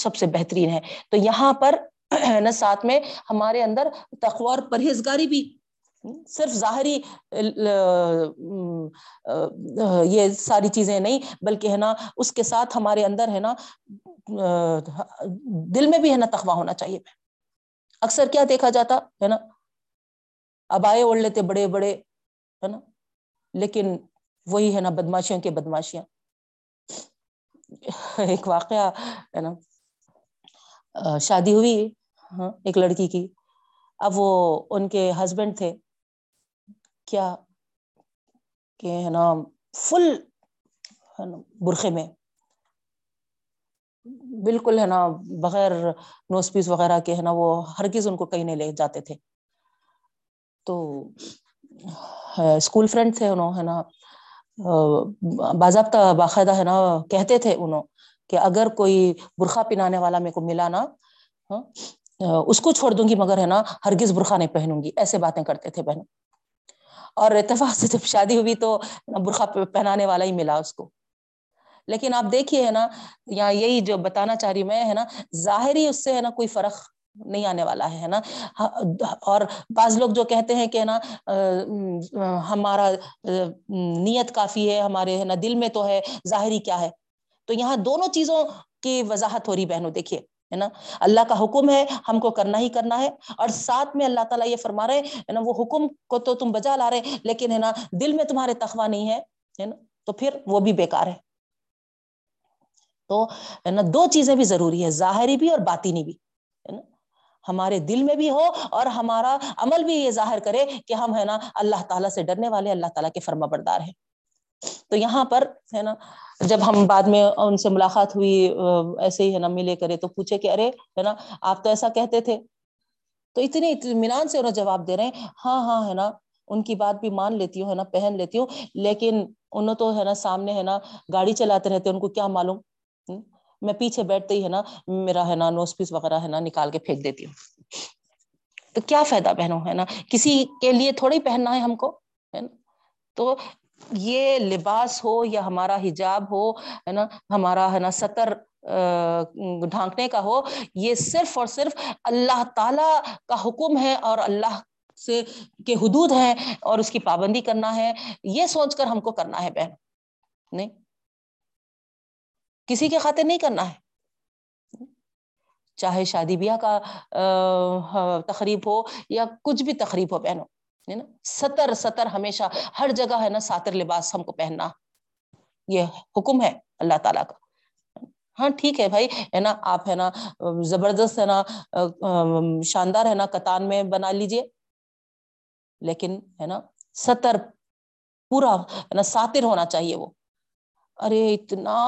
سب 0.00 0.16
سے 0.16 0.26
بہترین 0.26 0.70
ہے۔ 0.70 0.80
تو 1.10 1.16
یہاں 1.16 1.52
پر 1.60 1.74
نا 2.40 2.50
ساتھ 2.52 2.84
میں 2.86 2.98
ہمارے 3.30 3.62
اندر 3.62 3.88
تخوا 4.22 4.50
اور 4.50 4.58
پرہیزگاری 4.70 5.26
بھی 5.26 5.42
صرف 6.28 6.52
ظاہری 6.54 6.94
یہ 10.06 10.28
ساری 10.38 10.68
چیزیں 10.68 10.98
نہیں، 11.00 11.18
بلکہ 11.42 11.68
ہے 11.68 11.76
نا 11.76 11.92
اس 12.16 12.32
کے 12.32 12.42
ساتھ 12.42 12.76
ہمارے 12.76 13.04
اندر 13.04 13.28
ہے 13.28 13.40
نا 13.40 13.54
دل 15.74 15.86
میں 15.86 15.98
بھی 15.98 16.10
ہے 16.10 16.16
نا 16.16 16.26
تخوا 16.32 16.54
ہونا 16.54 16.72
چاہیے۔ 16.74 16.98
اکثر 18.02 18.28
کیا 18.32 18.44
دیکھا 18.48 18.70
جاتا 18.70 18.98
ہے 19.22 19.28
نا 19.28 19.36
ابائے 20.70 21.02
اوڑھ 21.02 21.18
لیتے 21.18 21.42
بڑے 21.42 21.66
بڑے، 21.68 21.92
ہے 21.92 22.68
نا، 22.68 22.78
لیکن 23.54 23.96
وہی 24.46 24.74
ہے 24.74 24.80
نا 24.80 24.90
بدماشیوں 24.98 25.40
کے 25.40 25.50
بدماشیاں۔ 25.50 26.02
ایک 28.26 28.48
واقعہ 28.48 28.90
ہے 29.34 29.40
نا 29.40 29.52
شادی 31.18 31.54
ہوئی 31.54 31.74
ہاں 32.32 32.50
ایک 32.64 32.78
لڑکی 32.78 33.06
کی۔ 33.08 33.26
اب 34.00 34.12
وہ 34.16 34.28
ان 34.70 34.88
کے 34.88 35.10
ہسبینڈ 35.18 35.56
تھے۔ 35.58 35.70
کیا؟ 37.08 37.26
کہ 38.80 39.04
ہے 39.04 39.10
نا 39.10 39.24
فل 39.78 40.04
برقے 41.60 41.90
میں۔ 41.90 42.06
بالکل، 44.44 44.78
ہے 44.78 44.86
نا، 44.86 44.98
بغیر 45.42 45.72
نوز 46.30 46.52
پیس 46.52 46.68
وغیرہ 46.68 46.98
کے، 47.00 47.14
ہے 47.14 47.22
نا، 47.22 47.30
وہ 47.30 47.48
ہر 47.78 47.84
ان 48.06 48.16
کو 48.16 48.26
کہیں 48.26 48.44
نہیں 48.44 48.56
لے 48.56 48.72
جاتے 48.72 49.00
تھے۔ 49.00 49.14
تو 50.66 50.74
اسکول 52.56 52.86
فرینڈ 52.86 53.16
تھے 53.16 53.28
انہوں، 53.28 53.52
ہے 53.56 53.62
نا 53.62 53.76
باضابطہ 54.58 56.12
باقاعدہ 56.18 56.54
ہے 56.56 56.64
نا، 56.64 56.74
کہتے 57.10 57.38
تھے 57.38 57.54
انہوں 57.54 57.82
کہ 58.30 58.36
اگر 58.38 58.68
کوئی 58.76 59.12
برقع 59.38 59.62
پہنانے 59.68 59.98
والا 59.98 60.18
میرے 60.18 60.32
کو 60.32 60.40
ملا 60.40 60.68
نا 60.68 60.84
اس 62.48 62.60
کو 62.60 62.72
چھوڑ 62.72 62.90
دوں 62.92 63.08
گی 63.08 63.14
مگر 63.14 63.38
ہے 63.38 63.46
نا، 63.46 63.62
ہرگز 63.86 64.12
برقع 64.12 64.36
نہیں 64.36 64.48
پہنوں 64.54 64.82
گی، 64.82 64.90
ایسے 64.96 65.18
باتیں 65.18 65.42
کرتے 65.44 65.70
تھے 65.70 65.82
بہن 65.82 66.00
اور 67.16 67.30
اتفاق 67.30 67.74
سے 67.76 67.86
جب 67.86 68.04
شادی 68.06 68.36
ہوئی 68.36 68.54
تو 68.54 68.78
برقع 69.24 69.44
پہنانے 69.72 70.06
والا 70.06 70.24
ہی 70.24 70.32
ملا 70.32 70.56
اس 70.56 70.72
کو۔ 70.74 70.88
لیکن 71.88 72.14
آپ 72.14 72.24
دیکھیے 72.32 72.64
ہے 72.66 72.70
نا 72.70 72.86
یا 73.36 73.48
یہی 73.48 73.80
جو 73.80 73.96
بتانا 73.96 74.36
چاہ 74.36 74.52
رہی 74.52 74.62
میں 74.62 74.84
ہے 74.84 74.94
نا، 74.94 75.04
ظاہری 75.36 75.86
اس 75.88 76.02
سے 76.04 76.14
ہے 76.14 76.20
نا 76.20 76.30
کوئی 76.30 76.48
فرق 76.48 76.74
نہیں 77.16 77.46
آنے 77.46 77.64
والا 77.64 77.90
ہے 77.92 78.06
نا؟ 78.08 78.20
ہاں، 78.60 78.68
اور 79.22 79.40
بعض 79.76 79.96
لوگ 79.98 80.10
جو 80.10 80.24
کہتے 80.24 80.54
ہیں 80.54 80.66
کہ 80.66 80.84
نا 80.84 80.98
ہمارا 82.50 82.90
نیت 83.68 84.34
کافی 84.34 84.68
ہے، 84.70 84.80
ہمارے، 84.80 85.18
ہے 85.18 85.24
نا، 85.24 85.34
دل 85.42 85.54
میں 85.54 85.68
تو 85.68 85.86
ہے، 85.86 86.00
ظاہری 86.28 86.58
کیا 86.60 86.80
ہے؟ 86.80 86.90
تو 87.48 87.52
یہاں 87.52 87.76
دونوں 87.76 88.08
چیزوں 88.12 88.42
کی 88.82 89.02
وضاحت 89.08 89.48
ہو 89.48 89.56
رہی 89.56 89.66
بہنوں، 89.66 89.90
دیکھیے، 89.90 90.20
ہے 90.52 90.56
نا؟ 90.56 90.68
اللہ 91.00 91.20
کا 91.28 91.42
حکم 91.42 91.70
ہے، 91.70 91.84
ہم 92.08 92.20
کو 92.20 92.30
کرنا 92.30 92.58
ہی 92.58 92.68
کرنا 92.68 92.98
ہے، 92.98 93.08
اور 93.36 93.48
ساتھ 93.48 93.96
میں 93.96 94.06
اللہ 94.06 94.24
تعالیٰ 94.30 94.46
یہ 94.48 94.56
فرما 94.56 94.86
رہے 94.86 94.98
ہے 94.98 95.32
نا، 95.32 95.40
وہ 95.44 95.52
حکم 95.60 95.86
کو 96.06 96.18
تو 96.18 96.34
تم 96.34 96.52
بجا 96.52 96.76
لا 96.76 96.90
رہے 96.90 97.16
لیکن 97.22 97.52
ہے 97.52 97.58
نا، 97.58 97.72
دل 98.00 98.12
میں 98.12 98.24
تمہارے 98.24 98.54
تخوا 98.54 98.86
نہیں 98.86 99.10
ہے 99.10 99.66
نا؟ 99.66 99.74
تو 100.04 100.12
پھر 100.12 100.36
وہ 100.46 100.60
بھی 100.60 100.72
بیکار 100.72 101.06
ہے۔ 101.06 101.14
تو، 103.10 103.24
ہے 103.66 103.70
نا، 103.70 103.82
دو 103.94 104.06
چیزیں 104.12 104.34
بھی 104.34 104.44
ضروری 104.44 104.84
ہے 104.84 104.90
ظاہری 104.90 105.36
بھی 105.36 105.48
اور 105.48 105.58
باطینی 105.66 106.04
بھی، 106.04 106.12
ہے 106.12 106.72
نا؟ 106.72 106.80
ہمارے 107.48 107.78
دل 107.78 108.02
میں 108.02 108.14
بھی 108.14 108.30
ہو 108.30 108.42
اور 108.70 108.86
ہمارا 108.86 109.36
عمل 109.56 109.84
بھی 109.84 109.94
یہ 109.94 110.10
ظاہر 110.10 110.38
کرے 110.38 110.64
کہ 110.86 110.94
ہم 110.94 111.16
ہے 111.16 111.24
نا 111.24 111.38
اللہ 111.54 111.82
تعالیٰ 111.88 112.10
سے 112.10 112.22
ڈرنے 112.22 112.48
والے 112.48 112.70
اللہ 112.70 112.86
تعالیٰ 112.86 113.10
کے 113.10 113.20
فرما 113.20 113.46
بردار 113.46 113.80
ہیں۔ 113.80 113.92
تو 114.88 114.96
یہاں 114.96 115.24
پر 115.24 115.44
ہے 115.74 115.82
نا 115.82 115.94
جب 116.40 116.58
ہم 116.66 116.86
بعد 116.86 117.02
میں 117.02 117.24
ان 117.36 117.56
سے 117.56 117.68
ملاقات 117.68 118.16
ہوئی 118.16 118.50
ایسے 118.98 119.22
ہی 119.22 119.34
ہے 119.34 119.38
نا 119.38 119.48
ملے 119.48 119.76
کرے 119.76 119.96
تو 119.96 120.08
پوچھے 120.08 120.38
کہ 120.38 120.50
ارے 120.50 120.68
ہے 120.68 121.02
نا 121.02 121.14
آپ 121.40 121.62
تو 121.64 121.68
ایسا 121.70 121.88
کہتے 121.88 122.20
تھے۔ 122.20 122.38
تو 123.36 123.40
اتنے 123.40 123.72
اطمینان 123.72 124.28
سے 124.28 124.38
انہیں 124.38 124.52
جواب 124.52 124.86
دے 124.86 124.96
رہے 124.96 125.04
ہیں۔ 125.04 125.26
ہاں 125.44 125.60
ہاں 125.64 125.88
ہے 125.88 125.94
نا 125.94 126.10
ان 126.48 126.62
کی 126.62 126.74
بات 126.74 127.00
بھی 127.00 127.10
مان 127.10 127.36
لیتی 127.36 127.62
ہوں، 127.62 127.70
ہے 127.70 127.74
نا 127.74 127.84
پہن 127.84 128.16
لیتی 128.16 128.38
ہوں، 128.38 128.46
لیکن 128.74 129.24
انہوں 129.52 129.74
تو 129.74 129.98
ہے 129.98 130.04
نا 130.04 130.14
سامنے 130.14 130.52
ہے 130.52 130.62
نا 130.62 130.78
گاڑی 131.12 131.32
چلاتے 131.32 131.68
رہتے 131.68 131.90
ان 131.90 131.98
کو 132.00 132.08
کیا 132.08 132.26
معلوم؟ 132.26 132.58
میں 133.62 133.74
پیچھے 133.74 134.02
بیٹھتے 134.02 134.34
ہی 134.34 134.44
ہے 134.44 134.48
نا، 134.48 134.62
میرا 134.86 135.28
ہے 135.28 135.34
نا 135.34 135.50
نوز 135.50 135.76
پیس 135.76 135.92
وغیرہ 135.92 136.20
ہے 136.20 136.28
نا 136.28 136.40
نکال 136.40 136.70
کے 136.70 136.78
پھینک 136.78 137.04
دیتی 137.04 137.26
ہوں۔ 137.26 137.32
تو 138.74 138.80
کیا 138.86 139.02
فائدہ 139.02 139.32
بہنوں، 139.38 139.60
ہے 139.66 139.74
نا؟ 139.74 139.84
کسی 140.10 140.44
کے 140.60 140.72
لیے 140.72 140.92
تھوڑی 140.92 141.18
پہننا 141.18 141.54
ہے 141.54 141.60
ہم 141.60 141.76
کو، 141.76 142.00
ہے 142.34 142.40
نا؟ 142.40 142.48
تو 143.14 143.36
یہ 143.92 144.38
لباس 144.38 145.04
ہو 145.04 145.24
یا 145.24 145.46
ہمارا 145.46 145.76
حجاب 145.76 146.30
ہو، 146.30 146.50
ہے 146.50 146.92
نا؟ 146.92 147.06
ہمارا 147.30 147.72
ہے 147.72 147.78
نا 147.78 147.90
سطر 147.90 148.32
ڈھانکنے 149.70 150.08
کا 150.08 150.20
ہو، 150.20 150.40
یہ 150.74 150.94
صرف 150.94 151.38
اور 151.38 151.46
صرف 151.46 151.72
اللہ 152.04 152.42
تعالی 152.56 153.00
کا 153.26 153.34
حکم 153.44 153.76
ہے 153.78 153.94
اور 153.94 154.18
اللہ 154.18 154.60
سے 154.96 155.22
کے 155.66 155.72
حدود 155.72 156.12
ہیں 156.12 156.34
اور 156.60 156.78
اس 156.78 156.90
کی 156.90 156.98
پابندی 156.98 157.40
کرنا 157.40 157.76
ہے۔ 157.76 157.92
یہ 158.24 158.46
سوچ 158.46 158.76
کر 158.76 158.86
ہم 158.86 159.00
کو 159.00 159.12
کرنا 159.12 159.42
ہے 159.42 159.50
بہن، 159.50 159.70
نہیں؟ 160.52 160.68
کسی 162.66 162.88
کے 162.88 162.98
خاطر 162.98 163.24
نہیں 163.24 163.38
کرنا 163.38 163.68
ہے۔ 163.68 163.74
چاہے 165.76 166.04
شادی 166.04 166.36
بیاہ 166.36 166.56
کا 166.56 166.78
تقریب 168.26 168.60
ہو 168.66 168.82
یا 169.10 169.24
کچھ 169.42 169.62
بھی 169.62 169.72
تقریب 169.72 170.14
ہو 170.14 170.18
بہنوں 170.18 170.44
نا؟ 170.96 171.04
ستر 171.24 171.74
ستر 171.74 172.06
ہمیشہ 172.06 172.44
ہر 172.78 172.90
جگہ 172.90 173.22
ہے 173.22 173.28
نا 173.28 173.38
ساتر 173.38 173.72
لباس 173.72 174.14
ہم 174.14 174.22
کو 174.24 174.32
پہننا۔ 174.32 174.68
یہ 175.68 175.82
حکم 176.16 176.42
ہے 176.42 176.52
اللہ 176.78 176.98
تعالیٰ 177.02 177.22
کا۔ 177.28 177.34
ہاں 178.38 178.48
ٹھیک 178.48 178.80
ہے 178.80 178.88
بھائی، 178.88 179.08
ہے 179.34 179.40
نا؟ 179.40 179.54
آپ 179.62 179.88
ہے 179.88 179.94
نا، 179.94 180.10
زبردست 180.62 181.18
ہے 181.18 181.26
نا 181.26 181.42
شاندار 182.64 183.06
ہے 183.06 183.14
نا، 183.14 183.26
کتان 183.26 183.68
میں 183.68 183.82
بنا 183.82 184.10
لیجیے۔ 184.12 184.42
لیکن، 185.80 186.20
ہے 186.40 186.46
نا، 186.46 186.60
ستر 186.94 187.36
پورا، 188.30 188.54
ہے 188.56 188.94
نا، 188.94 189.02
ساتر 189.02 189.42
ہونا 189.42 189.66
چاہیے 189.66 189.96
وہ۔ 189.96 190.06
ارے 190.98 191.22
اتنا 191.34 191.78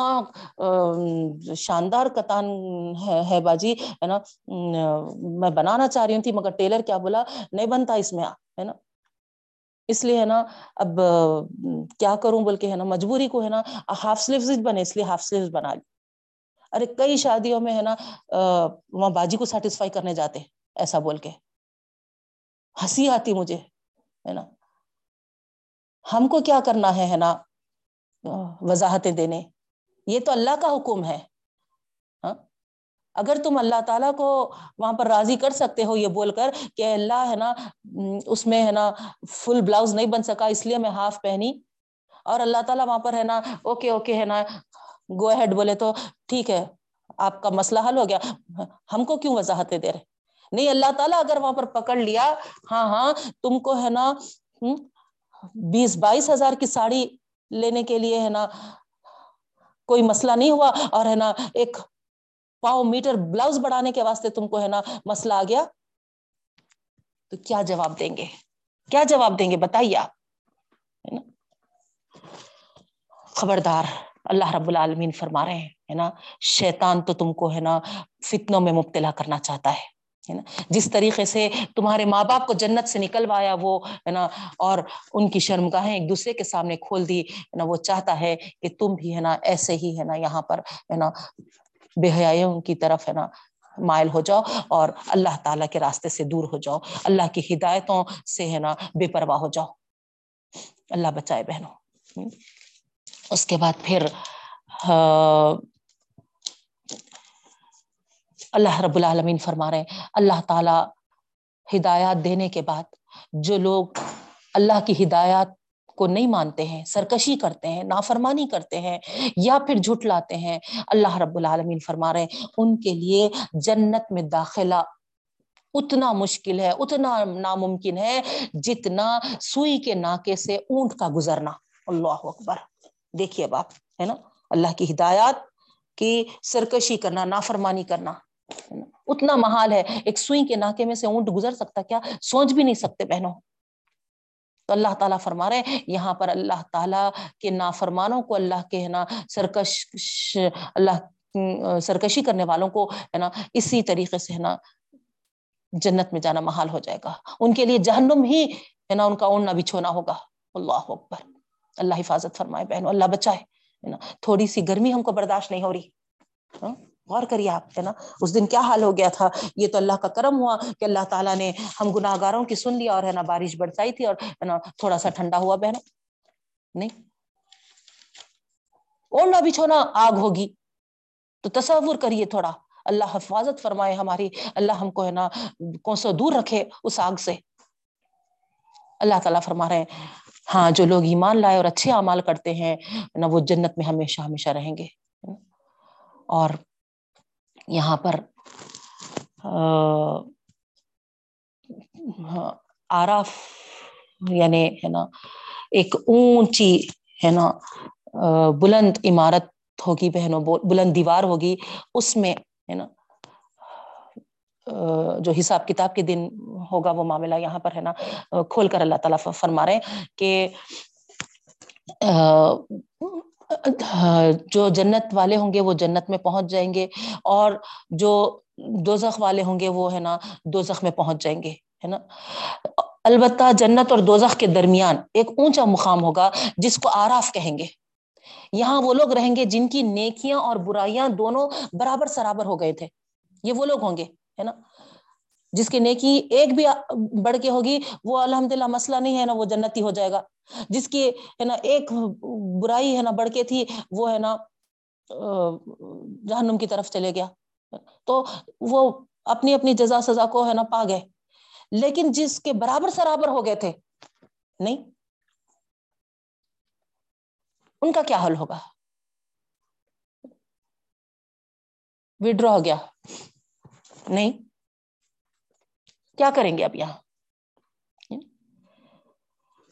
شاندار 1.57 2.07
کتان 2.17 2.45
ہے 3.31 3.41
باجی، 3.45 3.73
ہے 3.73 4.07
نا؟ 4.07 4.19
میں 5.41 5.51
بنانا 5.51 5.89
چاہ 5.89 6.07
رہی 6.07 6.21
تھی، 6.23 6.33
مگر 6.33 6.51
ٹیلر 6.59 6.81
کیا 6.87 6.97
بولا؟ 6.99 7.23
نہیں 7.53 7.67
بنتا 7.67 7.95
اس 7.95 8.13
میں، 8.13 8.25
ہے 8.25 8.65
نا؟ 8.65 8.73
اس 9.89 10.05
لیے 10.05 10.19
ہے 10.21 10.25
نا، 10.25 10.43
اب 10.77 11.01
کیا 11.99 12.15
کروں 12.23 12.41
بول 12.45 12.57
کے، 12.57 12.71
ہے 12.71 12.77
نا، 12.77 12.85
مجبوری 12.85 13.29
کو، 13.29 13.43
ہے 13.43 13.49
نا، 13.49 13.63
ہاف 14.05 14.21
سلیوز 14.21 14.51
بنے، 14.65 14.81
اس 14.81 14.97
لیے 14.97 15.05
ہاف 15.05 15.23
سلیوز 15.23 15.51
بنا 15.53 15.75
لی۔ 15.75 15.81
ارے 16.73 16.87
کئی 16.97 17.17
شادیوں 17.17 17.61
میں، 17.61 17.77
ہے 17.77 17.83
نا 17.83 17.95
وہاں 18.33 19.11
باجی 19.11 19.37
کو 19.37 19.45
سیٹسفائی 19.45 19.91
کرنے 19.91 20.15
جاتے 20.15 20.39
ایسا 20.77 20.99
بول 20.99 21.17
کے۔ 21.17 21.31
ہنسی 22.77 23.09
آتی 23.09 23.35
مجھے، 23.35 23.57
ہے 24.25 24.33
نا؟ 24.33 24.45
ہم 26.13 26.27
کو 26.29 26.41
کیا 26.41 26.61
کرنا 26.67 26.95
ہے 26.97 27.07
ہے 27.07 27.17
نا؟ 27.17 27.37
وضاحتیں 28.61 29.13
دینے۔ 29.13 29.43
یہ 30.07 30.21
تو 30.21 30.33
اللہ 30.33 30.51
کا 30.61 30.69
حکم 30.77 31.05
ہے۔ 31.05 31.19
ہاں؟ 32.25 32.35
اگر 33.15 33.37
تم 33.45 33.59
اللہ 33.59 33.81
تعالیٰ 33.87 34.17
کو 34.17 34.55
وہاں 34.79 34.93
پر 34.93 35.07
راضی 35.07 35.37
کر 35.37 35.51
سکتے 35.51 35.85
ہو 35.85 35.97
یہ 35.97 36.09
بول 36.09 36.31
کر 36.31 36.51
کہ 36.77 36.95
اللہ 36.95 37.25
ہے 37.29 37.37
نا 37.37 37.53
اس 38.27 38.47
میں 38.47 38.67
ہے 38.67 38.73
نا 38.73 38.91
فل 39.31 39.61
بلاؤز 39.61 39.95
نہیں 39.95 40.07
بن 40.07 40.23
سکا، 40.23 40.47
اس 40.47 40.67
لیے 40.67 40.79
میں 40.79 40.91
ہاف 40.91 41.23
پہنی۔ 41.23 41.61
اور 42.25 42.41
اللہ 42.41 42.63
تعالیٰ 42.67 42.87
وہاں 42.87 42.99
پر 42.99 43.13
ہے 43.13 43.23
نا، 43.23 43.41
اوکے 43.63 43.91
اوکے 43.91 44.19
ہے 44.19 44.25
نا، 44.25 44.43
گو 45.21 45.29
ہیڈ 45.29 45.55
بولے 45.55 45.75
تو 45.75 45.93
ٹھیک 46.29 46.51
ہے، 46.51 46.67
آپ 47.19 47.43
کا 47.43 47.49
مسئلہ 47.51 47.81
حل 47.89 47.99
ہو 47.99 48.09
گیا۔ 48.09 48.19
ہم 48.93 49.05
کو 49.05 49.17
کیوں 49.17 49.37
وضاحتیں 49.37 49.79
دے 49.79 49.93
رہے؟ 49.93 50.01
نہیں، 50.53 50.69
اللہ 50.69 50.91
تعالیٰ 50.97 51.19
اگر 51.19 51.37
وہاں 51.37 51.53
پر 51.53 51.65
پکڑ 51.65 51.97
لیا 51.97 52.35
ہاں 52.71 52.89
ہاں 52.89 53.13
تم 53.43 53.59
کو 53.59 53.83
ہے 53.83 53.91
نا 53.91 54.13
بیس، 55.55 55.97
بائیس 55.97 56.31
ہزار 56.31 56.53
کی 56.61 56.67
ساڑی 56.67 57.07
لینے 57.51 57.83
کے 57.83 57.99
لیے 57.99 58.21
ہے 58.21 58.29
نا 58.29 58.47
کوئی 59.87 60.03
مسئلہ 60.03 60.33
نہیں 60.33 60.51
ہوا 60.51 60.73
اور 60.93 61.07
ہے 61.07 61.15
نا 61.15 61.33
ایک 61.55 61.77
پاؤ 62.61 62.83
میٹر 62.83 63.15
بلاؤز 63.15 63.59
بڑھانے 63.59 63.93
کے 63.93 64.03
واسطے 64.03 64.29
تم 64.29 64.49
کو 64.49 64.61
ہے 64.61 64.69
نا 64.69 64.81
مسئلہ 65.05 65.35
آ 65.35 65.43
گیا۔ 65.49 65.65
تو 67.31 67.37
کیا 67.37 67.63
جواب 67.63 67.99
دیں 67.99 68.17
گے؟ 68.17 68.27
کیا 68.91 69.05
جواب 69.05 69.39
دیں 69.39 69.51
گے؟ 69.51 69.57
بتائیے 69.57 69.97
آپ 69.97 70.11
خبردار، 73.37 73.85
اللہ 74.25 74.55
رب 74.55 74.69
العالمین 74.69 75.11
فرما 75.11 75.45
رہے 75.45 75.59
ہیں 75.59 75.95
نا؟ 75.95 76.11
شیطان 76.41 77.03
تو 77.03 77.13
تم 77.13 77.33
کو 77.33 77.53
ہے 77.53 77.61
نا 77.61 77.81
فتنوں 78.27 78.61
میں 78.61 78.73
مبتلا 78.73 79.11
کرنا 79.11 79.39
چاہتا 79.39 79.73
ہے۔ 79.73 79.98
نا؟ 80.35 80.63
جس 80.71 80.91
طریقے 80.91 81.25
سے 81.25 81.49
تمہارے 81.77 82.05
ماں 82.05 82.25
باپ 82.25 82.47
کو 82.47 82.53
جنت 82.53 82.89
سے 82.89 82.99
نکلوایا 82.99 83.57
وہ، 83.61 83.89
ہے 83.89 84.11
نا؟ 84.11 84.29
اور 84.59 84.79
ان 85.15 85.31
کی 85.31 85.39
شرم 85.39 85.69
گاہیں 85.69 85.99
ایک 85.99 86.09
دوسرے 86.09 86.33
کے 86.33 86.45
سامنے 86.45 86.77
کھول 86.77 87.09
دی، 87.09 87.21
ہے 87.21 87.57
نا؟ 87.57 87.65
وہ 87.65 87.77
چاہتا 87.77 88.21
ہے 88.21 88.37
کہ 88.37 88.69
تم 88.79 88.95
بھی، 88.95 89.15
ہے 89.15 89.21
نا، 89.21 89.37
ایسے 89.43 89.77
ہی، 89.77 89.99
ہے 89.99 90.05
نا، 90.05 90.15
یہاں 90.15 90.43
پر، 90.43 90.59
ہے 90.59 90.97
نا، 90.97 91.11
بے 92.03 92.11
حیاں 92.11 92.61
کی 92.61 92.75
طرف، 92.75 93.09
ہے 93.09 93.13
نا، 93.13 93.27
مائل 93.79 94.09
ہو 94.15 94.21
جاؤ 94.21 94.43
اور 94.69 94.89
اللہ 95.07 95.37
تعالیٰ 95.43 95.67
کے 95.69 95.81
راستے 95.81 96.09
سے 96.09 96.25
دور 96.25 96.45
ہو 96.45 96.59
جاؤ۔ 96.59 96.79
اللہ 97.05 97.23
کی 97.33 97.55
ہدایتوں 97.55 98.05
سے، 98.27 98.51
ہے 98.51 98.59
نا، 98.59 98.75
بے 98.95 99.09
پرواہ 99.09 99.39
ہو 99.39 99.49
جاؤ۔ 99.49 99.67
اللہ 100.91 101.09
بچائے 101.09 101.43
بہنوں۔ 101.43 101.71
اس 103.31 103.47
کے 103.47 103.57
بعد 103.57 103.73
پھر 103.83 104.07
اللہ 108.53 108.81
رب 108.81 108.97
العالمین 108.97 109.39
فرما 109.39 109.71
رہے 109.71 109.79
ہیں۔ 109.79 110.03
اللہ 110.15 110.41
تعالی 110.47 110.85
ہدایات 111.77 112.25
دینے 112.25 112.49
کے 112.49 112.63
بعد 112.63 112.83
جو 113.33 113.59
لوگ 113.59 113.87
اللہ 114.55 114.81
کی 114.87 115.05
ہدایات 115.05 115.49
کو 115.87 116.07
نہیں 116.07 116.27
مانتے 116.27 116.65
ہیں، 116.65 116.85
سرکشی 116.85 117.37
کرتے 117.37 117.69
ہیں، 117.69 117.85
نافرمانی 117.85 118.47
کرتے 118.47 118.81
ہیں 118.81 118.99
یا 119.37 119.59
پھر 119.67 119.75
جھٹ 119.75 120.07
لاتے 120.07 120.37
ہیں، 120.37 120.59
اللہ 120.87 121.17
رب 121.17 121.37
العالمین 121.37 121.79
فرما 121.79 122.13
رہے 122.13 122.21
ہیں۔ 122.21 122.47
ان 122.59 122.81
کے 122.81 122.95
لیے 122.95 123.29
جنت 123.53 124.13
میں 124.13 124.23
داخلہ 124.23 124.83
اتنا 125.75 126.13
مشکل 126.13 126.61
ہے، 126.61 126.71
اتنا 126.71 127.25
ناممکن 127.25 127.99
ہے 127.99 128.21
جتنا 128.53 129.19
سوئی 129.41 129.79
کے 129.79 129.95
ناکے 129.95 130.37
سے 130.37 130.57
اونٹ 130.57 130.93
کا 130.99 131.09
گزرنا۔ 131.17 131.51
اللہ 131.87 132.17
اکبر۔ 132.23 132.57
دیکھیے 133.19 133.47
باپ 133.47 133.67
ہے 134.01 134.07
نا؟ 134.07 134.15
اللہ 134.51 134.73
کی 134.77 134.93
ہدایات 134.93 135.35
کی 135.97 136.25
سرکشی 136.43 136.97
کرنا، 136.97 137.25
نافرمانی 137.25 137.83
کرنا۔ 137.83 138.13
اتنا 139.07 139.37
محال 139.37 139.73
ہے۔ 139.73 139.83
ایک 140.05 140.19
سوئی 140.19 140.47
کے 140.47 140.57
ناکے 140.57 140.85
میں 140.85 140.95
سے 140.95 141.07
اونٹ 141.07 141.29
گزر 141.37 141.55
سکتا 141.55 141.83
کیا؟ 141.83 142.01
سوچ 142.23 142.53
بھی 142.53 142.63
نہیں 142.63 142.75
سکتے 142.75 143.05
بہنوں۔ 143.05 143.35
تو 144.67 144.73
اللہ 144.73 144.95
تعالیٰ 144.99 145.21
فرما 145.21 145.51
رہے 145.51 145.63
ہیں، 145.67 145.79
یہاں 145.87 146.15
پر 146.15 146.29
اللہ 146.29 146.63
تعالیٰ 146.73 147.11
کے 147.41 147.51
نافرمانوں 147.51 148.23
کو 148.23 148.35
اللہ 148.35 148.69
کے، 148.71 148.83
ہے 148.83 148.89
نا، 148.89 149.05
سرکش، 149.29 150.39
اللہ، 150.75 151.79
سرکشی 151.81 152.23
کرنے 152.23 152.45
والوں 152.45 152.69
کو، 152.69 152.91
ہے 152.91 153.19
نا، 153.19 153.31
اسی 153.55 153.83
طریقے 153.83 154.19
سے، 154.19 154.33
ہے 154.33 154.39
نا، 154.39 154.57
جنت 155.73 156.13
میں 156.13 156.21
جانا 156.21 156.41
محال 156.41 156.69
ہو 156.69 156.79
جائے 156.79 156.99
گا۔ 157.05 157.13
ان 157.41 157.55
کے 157.55 157.65
لیے 157.65 157.79
جہنم 157.79 158.25
ہی، 158.25 158.53
ہے 158.53 158.95
نا، 158.95 159.05
ان 159.05 159.17
کا 159.17 159.27
اوننا 159.27 159.53
بچھونا 159.53 159.89
ہوگا۔ 159.89 160.15
اللہ 160.55 160.81
اکبر۔ 160.89 161.27
اللہ 161.77 161.95
حفاظت 161.99 162.37
فرمائے 162.37 162.65
بہنوں، 162.65 162.91
اللہ 162.91 163.05
بچائے، 163.05 163.39
ہے 163.39 163.89
نا، 163.89 163.97
تھوڑی 164.21 164.47
سی 164.47 164.69
گرمی 164.69 164.93
ہم 164.93 165.03
کو 165.03 165.13
برداشت 165.13 165.51
نہیں 165.51 165.63
ہو 165.63 165.73
رہی۔ 165.73 165.89
ہاں؟ 166.63 166.75
غور 167.09 167.23
کریے 167.31 167.51
آپ، 167.51 167.63
ہے 167.79 167.83
نا؟ 167.83 167.93
اس 168.21 168.35
دن 168.35 168.47
کیا 168.47 168.61
حال 168.61 168.83
ہو 168.83 168.97
گیا 168.97 169.09
تھا؟ 169.09 169.29
یہ 169.57 169.69
تو 169.69 169.77
اللہ 169.77 169.93
کا 169.93 170.09
کرم 170.09 170.39
ہوا 170.39 170.57
کہ 170.81 170.85
اللہ 170.85 171.05
تعالیٰ 171.11 171.37
نے 171.37 171.53
ہم 171.81 171.93
گناہ 171.93 172.17
گاروں 172.21 172.45
کی 172.45 172.55
سن 172.55 172.73
لیا 172.73 172.93
اور، 172.93 173.03
ہے 173.03 173.13
نا، 173.13 173.23
بارش 173.23 173.57
برسائی 173.57 173.93
تھی 173.93 174.07
اور، 174.07 174.15
ہے 174.25 174.45
نا، 174.45 174.59
تھوڑا 174.59 174.99
سا 174.99 175.09
ٹھنڈا 175.09 175.39
ہوا 175.39 175.57
بہن 175.57 175.73
نہیں؟ 176.75 176.89
اوڑنا 179.11 179.41
بچھونا 179.41 179.85
آگ 179.95 180.13
ہوگی۔ 180.13 180.53
تو 181.41 181.61
تصور 181.61 181.97
کریے 181.97 182.25
تھوڑا۔ 182.25 182.53
اللہ 182.85 183.05
حفاظت 183.13 183.63
فرمائے 183.63 183.95
ہماری۔ 183.95 184.29
اللہ 184.55 184.73
ہم 184.73 184.91
کو، 184.91 185.07
ہے 185.07 185.11
نا 185.11 185.29
کون 185.83 185.97
سو 185.97 186.13
دور 186.13 186.33
رکھے 186.33 186.65
اس 186.85 187.01
آگ 187.01 187.17
سے۔ 187.17 187.35
اللہ 189.01 189.15
تعالیٰ 189.23 189.43
فرما 189.43 189.69
رہے 189.69 189.79
ہیں 189.79 189.85
ہاں 190.55 190.71
جو 190.71 190.87
لوگ 190.87 191.03
ایمان 191.03 191.41
لائے 191.41 191.57
اور 191.57 191.65
اچھے 191.65 191.93
اعمال 191.93 192.21
کرتے 192.21 192.55
ہیں 192.55 192.77
نہ 193.15 193.27
وہ 193.27 193.41
جنت 193.41 193.79
میں 193.79 193.87
ہمیشہ 193.87 194.21
ہمیشہ 194.21 194.49
رہیں 194.49 194.77
گے 194.77 194.87
اور 196.27 196.51
یہاں 197.77 197.97
پر 198.05 198.15
آراف 202.91 203.29
یعنی 204.31 204.67
ہے 204.85 204.89
نا، 204.89 205.05
ایک 205.79 205.95
اونچی 205.97 206.77
ہے 207.25 207.31
نا 207.31 207.51
بلند 208.61 208.99
عمارت 209.11 209.47
ہوگی 209.87 210.11
بہنوں 210.11 210.41
بلند 210.41 210.95
دیوار 210.95 211.25
ہوگی، 211.25 211.55
اس 211.95 212.17
میں 212.17 212.35
ہے 212.69 212.75
نا 212.75 212.87
جو 215.25 215.33
حساب 215.39 215.67
کتاب 215.69 215.95
کے 215.95 216.03
دن 216.03 216.29
ہوگا 216.73 216.91
وہ 216.91 217.05
معاملہ 217.05 217.35
یہاں 217.41 217.59
پر 217.59 217.77
ہے 217.77 217.81
نا، 217.81 217.93
کھول 218.51 218.69
کر 218.69 218.81
اللہ 218.81 218.95
تعالیٰ 219.03 219.33
فرما 219.33 219.67
رہے 219.67 219.79
کہ 220.19 220.49
جو 224.53 224.69
جنت 224.69 225.15
والے 225.15 225.37
ہوں 225.37 225.53
گے 225.55 225.61
وہ 225.61 225.73
جنت 225.73 226.11
میں 226.11 226.19
پہنچ 226.19 226.51
جائیں 226.51 226.73
گے 226.75 226.87
اور 227.25 227.53
جو 227.91 228.11
دو 228.87 228.97
زخ 228.97 229.21
والے 229.21 229.43
ہوں 229.43 229.61
گے 229.61 229.69
وہ 229.69 229.93
ہے 229.93 230.01
نا 230.01 230.17
دو 230.45 230.63
زخ 230.63 230.83
میں 230.83 230.91
پہنچ 230.91 231.23
جائیں 231.23 231.43
گے، 231.43 231.51
ہے 231.85 231.89
نا؟ 231.89 231.99
البتہ 233.05 233.51
جنت 233.59 233.93
اور 233.93 233.99
دوزخ 233.99 234.37
کے 234.37 234.47
درمیان 234.47 234.97
ایک 235.15 235.31
اونچا 235.39 235.65
مقام 235.65 236.05
ہوگا 236.05 236.31
جس 236.57 236.77
کو 236.77 236.89
آراف 236.89 237.33
کہیں 237.33 237.57
گے۔ 237.59 237.67
یہاں 238.53 238.81
وہ 238.83 238.95
لوگ 238.95 239.13
رہیں 239.13 239.35
گے 239.37 239.45
جن 239.45 239.69
کی 239.69 239.83
نیکیاں 239.83 240.39
اور 240.39 240.57
برائیاں 240.57 241.09
دونوں 241.09 241.49
برابر 241.73 242.07
سرابر 242.07 242.47
ہو 242.47 242.61
گئے 242.61 242.73
تھے۔ 242.73 242.87
یہ 243.45 243.53
وہ 243.53 243.65
لوگ 243.67 243.83
ہوں 243.83 243.97
گے، 243.97 244.05
ہے 244.39 244.43
نا؟ 244.45 244.53
جس 245.53 245.69
کی 245.69 245.79
نیکی 245.79 246.27
ایک 246.31 246.55
بھی 246.55 246.65
بڑھ 247.23 247.37
کے 247.43 247.51
ہوگی، 247.51 247.79
وہ 248.05 248.19
الحمد 248.19 248.53
للہ 248.53 248.67
مسئلہ 248.67 248.97
نہیں 248.97 249.19
ہے 249.19 249.27
نا، 249.27 249.33
وہ 249.33 249.45
جنتی 249.45 249.83
ہو 249.83 249.91
جائے 249.91 250.11
گا۔ 250.11 250.23
جس 250.69 250.89
کی 250.89 251.09
ہے 251.09 251.45
نا 251.45 251.55
ایک 251.55 251.93
برائی 252.63 252.97
ہے 252.97 253.03
نا 253.03 253.11
بڑھ 253.11 253.29
کے 253.35 253.43
تھی، 253.43 253.65
وہ 253.91 254.13
ہے 254.13 254.19
نا 254.19 254.37
جہنم 256.29 256.59
کی 256.59 256.67
طرف 256.67 256.91
چلے 256.91 257.15
گیا۔ 257.15 257.27
تو 258.05 258.25
وہ 258.61 259.01
اپنی 259.25 259.55
اپنی 259.55 259.75
جزا 259.75 260.01
سزا 260.01 260.27
کو 260.27 260.47
ہے 260.49 260.55
نا 260.55 260.63
پا 260.63 260.85
گئے۔ 260.89 261.01
لیکن 261.71 262.13
جس 262.13 262.41
کے 262.41 262.53
برابر 262.53 262.91
سرابر 262.91 263.29
ہو 263.29 263.45
گئے 263.47 263.55
تھے، 263.55 263.73
نہیں۔ 264.61 264.77
ان 267.83 267.93
کا 267.93 268.03
کیا 268.03 268.27
حل 268.27 268.37
ہوگا؟ 268.37 268.59
وڈرا 272.21 272.51
ہو 272.57 272.65
گیا۔ 272.65 272.77
نہیں۔ 274.09 274.48
کیا 276.19 276.31
کریں 276.35 276.59
گے 276.59 276.65
اب 276.65 276.77
یہاں؟ 276.77 276.97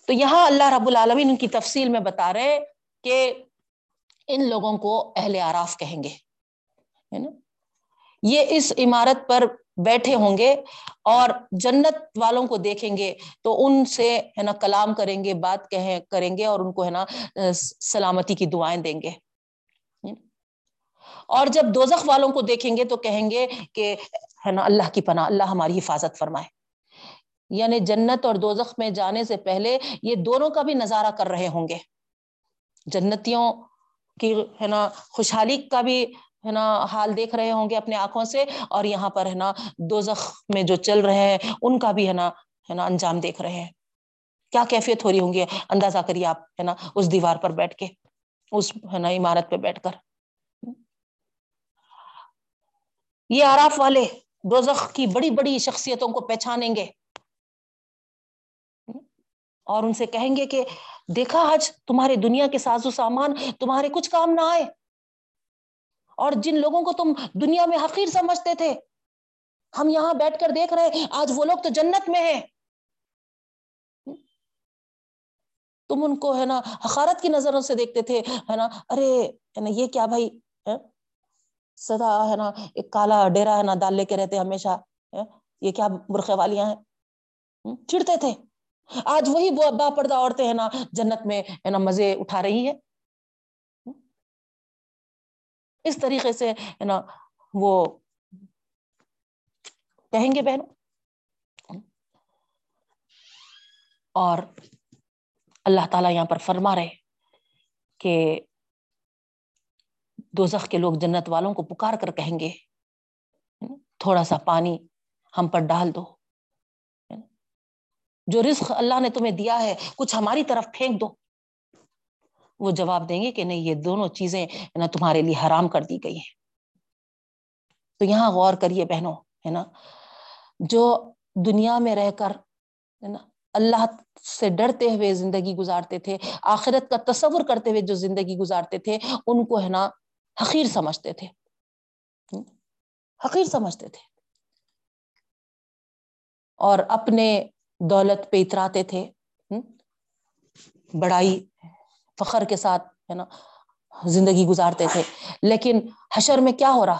تو 0.09 0.13
یہاں 0.13 0.47
اللہ 0.47 0.73
رب 0.75 0.87
العالمین 0.87 1.29
ان 1.29 1.37
کی 1.37 1.49
تفصیل 1.49 1.89
میں 1.89 2.01
بتا 2.01 2.33
رہے 2.33 2.59
کہ 3.05 3.33
ان 4.29 4.49
لوگوں 4.49 4.79
کو 4.79 5.13
اہل 5.17 5.37
آراف 5.43 5.77
کہیں 5.77 6.03
گے 6.03 6.15
یہ 8.23 8.47
اس 8.49 8.73
عمارت 8.79 9.29
پر 9.29 9.45
بیٹھے 9.77 10.15
ہوں 10.15 10.39
گے 10.39 10.55
اور 11.05 11.31
جنت 11.51 11.97
والوں 12.19 12.47
کو 12.47 12.57
دیکھیں 12.57 12.97
گے 12.97 13.13
تو 13.43 13.67
ان 13.67 13.85
سے، 13.85 14.19
ہے 14.39 14.43
نا، 14.43 14.53
کلام 14.53 14.95
کریں 14.95 15.25
گے، 15.25 15.35
بات 15.35 15.71
کہیں، 15.71 16.01
کریں 16.01 16.37
گے 16.39 16.47
اور 16.47 16.61
ان 16.61 16.73
کو، 16.73 16.85
ہے 16.85 16.91
نا 16.91 17.05
سلامتی 17.53 18.35
کی 18.35 18.47
دعائیں 18.47 18.83
دیں 18.83 19.01
گے۔ 19.03 19.11
اور 21.29 21.47
جب 21.47 21.63
دوزخ 21.75 22.03
والوں 22.05 22.29
کو 22.29 22.41
دیکھیں 22.41 22.77
گے 22.77 22.85
تو 22.85 22.97
کہیں 22.97 23.31
گے 23.31 23.47
کہ 23.73 23.97
ہے 24.47 24.51
نا 24.51 24.65
اللہ 24.65 24.91
کی 24.93 25.01
پناہ، 25.01 25.27
اللہ 25.27 25.43
ہماری 25.43 25.79
حفاظت 25.79 26.19
فرمائے۔ 26.19 26.45
یعنی 27.51 27.79
جنت 27.79 28.27
اور 28.27 28.35
دوزخ 28.35 28.75
میں 28.79 28.91
جانے 28.91 29.25
سے 29.25 29.37
پہلے 29.37 29.79
یہ 30.03 30.15
دونوں 30.15 30.51
کا 30.51 30.63
بھی 30.63 30.75
نظارہ 30.75 31.11
کر 31.11 31.29
رہے 31.29 31.49
ہوں 31.49 31.69
گے۔ 31.69 31.79
جنتیوں 32.87 33.53
کی 34.21 34.35
ہے 34.61 34.67
نا 34.67 34.89
خوشحالی 35.11 35.57
کا 35.57 35.81
بھی 35.81 36.05
ہے 36.47 36.51
نا 36.51 36.87
حال 36.93 37.17
دیکھ 37.17 37.35
رہے 37.35 37.51
ہوں 37.51 37.71
گے 37.71 37.77
اپنے 37.77 37.97
آنکھوں 37.97 38.25
سے 38.25 38.45
اور 38.71 38.85
یہاں 38.85 39.11
پر 39.11 39.27
ہے 39.27 39.35
نا 39.35 39.53
دو 39.79 40.01
میں 40.55 40.63
جو 40.63 40.77
چل 40.77 41.01
رہے 41.01 41.15
ہیں 41.15 41.39
ان 41.63 41.79
کا 41.79 41.93
بھی 41.93 42.09
ہے 42.09 42.13
نا 42.13 42.29
ہے 42.71 42.75
نا 42.75 42.85
انجام 42.85 43.21
دیکھ 43.21 43.43
رہے 43.43 43.53
ہیں۔ 43.53 43.71
کیا 44.53 44.65
کیفیت 44.69 45.05
ہو 45.05 45.13
رہی 45.13 45.21
ہوں 45.21 45.33
گی؟ 45.33 45.45
اندازہ 45.71 45.99
کریے 46.07 46.27
آپ، 46.27 46.39
ہے 46.39 46.63
نا، 46.63 46.75
اس 46.95 47.13
دیوار 47.13 47.37
پر 47.37 47.51
بیٹھ 47.51 47.75
کے، 47.75 47.87
اس 48.53 48.73
ہے 48.93 48.99
نا 48.99 49.11
عمارت 49.11 49.51
پہ 49.51 49.57
بیٹھ 49.57 49.81
کر۔ 49.81 49.91
یہ 53.29 53.45
آراف 53.45 53.81
والے 53.81 54.05
دوزخ 54.45 54.93
کی 54.93 55.07
بڑی 55.07 55.31
بڑی 55.31 55.59
شخصیتوں 55.59 56.09
کو 56.09 56.21
پہچانیں 56.21 56.77
گے۔ 56.77 56.87
اور 59.65 59.83
ان 59.83 59.93
سے 59.93 60.07
کہیں 60.07 60.37
گے 60.37 60.47
کہ 60.47 60.65
دیکھا 61.17 61.39
آج 61.39 61.71
تمہارے 61.71 62.17
دنیا 62.17 62.47
کے 62.47 62.59
ساز 62.59 62.87
و 62.87 62.91
سامان، 62.91 63.35
تمہارے 63.61 63.89
کچھ 63.89 64.11
کام 64.11 64.31
نہ 64.31 64.41
آئے۔ 64.41 64.63
اور 66.17 66.33
جن 66.37 66.61
لوگوں 66.61 66.83
کو 66.83 66.93
تم 66.93 67.13
دنیا 67.35 67.67
میں 67.67 67.79
حقیر 67.79 68.07
سمجھتے 68.07 68.55
تھے، 68.55 68.75
ہم 69.79 69.89
یہاں 69.89 70.15
بیٹھ 70.15 70.41
کر 70.41 70.49
دیکھ 70.55 70.75
رہے 70.75 71.07
آج 71.11 71.33
وہ 71.37 71.45
لوگ 71.45 71.59
تو 71.63 71.69
جنت 71.69 72.09
میں 72.09 72.35
ہیں۔ 72.35 72.41
تم 75.89 76.05
ان 76.05 76.17
کو 76.17 76.37
ہے 76.37 76.47
نا 76.47 76.61
حقارت 76.85 77.23
کی 77.23 77.29
نظروں 77.29 77.61
سے 77.61 77.75
دیکھتے 77.75 78.03
تھے، 78.03 78.23
ہے 78.51 78.57
نا، 78.57 78.69
ارے، 78.91 79.23
ہے 79.27 79.61
نا، 79.61 79.71
یہ 79.71 79.87
کیا 79.87 80.07
بھائی 80.07 80.29
سدا 81.79 82.31
ہے 82.31 82.37
نا، 82.37 82.49
ایک 82.75 82.91
کالا 82.93 83.29
ڈیرا 83.35 83.57
ہے 83.59 83.63
نا 83.63 83.75
ڈال 83.81 83.95
لے 83.95 84.05
کے 84.05 84.17
رہتے 84.17 84.39
ہمیشہ 84.39 84.69
ہاں، 85.13 85.25
یہ 85.61 85.73
کیا 85.73 85.87
برقے 86.09 86.35
والیاں 86.35 86.67
ہیں؟ 86.67 86.77
چڑتے 87.89 88.17
تھے۔ 88.21 88.33
آج 89.05 89.29
وہی 89.29 89.51
با 89.51 89.89
پردہ 89.97 90.15
عورتیں 90.15 90.47
ہیں 90.47 90.55
نا، 90.55 90.69
جنت 90.93 91.27
میں 91.27 91.43
ہے 91.43 91.71
نا 91.71 91.79
مزے 91.79 92.13
اٹھا 92.21 92.43
رہی 92.43 92.67
ہے 92.67 92.73
اس 95.85 95.99
طریقے 96.03 96.33
سے 96.33 96.51
ہے 96.51 96.85
نا 96.85 97.01
وہ 97.55 97.73
کہیں 100.13 100.31
گے 100.35 100.43
بہنوں؟ 100.43 100.67
اور 104.15 104.39
اللہ 105.67 105.87
تعالیٰ 105.91 106.11
یہاں 106.13 106.25
پر 106.25 106.39
فرما 106.39 106.75
رہے 106.77 106.89
کہ 108.01 108.41
دو 110.37 110.47
زخ 110.47 110.69
کے 110.69 110.79
لوگ 110.79 110.95
جنت 110.95 111.29
والوں 111.29 111.55
کو 111.55 111.63
پکار 111.63 111.95
کر 111.95 112.11
کہیں 112.11 112.41
گے، 112.41 112.51
تھوڑا 113.99 114.25
سا 114.25 114.37
پانی 114.37 114.79
ہم 115.39 115.49
پر 115.49 115.61
ڈال 115.61 115.95
دو۔ 115.95 116.17
جو 118.27 118.43
رزق 118.43 118.73
اللہ 118.77 119.01
نے 119.01 119.11
تمہیں 119.11 119.33
دیا 119.33 119.63
ہے، 119.63 119.75
کچھ 119.97 120.17
ہماری 120.17 120.45
طرف 120.45 120.67
پھینک 120.75 121.01
دو۔ 121.01 121.15
وہ 122.59 122.71
جواب 122.71 123.09
دیں 123.09 123.23
گے 123.23 123.33
کہ 123.33 123.45
نہیں، 123.45 123.59
یہ 123.59 123.75
دونوں 123.75 124.09
چیزیں 124.09 124.47
نا 124.79 124.87
تمہارے 124.87 125.23
لیے 125.23 125.47
حرام 125.47 125.69
کر 125.69 125.83
دی 125.83 125.99
گئی 126.05 126.17
ہیں۔ 126.17 126.35
تو 127.99 128.05
یہاں 128.05 128.31
غور 128.31 128.55
کریے 128.55 128.85
بہنوں، 128.85 129.13
ہے 129.13 129.51
نا؟ 129.51 129.65
جو 130.61 131.13
دنیا 131.47 131.79
میں 131.79 131.97
رہ 131.97 132.11
کر، 132.11 132.31
ہے 133.03 133.09
نا، 133.09 133.19
اللہ 133.55 133.85
سے 134.39 134.49
ڈرتے 134.49 134.95
ہوئے 134.95 135.15
زندگی 135.15 135.55
گزارتے 135.55 135.99
تھے، 135.99 136.19
آخرت 136.43 136.91
کا 136.91 137.13
تصور 137.13 137.41
کرتے 137.49 137.71
ہوئے 137.71 137.81
جو 137.81 137.95
زندگی 137.95 138.37
گزارتے 138.37 138.79
تھے، 138.79 138.99
ان 139.27 139.47
کو 139.47 139.61
ہے 139.61 139.69
نا 139.69 139.91
حقیر 140.43 140.67
سمجھتے 140.67 141.13
تھے۔ 141.13 141.27
حقیر 143.25 143.45
سمجھتے 143.45 143.89
تھے۔ 143.89 144.01
اور 146.57 146.79
اپنے 146.89 147.49
دولت 147.81 148.33
پہ 148.33 148.37
اتراتے 148.41 148.83
تھے۔ 148.83 149.11
بڑائی، 151.01 151.47
فخر 152.19 152.45
کے 152.49 152.57
ساتھ، 152.57 152.89
ہے 153.11 153.15
نا، 153.15 153.25
زندگی 154.07 154.45
گزارتے 154.47 154.87
تھے۔ 154.93 155.03
لیکن 155.43 155.81
حشر 156.17 156.39
میں 156.39 156.53
کیا 156.53 156.73
ہو 156.73 156.87
رہا؟ 156.87 156.99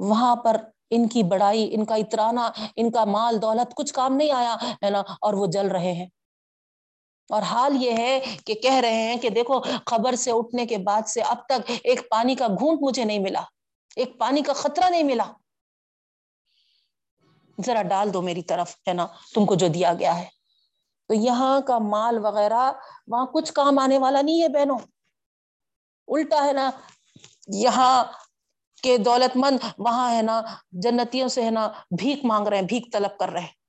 وہاں 0.00 0.36
پر 0.36 0.56
ان 0.90 1.08
کی 1.08 1.22
بڑائی، 1.22 1.74
ان 1.74 1.84
کا 1.84 1.94
اترانا، 1.94 2.50
ان 2.76 2.90
کا 2.90 3.04
مال، 3.04 3.42
دولت، 3.42 3.74
کچھ 3.74 3.94
کام 3.94 4.12
نہیں 4.12 4.32
آیا، 4.32 4.56
ہے 4.84 4.90
نا، 4.90 5.00
اور 5.00 5.34
وہ 5.34 5.46
جل 5.46 5.68
رہے 5.68 5.92
ہیں۔ 5.92 6.06
اور 7.28 7.42
حال 7.42 7.82
یہ 7.82 7.90
ہے 7.90 8.20
کہ 8.44 8.54
کہہ 8.54 8.74
رہے 8.74 8.94
ہیں 8.94 9.16
کہ 9.16 9.28
دیکھو 9.28 9.60
خبر 9.86 10.14
سے 10.14 10.30
اٹھنے 10.30 10.66
کے 10.66 10.78
بعد 10.78 11.08
سے 11.08 11.20
اب 11.20 11.36
تک 11.48 11.70
ایک 11.82 12.08
پانی 12.10 12.34
کا 12.34 12.46
گھونٹ 12.46 12.78
مجھے 12.82 13.04
نہیں 13.04 13.18
ملا، 13.18 13.42
ایک 13.96 14.18
پانی 14.18 14.42
کا 14.42 14.52
خطرہ 14.52 14.90
نہیں 14.90 15.02
ملا۔ 15.02 15.24
ذرا 17.66 17.82
ڈال 17.82 18.14
دو 18.14 18.22
میری 18.22 18.42
طرف، 18.42 18.76
ہے 18.88 18.92
نا، 18.92 19.06
تم 19.34 19.46
کو 19.46 19.54
جو 19.54 19.68
دیا 19.68 19.94
گیا 19.94 20.18
ہے۔ 20.18 20.26
تو 21.06 21.14
یہاں 21.14 21.60
کا 21.60 21.78
مال 21.78 22.18
وغیرہ 22.18 22.72
وہاں 23.06 23.26
کچھ 23.26 23.52
کام 23.52 23.78
آنے 23.78 23.98
والا 23.98 24.20
نہیں 24.20 24.42
ہے 24.42 24.48
بہنوں۔ 24.48 24.78
الٹا 26.08 26.44
ہے 26.44 26.52
نا، 26.52 26.70
یہاں 27.48 28.04
کے 28.82 28.98
دولت 28.98 29.36
مند 29.36 29.58
وہاں 29.78 30.14
ہے 30.14 30.22
نا، 30.22 30.42
جنتیوں 30.72 31.28
سے 31.28 31.44
ہے 31.44 31.50
نا، 31.50 31.68
بھیک 31.98 32.24
مانگ 32.24 32.48
رہے 32.48 32.56
ہیں، 32.56 32.64
بھیک 32.64 32.92
طلب 32.92 33.18
کر 33.18 33.28
رہے 33.28 33.40
ہیں۔ 33.40 33.67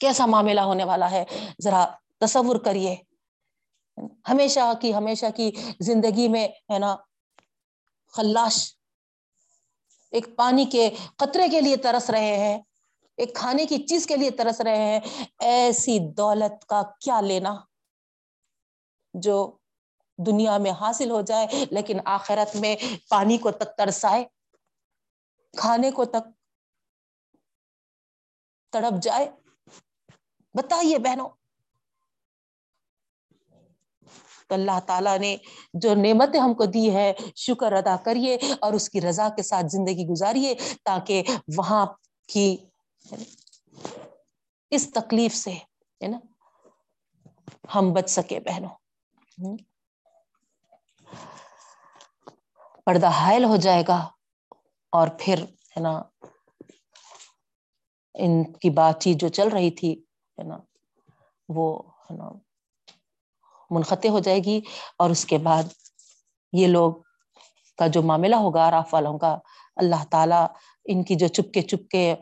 کیسا 0.00 0.26
معاملہ 0.26 0.60
ہونے 0.60 0.84
والا 0.84 1.10
ہے؟ 1.10 1.24
ذرا 1.62 1.86
تصور 2.20 2.56
کریے۔ 2.56 2.96
ہمیشہ 4.28 4.72
کی 4.80 4.94
ہمیشہ 4.94 5.26
کی 5.36 5.50
زندگی 5.80 6.28
میں 6.28 6.48
ہے 6.48 6.78
نا 6.78 6.96
خلاش 8.14 8.74
ایک 10.10 10.26
پانی 10.36 10.64
کے 10.64 10.90
قطرے 11.16 11.48
کے 11.48 11.60
لیے 11.60 11.76
ترس 11.76 12.10
رہے 12.10 12.36
ہیں، 12.38 12.58
ایک 13.16 13.34
کھانے 13.34 13.66
کی 13.66 13.78
چیز 13.86 14.06
کے 14.06 14.16
لیے 14.16 14.30
ترس 14.30 14.60
رہے 14.60 14.76
ہیں۔ 14.76 15.00
ایسی 15.38 15.98
دولت 15.98 16.66
کا 16.66 16.82
کیا 17.00 17.20
لینا؟ 17.20 17.56
جو 19.14 19.56
دنیا 20.18 20.58
میں 20.58 20.70
حاصل 20.70 21.10
ہو 21.10 21.20
جائے 21.20 21.46
لیکن 21.70 21.98
آخرت 22.04 22.56
میں 22.56 22.76
پانی 23.08 23.38
کو 23.38 23.50
تک 23.50 23.76
ترسائے، 23.76 24.24
کھانے 25.56 25.90
کو 25.90 26.04
تک 26.04 26.24
تڑپ 28.72 29.02
جائے۔ 29.02 29.47
بتائیے 30.58 30.98
بہنوں۔ 30.98 31.28
تو 34.48 34.54
اللہ 34.54 34.78
تعالیٰ 34.86 35.18
نے 35.18 35.36
جو 35.74 35.94
نعمتیں 35.94 36.40
ہم 36.40 36.54
کو 36.54 36.64
دی 36.64 36.94
ہے، 36.94 37.12
شکر 37.36 37.72
ادا 37.72 37.96
کریے 38.04 38.36
اور 38.60 38.72
اس 38.72 38.88
کی 38.90 39.00
رضا 39.00 39.28
کے 39.36 39.42
ساتھ 39.42 39.66
زندگی 39.66 40.06
گزاریے 40.06 40.54
تاکہ 40.84 41.22
وہاں 41.56 41.86
کی 42.28 42.56
اس 44.72 44.90
تکلیف 44.92 45.34
سے، 45.34 45.52
ہے 46.00 46.08
نا، 46.08 46.18
ہم 47.74 47.92
بچ 47.92 48.10
سکے 48.10 48.40
بہنوں۔ 48.40 48.74
پردہ 52.84 53.10
حائل 53.10 53.44
ہو 53.44 53.56
جائے 53.56 53.82
گا 53.88 53.98
اور 54.92 55.08
پھر، 55.20 55.38
ہے 55.76 55.80
نا، 55.80 56.02
ان 58.14 58.52
کی 58.52 58.70
بات 58.70 59.02
چیت 59.02 59.16
جو 59.16 59.28
چل 59.28 59.48
رہی 59.48 59.70
تھی 59.70 59.90
ہے 60.38 60.42
نا، 60.42 60.58
وہ 61.48 61.82
ہے 62.10 62.16
نا 62.16 62.30
منقطع 63.70 64.08
ہو 64.08 64.18
جائے 64.18 64.38
گی۔ 64.38 64.60
اور 64.98 65.10
اس 65.10 65.24
کے 65.24 65.38
بعد 65.38 65.62
یہ 66.52 66.66
لوگ 66.66 66.92
کا 67.78 67.86
جو 67.86 68.02
معاملہ 68.02 68.36
ہوگا 68.36 68.66
آراف 68.66 68.94
والوں 68.94 69.18
کا، 69.18 69.38
اللہ 69.76 70.04
تعالیٰ 70.10 70.46
ان 70.84 71.02
کی 71.02 71.14
جو 71.14 71.28
چپکے 71.28 71.62
چپکے 71.62 72.14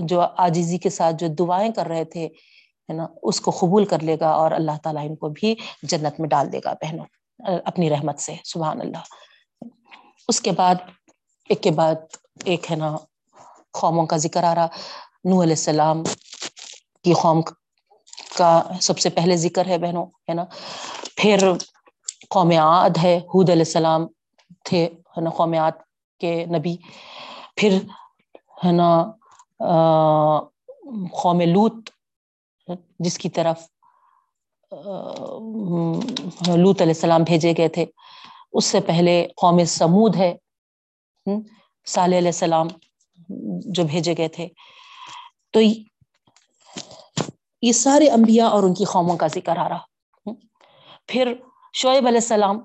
جو 0.00 0.20
آجزی 0.36 0.78
کے 0.78 0.90
ساتھ 0.90 1.16
جو 1.18 1.26
دعائیں 1.28 1.72
کر 1.72 1.86
رہے 1.86 2.04
تھے، 2.04 2.26
ہے 2.26 2.92
نا، 2.92 3.06
اس 3.22 3.40
کو 3.40 3.50
قبول 3.50 3.84
کر 3.84 4.02
لے 4.02 4.16
گا 4.20 4.30
اور 4.30 4.50
اللہ 4.50 4.78
تعالیٰ 4.82 5.06
ان 5.06 5.16
کو 5.16 5.28
بھی 5.28 5.54
جنت 5.82 6.20
میں 6.20 6.28
ڈال 6.28 6.52
دے 6.52 6.60
گا 6.64 6.72
بہنوں، 6.72 7.06
اپنی 7.64 7.90
رحمت 7.90 8.18
سے، 8.18 8.34
سبحان 8.44 8.80
اللہ۔ 8.80 9.02
اس 10.28 10.40
کے 10.40 10.52
بعد، 10.52 10.74
ایک 11.48 11.62
کے 11.62 11.70
بعد 11.70 11.94
ایک 12.44 12.70
ہے 12.70 12.76
نا، 12.76 12.96
قوموں 13.72 14.06
کا 14.06 14.16
ذکر 14.16 14.44
آ 14.44 14.54
رہا۔ 14.54 14.66
نو 15.24 15.42
علیہ 15.42 15.52
السلام 15.52 16.02
کی 17.04 17.12
قوم 17.12 17.40
کا 18.38 18.50
سب 18.80 18.98
سے 18.98 19.10
پہلے 19.10 19.36
ذکر 19.36 19.66
ہے 19.66 19.78
بہنوں، 19.78 20.06
ہے 20.28 20.34
نا؟ 20.34 20.44
پھر 21.16 21.38
قوم 22.30 22.50
عاد 22.58 22.90
ہے، 23.02 23.16
حود 23.18 23.50
علیہ 23.50 23.66
السلام 23.66 24.06
تھے، 24.64 24.84
ہے 24.84 25.20
نا؟ 25.20 25.30
قوم 25.30 25.52
عاد 25.54 25.72
کے 26.20 26.44
نبی۔ 26.46 26.76
پھر، 27.56 27.78
ہے 28.64 28.72
نا 28.72 28.90
قوم 31.12 31.40
لوت 31.40 31.90
جس 32.98 33.18
کی 33.18 33.28
طرف 33.28 33.58
لوت 36.56 36.80
علیہ 36.82 36.94
السلام 36.96 37.22
بھیجے 37.22 37.52
گئے 37.56 37.68
تھے۔ 37.68 37.84
اس 38.52 38.64
سے 38.64 38.80
پہلے 38.80 39.26
قوم 39.36 39.64
سمود 39.64 40.16
ہے 40.16 40.34
صالح 41.86 42.18
علیہ 42.18 42.34
السلام 42.34 42.68
جو 43.74 43.84
بھیجے 43.84 44.14
گئے 44.18 44.28
تھے۔ 44.28 44.48
تو 45.52 45.60
یہ 47.62 47.72
سارے 47.72 48.08
انبیاء 48.08 48.48
اور 48.48 48.62
ان 48.62 48.74
کی 48.74 48.84
قوموں 48.84 49.16
کا 49.16 49.26
ذکر 49.26 49.56
آ 49.56 49.68
رہا۔ 49.68 49.84
پھر 51.06 51.34
شعیب 51.72 52.06
علیہ 52.06 52.18
السلام 52.18 52.58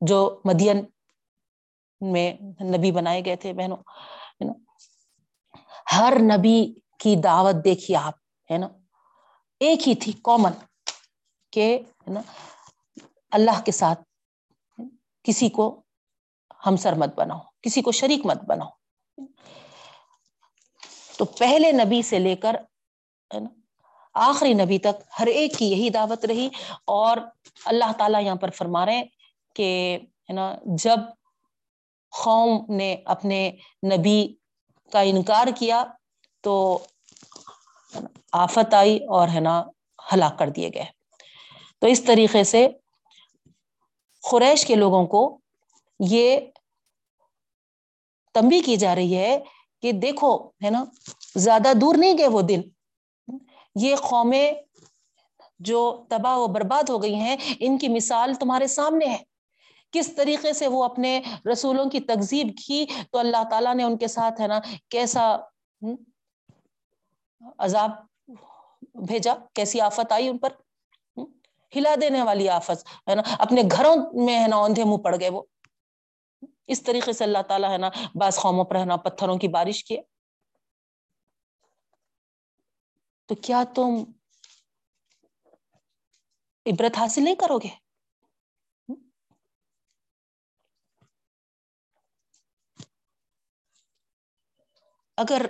جو 0.00 0.40
مدین 0.44 0.84
میں 2.00 2.34
نبی 2.64 2.92
بنائے 2.92 3.24
گئے 3.24 3.36
تھے، 3.36 3.52
بہنوں 3.52 3.76
ہر 5.92 6.12
نبی 6.20 6.74
کی 6.98 7.16
دعوت 7.16 7.54
دیکھیے 7.64 7.96
آپ، 7.96 8.14
ہے 8.50 8.58
نا؟ 8.58 8.68
ایک 9.60 9.88
ہی 9.88 9.94
تھی 9.94 10.12
کامن 10.12 10.52
کہ 11.52 11.78
نا؟ 12.06 12.20
اللہ 13.30 13.60
کے 13.64 13.72
ساتھ 13.72 14.00
کسی 15.22 15.48
کو 15.48 15.82
ہمسر 16.66 16.92
مت 16.92 17.14
بناؤ، 17.14 17.38
کسی 17.62 17.82
کو 17.82 17.92
شریک 17.92 18.26
مت 18.26 18.44
بناؤ۔ 18.44 18.68
تو 21.18 21.24
پہلے 21.24 21.72
نبی 21.72 22.02
سے 22.02 22.18
لے 22.18 22.36
کر 22.36 22.56
آخری 24.14 24.54
نبی 24.54 24.78
تک 24.78 25.02
ہر 25.18 25.26
ایک 25.26 25.56
کی 25.58 25.70
یہی 25.70 25.90
دعوت 25.90 26.24
رہی 26.24 26.48
اور 26.84 27.16
اللہ 27.64 27.92
تعالیٰ 27.98 28.22
یہاں 28.22 28.36
پر 28.36 28.50
فرما 28.50 28.86
رہے 28.86 29.02
کہ، 29.54 29.98
ہے 30.02 30.32
نا، 30.32 30.54
جب 30.64 30.96
قوم 32.24 32.74
نے 32.74 32.96
اپنے 33.04 33.50
نبی 33.92 34.34
کا 34.92 35.00
انکار 35.00 35.46
کیا 35.56 35.84
تو 36.40 36.78
آفت 38.32 38.74
آئی 38.74 39.06
اور، 39.06 39.28
ہے 39.28 39.40
نا، 39.40 39.64
ہلاک 40.12 40.38
کر 40.38 40.48
دیے 40.48 40.70
گئے۔ 40.74 40.84
تو 41.78 41.86
اس 41.86 42.04
طریقے 42.04 42.44
سے 42.44 42.68
قریش 44.30 44.66
کے 44.66 44.74
لوگوں 44.74 45.06
کو 45.06 45.38
یہ 46.00 46.40
تمبی 48.32 48.60
کی 48.60 48.76
جا 48.76 48.94
رہی 48.94 49.16
ہے 49.16 49.38
کہ 49.82 49.92
دیکھو، 49.92 50.48
ہے 50.48 50.70
نا، 50.70 50.84
زیادہ 51.36 51.72
دور 51.80 51.94
نہیں 51.94 52.18
گئے 52.18 52.28
وہ 52.28 52.42
دن۔ 52.42 52.60
یہ 53.74 53.96
قومیں 53.96 54.52
جو 55.58 56.04
تباہ 56.08 56.36
و 56.36 56.46
برباد 56.46 56.88
ہو 56.88 57.02
گئی 57.02 57.14
ہیں، 57.14 57.36
ان 57.60 57.78
کی 57.78 57.88
مثال 57.88 58.34
تمہارے 58.34 58.66
سامنے 58.66 59.06
ہے۔ 59.06 59.18
کس 59.92 60.14
طریقے 60.16 60.52
سے 60.52 60.68
وہ 60.68 60.84
اپنے 60.84 61.20
رسولوں 61.52 61.90
کی 61.90 62.00
تقزیب 62.00 62.48
کی 62.66 62.86
تو 63.12 63.18
اللہ 63.18 63.44
تعالیٰ 63.50 63.74
نے 63.74 63.82
ان 63.82 63.98
کے 63.98 64.06
ساتھ، 64.06 64.40
ہے 64.40 64.46
نا، 64.46 64.60
کیسا 64.88 65.36
عذاب 67.58 67.90
بھیجا، 68.94 69.34
کیسی 69.52 69.80
آفت 69.80 70.12
آئی 70.12 70.28
ان 70.28 70.38
پر؟ 70.38 70.52
ہلا 71.76 71.94
دینے 72.00 72.22
والی 72.22 72.48
آفت، 72.48 73.08
ہے 73.10 73.14
نا، 73.14 73.22
اپنے 73.38 73.62
گھروں 73.70 73.96
میں، 74.12 74.42
ہے 74.42 74.48
نا، 74.48 74.56
اوندھے 74.56 74.84
منہ 74.84 74.96
پڑ 74.96 75.20
گئے 75.20 75.28
وہ۔ 75.28 75.42
اس 76.66 76.82
طریقے 76.82 77.12
سے 77.12 77.24
اللہ 77.24 77.42
تعالیٰ، 77.48 77.70
ہے 77.70 77.78
نا، 77.78 77.90
بعض 78.14 78.36
قوموں 78.36 78.64
پر، 78.64 78.76
ہے 78.76 78.84
نا، 78.84 78.96
پتھروں 78.96 79.38
کی 79.38 79.48
بارش 79.48 79.84
کیے۔ 79.84 80.02
تو 83.30 83.34
کیا 83.34 83.64
تم 83.74 84.04
عبرت 86.66 86.98
حاصل 86.98 87.24
نہیں 87.24 87.34
کرو 87.34 87.58
گے؟ 87.58 87.68
اگر 95.16 95.46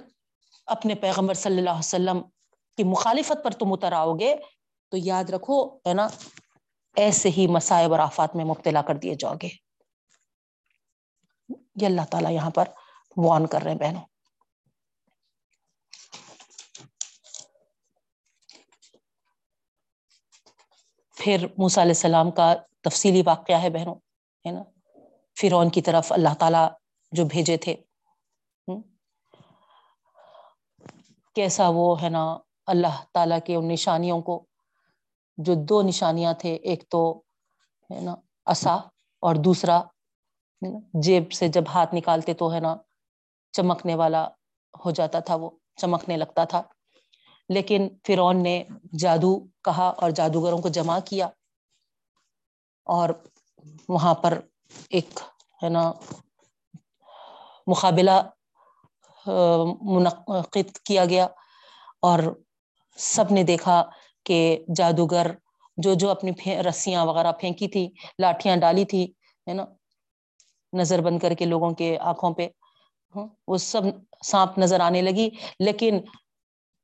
اپنے 0.67 0.95
پیغمبر 0.95 1.35
صلی 1.35 1.59
اللہ 1.59 1.71
علیہ 1.71 1.79
وسلم 1.79 2.23
کی 2.77 2.85
مخالفت 2.85 3.45
پر 3.45 3.51
تم 3.51 3.73
اتر 3.73 3.93
آؤ 3.93 4.15
گے، 4.15 4.35
تو 4.89 4.97
یاد 4.97 5.31
رکھو، 5.31 5.77
ہے 5.77 5.95
نا، 5.95 6.09
ایسے 6.97 7.29
ہی 7.29 7.47
مسائب 7.47 7.91
اور 7.93 8.01
آفات 8.01 8.37
میں 8.37 8.45
مبتلا 8.45 8.83
کر 8.83 8.95
دیے 8.95 9.15
جاؤ 9.15 9.35
گے۔ 9.43 9.49
یہ 11.81 11.87
اللہ 11.87 12.07
تعالیٰ 12.11 12.31
یہاں 12.31 12.51
پر 12.51 12.69
وان 13.17 13.47
کر 13.47 13.63
رہے 13.63 13.71
ہیں 13.71 13.79
بہنوں۔ 13.79 14.10
پھر 21.21 21.47
موسا 21.59 21.83
علیہ 21.83 21.91
السلام 21.91 22.31
کا 22.31 22.55
تفصیلی 22.81 23.23
واقعہ 23.27 23.63
ہے 23.63 23.71
بہنوں، 23.71 23.95
ہے 24.47 24.51
نا؟ 24.51 24.63
فرعون 25.41 25.71
کی 25.71 25.83
طرف 25.83 26.13
اللہ 26.13 26.35
تعالیٰ 26.39 26.69
جو 27.13 27.25
بھیجے 27.25 27.57
تھے۔ 27.57 27.77
کیسا 31.35 31.69
وہ، 31.69 32.03
ہے 32.03 32.09
نا، 32.09 32.39
اللہ 32.67 33.05
تعالیٰ 33.15 33.39
کے 33.45 33.55
ان 33.55 33.69
نشانیوں 33.69 34.23
کو، 34.23 34.47
جو 35.39 35.55
دو 35.55 35.83
نشانیاں 35.83 36.33
تھے، 36.33 36.55
ایک 36.55 36.89
تو، 36.89 37.23
ہے 37.91 38.01
نا 38.01 38.15
اصا 38.47 38.75
اور 39.23 39.35
دوسرا 39.35 39.83
جیب 40.95 41.33
سے 41.33 41.49
جب 41.49 41.65
ہاتھ 41.75 41.95
نکالتے 41.95 42.35
تو، 42.35 42.55
ہے 42.55 42.61
نا، 42.61 42.77
چمکنے 43.53 43.95
والا 43.95 44.29
ہو 44.85 44.91
جاتا 44.91 45.21
تھا 45.21 45.35
وہ، 45.35 45.51
چمکنے 45.77 46.17
لگتا 46.17 46.45
تھا۔ 46.45 46.63
لیکن 47.51 47.89
فرعون 48.07 48.43
نے 48.43 48.63
جادو 48.99 49.39
کہا 49.65 49.89
اور 49.99 50.11
جادوگروں 50.11 50.59
کو 50.59 50.69
جمع 50.69 50.99
کیا 51.05 51.29
اور 52.87 53.09
وہاں 53.89 54.15
پر 54.15 54.39
ایک 54.91 55.21
ہے 55.63 55.69
نا 55.69 55.91
مقابلہ 57.67 58.21
منعقد 59.27 60.79
کیا 60.85 61.05
گیا 61.05 61.27
اور 62.03 62.19
سب 62.99 63.33
نے 63.33 63.43
دیکھا 63.43 63.83
کہ 64.27 64.39
جادوگر 64.77 65.31
جو 65.79 65.95
جو 65.95 66.11
اپنی 66.11 66.33
رسیاں 66.63 67.05
وغیرہ 67.07 67.33
پھینکی 67.33 67.69
تھی 67.69 67.89
لاٹیاں 68.19 68.57
ڈالی 68.57 68.85
تھی، 68.85 69.05
ہے 69.47 69.55
نا، 69.55 69.65
نظر 70.73 71.01
بند 71.01 71.19
کر 71.19 71.35
کے 71.35 71.45
لوگوں 71.45 71.71
کے 71.75 71.97
آنکھوں 72.01 72.33
پہ 72.35 72.47
ہاں، 73.15 73.27
وہ 73.49 73.57
سب 73.57 73.83
سانپ 74.25 74.59
نظر 74.59 74.81
آنے 74.81 75.03
لگی، 75.03 75.29
لیکن 75.59 76.01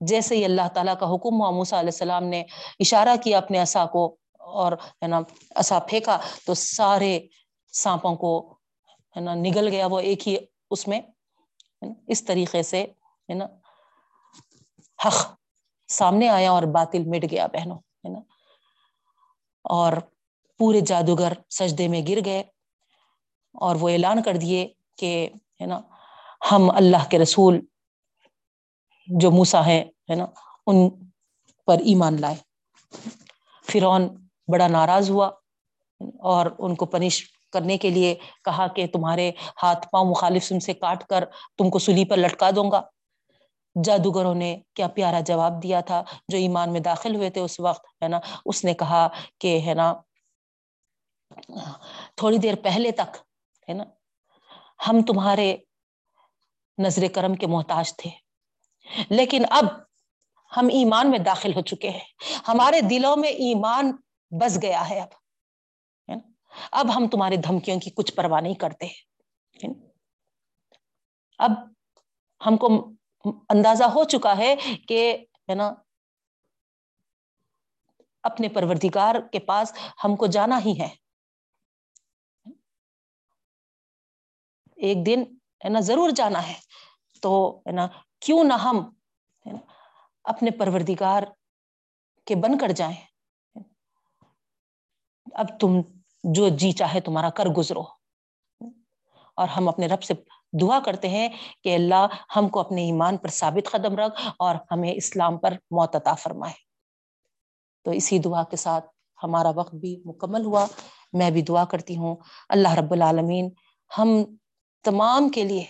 جیسے 0.00 0.36
ہی 0.36 0.44
اللہ 0.44 0.68
تعالیٰ 0.74 0.94
کا 0.98 1.06
حکم 1.14 1.40
ہوا 1.40 1.50
موسا 1.50 1.78
علیہ 1.80 1.92
السلام 1.92 2.24
نے 2.24 2.42
اشارہ 2.80 3.16
کیا 3.24 3.38
اپنے 3.38 3.60
اصا 3.60 3.84
کو 3.92 4.04
اور، 4.38 4.72
ہے 5.02 5.06
نا 5.08 5.20
اصا 5.56 5.78
پھینکا 5.88 6.16
تو 6.46 6.54
سارے 6.54 7.18
سانپوں 7.74 8.14
کو، 8.16 8.32
ہے 9.16 9.20
نا، 9.20 9.34
نگل 9.34 9.68
گیا 9.68 9.86
وہ 9.90 10.00
ایک 10.00 10.26
ہی 10.28 10.36
اس 10.70 10.86
میں 10.88 11.00
اس 12.08 12.24
طریقے 12.24 12.62
سے، 12.62 12.82
ہے 13.28 13.34
نا، 13.34 13.46
حق 14.98 15.18
سامنے 15.88 16.28
آیا 16.28 16.50
اور 16.50 16.62
باطل 16.74 17.04
مٹ 17.08 17.24
گیا 17.30 17.46
بہنوں، 17.52 17.78
ہے 18.04 18.08
نا، 18.08 18.18
اور 19.64 19.92
پورے 20.60 20.80
جادوگر 20.80 21.32
سجدے 21.50 21.88
میں 21.88 22.02
گر 22.08 22.24
گئے 22.24 22.42
اور 23.54 23.76
وہ 23.80 23.88
اعلان 23.88 24.22
کر 24.22 24.36
دیے 24.36 24.66
کہ، 24.98 25.12
ہے 25.60 25.66
نا، 25.66 25.80
ہم 26.50 26.70
اللہ 26.70 27.08
کے 27.10 27.18
رسول 27.18 27.60
جو 29.06 29.30
موسا 29.30 29.66
ہے 29.66 29.84
ہے 30.10 30.14
نا، 30.14 30.26
ان 30.66 30.88
پر 31.66 31.78
ایمان 31.78 32.20
لائے۔ 32.20 32.36
فرعون 33.72 34.08
بڑا 34.52 34.68
ناراض 34.68 35.10
ہوا 35.10 35.30
اور 36.20 36.46
ان 36.58 36.74
کو 36.74 36.86
پنش 36.86 37.22
کرنے 37.52 37.78
کے 37.78 37.90
لیے 37.90 38.14
کہا 38.44 38.66
کہ 38.66 38.86
تمہارے 38.86 39.30
ہاتھ 39.62 39.88
پاؤں 39.88 40.04
مخالف 40.04 40.44
سم 40.44 40.58
سے 40.58 40.74
کاٹ 40.74 41.06
کر 41.06 41.24
تم 41.58 41.70
کو 41.70 41.78
سلی 41.78 42.04
پر 42.04 42.16
لٹکا 42.16 42.50
دوں 42.56 42.70
گا۔ 42.70 42.82
جادوگروں 43.84 44.34
نے 44.34 44.60
کیا 44.74 44.88
پیارا 44.88 45.20
جواب 45.20 45.62
دیا 45.62 45.80
تھا 45.80 46.02
جو 46.28 46.38
ایمان 46.38 46.72
میں 46.72 46.80
داخل 46.80 47.16
ہوئے 47.16 47.30
تھے 47.30 47.40
اس 47.40 47.60
وقت، 47.60 47.86
ہے 48.02 48.08
نا، 48.08 48.20
اس 48.44 48.64
نے 48.64 48.74
کہا 48.74 49.08
کہ، 49.40 49.60
ہے 49.66 49.74
نا، 49.74 49.94
تھوڑی 52.16 52.38
دیر 52.38 52.54
پہلے 52.62 52.92
تک، 52.92 53.16
ہے 53.68 53.74
نا، 53.74 53.84
ہم 54.88 55.02
تمہارے 55.02 55.56
نظر 56.78 57.06
کرم 57.14 57.34
کے 57.34 57.46
محتاج 57.46 57.96
تھے۔ 57.96 58.25
لیکن 59.10 59.42
اب 59.50 59.64
ہم 60.56 60.66
ایمان 60.66 61.10
میں 61.10 61.18
داخل 61.18 61.54
ہو 61.56 61.60
چکے 61.60 61.90
ہیں۔ 61.90 62.04
ہمارے 62.48 62.80
دلوں 62.80 63.16
میں 63.16 63.28
ایمان 63.28 63.92
بس 64.30 64.58
گیا 64.62 64.90
ہے 64.90 65.00
اب۔ 65.00 65.08
اب 66.70 66.96
ہم 66.96 67.08
تمہارے 67.08 67.36
دھمکیوں 67.36 67.80
کی 67.80 67.90
کچھ 67.90 68.14
پرواہ 68.14 68.40
نہیں 68.40 68.54
کرتے۔ 68.54 68.86
اب 71.38 71.50
ہم 72.46 72.56
کو 72.56 72.92
اندازہ 73.48 73.84
ہو 73.84 74.04
چکا 74.04 74.36
ہے 74.36 74.54
کہ، 74.88 75.24
ہے 75.50 75.54
نا، 75.54 75.72
اپنے 78.22 78.48
پروردگار 78.48 79.14
کے 79.32 79.38
پاس 79.38 79.72
ہم 80.04 80.16
کو 80.16 80.26
جانا 80.26 80.60
ہی 80.64 80.80
ہے۔ 80.80 80.88
ایک 84.76 85.06
دن، 85.06 85.24
ہے 85.64 85.68
نا، 85.68 85.80
ضرور 85.80 86.10
جانا 86.10 86.48
ہے۔ 86.48 86.54
تو، 87.22 87.58
ہے 87.66 87.72
نا 87.72 87.88
کیوں 88.26 88.44
نہ 88.44 88.52
ہم 88.52 88.90
اپنے 90.24 90.50
پروردگار 90.50 91.22
کے 92.24 92.34
بن 92.34 92.58
کر 92.58 92.68
جائیں۔ 92.68 92.96
اب 95.32 95.60
تم 95.60 95.68
جو 96.24 96.48
جی 96.48 96.72
چاہے 96.72 97.00
تمہارا 97.00 97.30
کر 97.30 97.46
گزرو۔ 97.46 97.82
اور 99.36 99.48
ہم 99.48 99.68
اپنے 99.68 99.86
رب 99.86 100.02
سے 100.02 100.14
دعا 100.60 100.80
کرتے 100.80 101.08
ہیں 101.08 101.28
کہ 101.64 101.74
اللہ 101.74 102.06
ہم 102.36 102.48
کو 102.48 102.60
اپنے 102.60 102.82
ایمان 102.82 103.16
پر 103.16 103.28
ثابت 103.28 103.70
قدم 103.70 103.96
رکھ 103.96 104.28
اور 104.38 104.56
ہمیں 104.70 104.92
اسلام 104.92 105.38
پر 105.38 105.52
عطا 105.94 106.14
فرمائے۔ 106.14 106.54
تو 107.84 107.90
اسی 107.90 108.18
دعا 108.18 108.44
کے 108.44 108.56
ساتھ 108.56 108.86
ہمارا 109.22 109.50
وقت 109.54 109.74
بھی 109.74 110.02
مکمل 110.04 110.44
ہوا۔ 110.44 110.66
میں 111.12 111.30
بھی 111.30 111.42
دعا 111.42 111.64
کرتی 111.64 111.96
ہوں۔ 111.96 112.16
اللہ 112.48 112.74
رب 112.74 112.92
العالمین 112.92 113.50
ہم 113.98 114.08
تمام 114.82 115.28
کے 115.28 115.44
لیے 115.44 115.64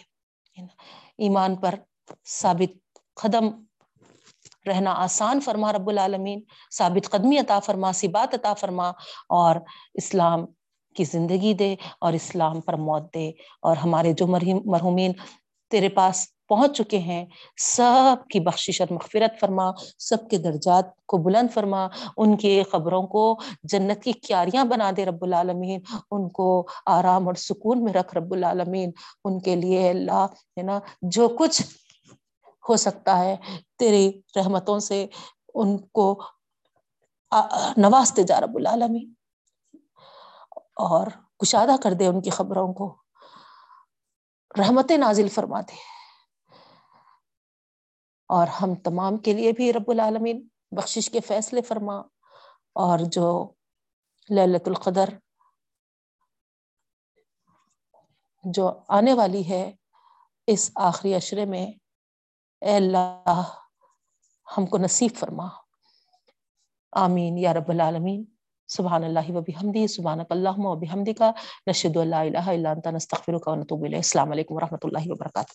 ایمان 1.18 1.56
پر 1.56 1.74
ثابت 2.26 2.98
قدم 3.22 3.48
رہنا 4.66 4.92
آسان 4.92 5.40
فرما 5.40 5.72
رب 5.72 5.88
العالمین، 5.88 6.40
ثابت 6.78 7.10
قدمی 7.10 7.38
عطا 7.38 7.58
فرما 7.60 7.92
سی 7.92 8.08
بات 8.08 8.34
عطا 8.34 8.54
فرما 8.54 8.88
اور 9.28 9.56
اسلام 9.94 10.46
کی 10.96 11.04
زندگی 11.04 11.52
دے 11.54 11.74
اور 12.00 12.12
اسلام 12.12 12.60
پر 12.60 12.76
موت 12.76 13.14
دے 13.14 13.28
اور 13.62 13.76
ہمارے 13.76 14.12
جو 14.12 14.26
مرحومین 14.26 15.12
تیرے 15.70 15.88
پاس 15.88 16.26
پہنچ 16.48 16.76
چکے 16.76 16.98
ہیں، 16.98 17.24
سب 17.56 18.28
کی 18.30 18.40
بخشش 18.40 18.80
اور 18.80 18.92
مغفرت 18.92 19.40
فرما، 19.40 19.70
سب 19.98 20.28
کے 20.30 20.38
درجات 20.38 20.94
کو 21.06 21.18
بلند 21.18 21.52
فرما، 21.54 21.86
ان 22.16 22.36
کی 22.36 22.62
خبروں 22.72 23.02
کو 23.06 23.24
جنت 23.62 24.02
کی 24.02 24.12
کیاریاں 24.12 24.64
بنا 24.64 24.90
دے 24.96 25.04
رب 25.04 25.24
العالمین، 25.24 25.80
ان 26.10 26.28
کو 26.28 26.66
آرام 26.86 27.26
اور 27.26 27.34
سکون 27.34 27.84
میں 27.84 27.92
رکھ 27.92 28.14
رب 28.16 28.32
العالمین، 28.32 28.90
ان 29.24 29.40
کے 29.40 29.56
لیے 29.56 29.88
اللہ 29.90 30.26
ہے 30.56 30.62
نا، 30.62 30.78
جو 31.02 31.28
کچھ 31.28 31.62
ہو 32.68 32.76
سکتا 32.76 33.18
ہے۔ 33.18 33.36
تیری 33.78 34.20
رحمتوں 34.36 34.78
سے 34.78 35.06
ان 35.54 35.86
کو 35.86 36.22
نوازتے 37.76 38.22
جا 38.22 38.40
رب 38.40 38.56
العالمین۔ 38.56 39.14
اور 40.76 41.06
کشادہ 41.38 41.76
کر 41.82 41.92
دے 41.92 42.06
ان 42.06 42.22
کی 42.22 42.30
خبروں 42.30 42.74
کو۔ 42.74 42.96
رحمت 44.58 44.90
نازل 44.90 45.28
فرما 45.28 45.60
دے۔ 45.60 45.74
اور 48.28 48.46
ہم 48.46 48.74
تمام 48.74 49.16
کے 49.16 49.32
لیے 49.32 49.52
بھی 49.52 49.72
رب 49.72 49.90
العالمین 49.90 50.48
بخشش 50.70 51.10
کے 51.10 51.20
فیصلے 51.20 51.62
فرما۔ 51.62 51.96
اور 52.74 52.98
جو 52.98 53.52
للت 54.30 54.68
القدر، 54.68 55.08
جو 58.44 58.80
آنے 58.88 59.12
والی 59.12 59.48
ہے 59.48 59.72
اس 60.46 60.70
آخری 60.74 61.14
اشرے 61.14 61.44
میں 61.44 61.85
اے 62.60 62.76
اللہ، 62.76 63.42
ہم 64.58 64.66
کو 64.66 64.78
نصیب 64.78 65.10
فرما۔ 65.18 65.46
آمین، 66.92 67.38
یا 67.38 67.54
رب 67.54 67.68
العالمین۔ 67.68 68.24
سبحان 68.68 69.04
اللہ 69.04 69.30
و 69.30 69.40
بحمدی 69.40 69.86
سبحانک 69.86 70.26
اللہم 70.30 70.66
و 70.66 70.74
بحمدی 70.74 71.12
کا 71.12 71.30
نشد 71.66 71.96
اللہ 71.96 72.16
الہ 72.16 72.46
الا 72.46 72.70
انتا 72.70 72.90
نستغفرک 72.90 73.48
و 73.48 73.54
نتوب 73.54 73.82
السلام 73.82 74.30
علیکم 74.30 74.54
و 74.54 74.60
رحمۃ 74.60 74.78
اللہ 74.82 74.98
وبرکاتہ۔ 75.06 75.52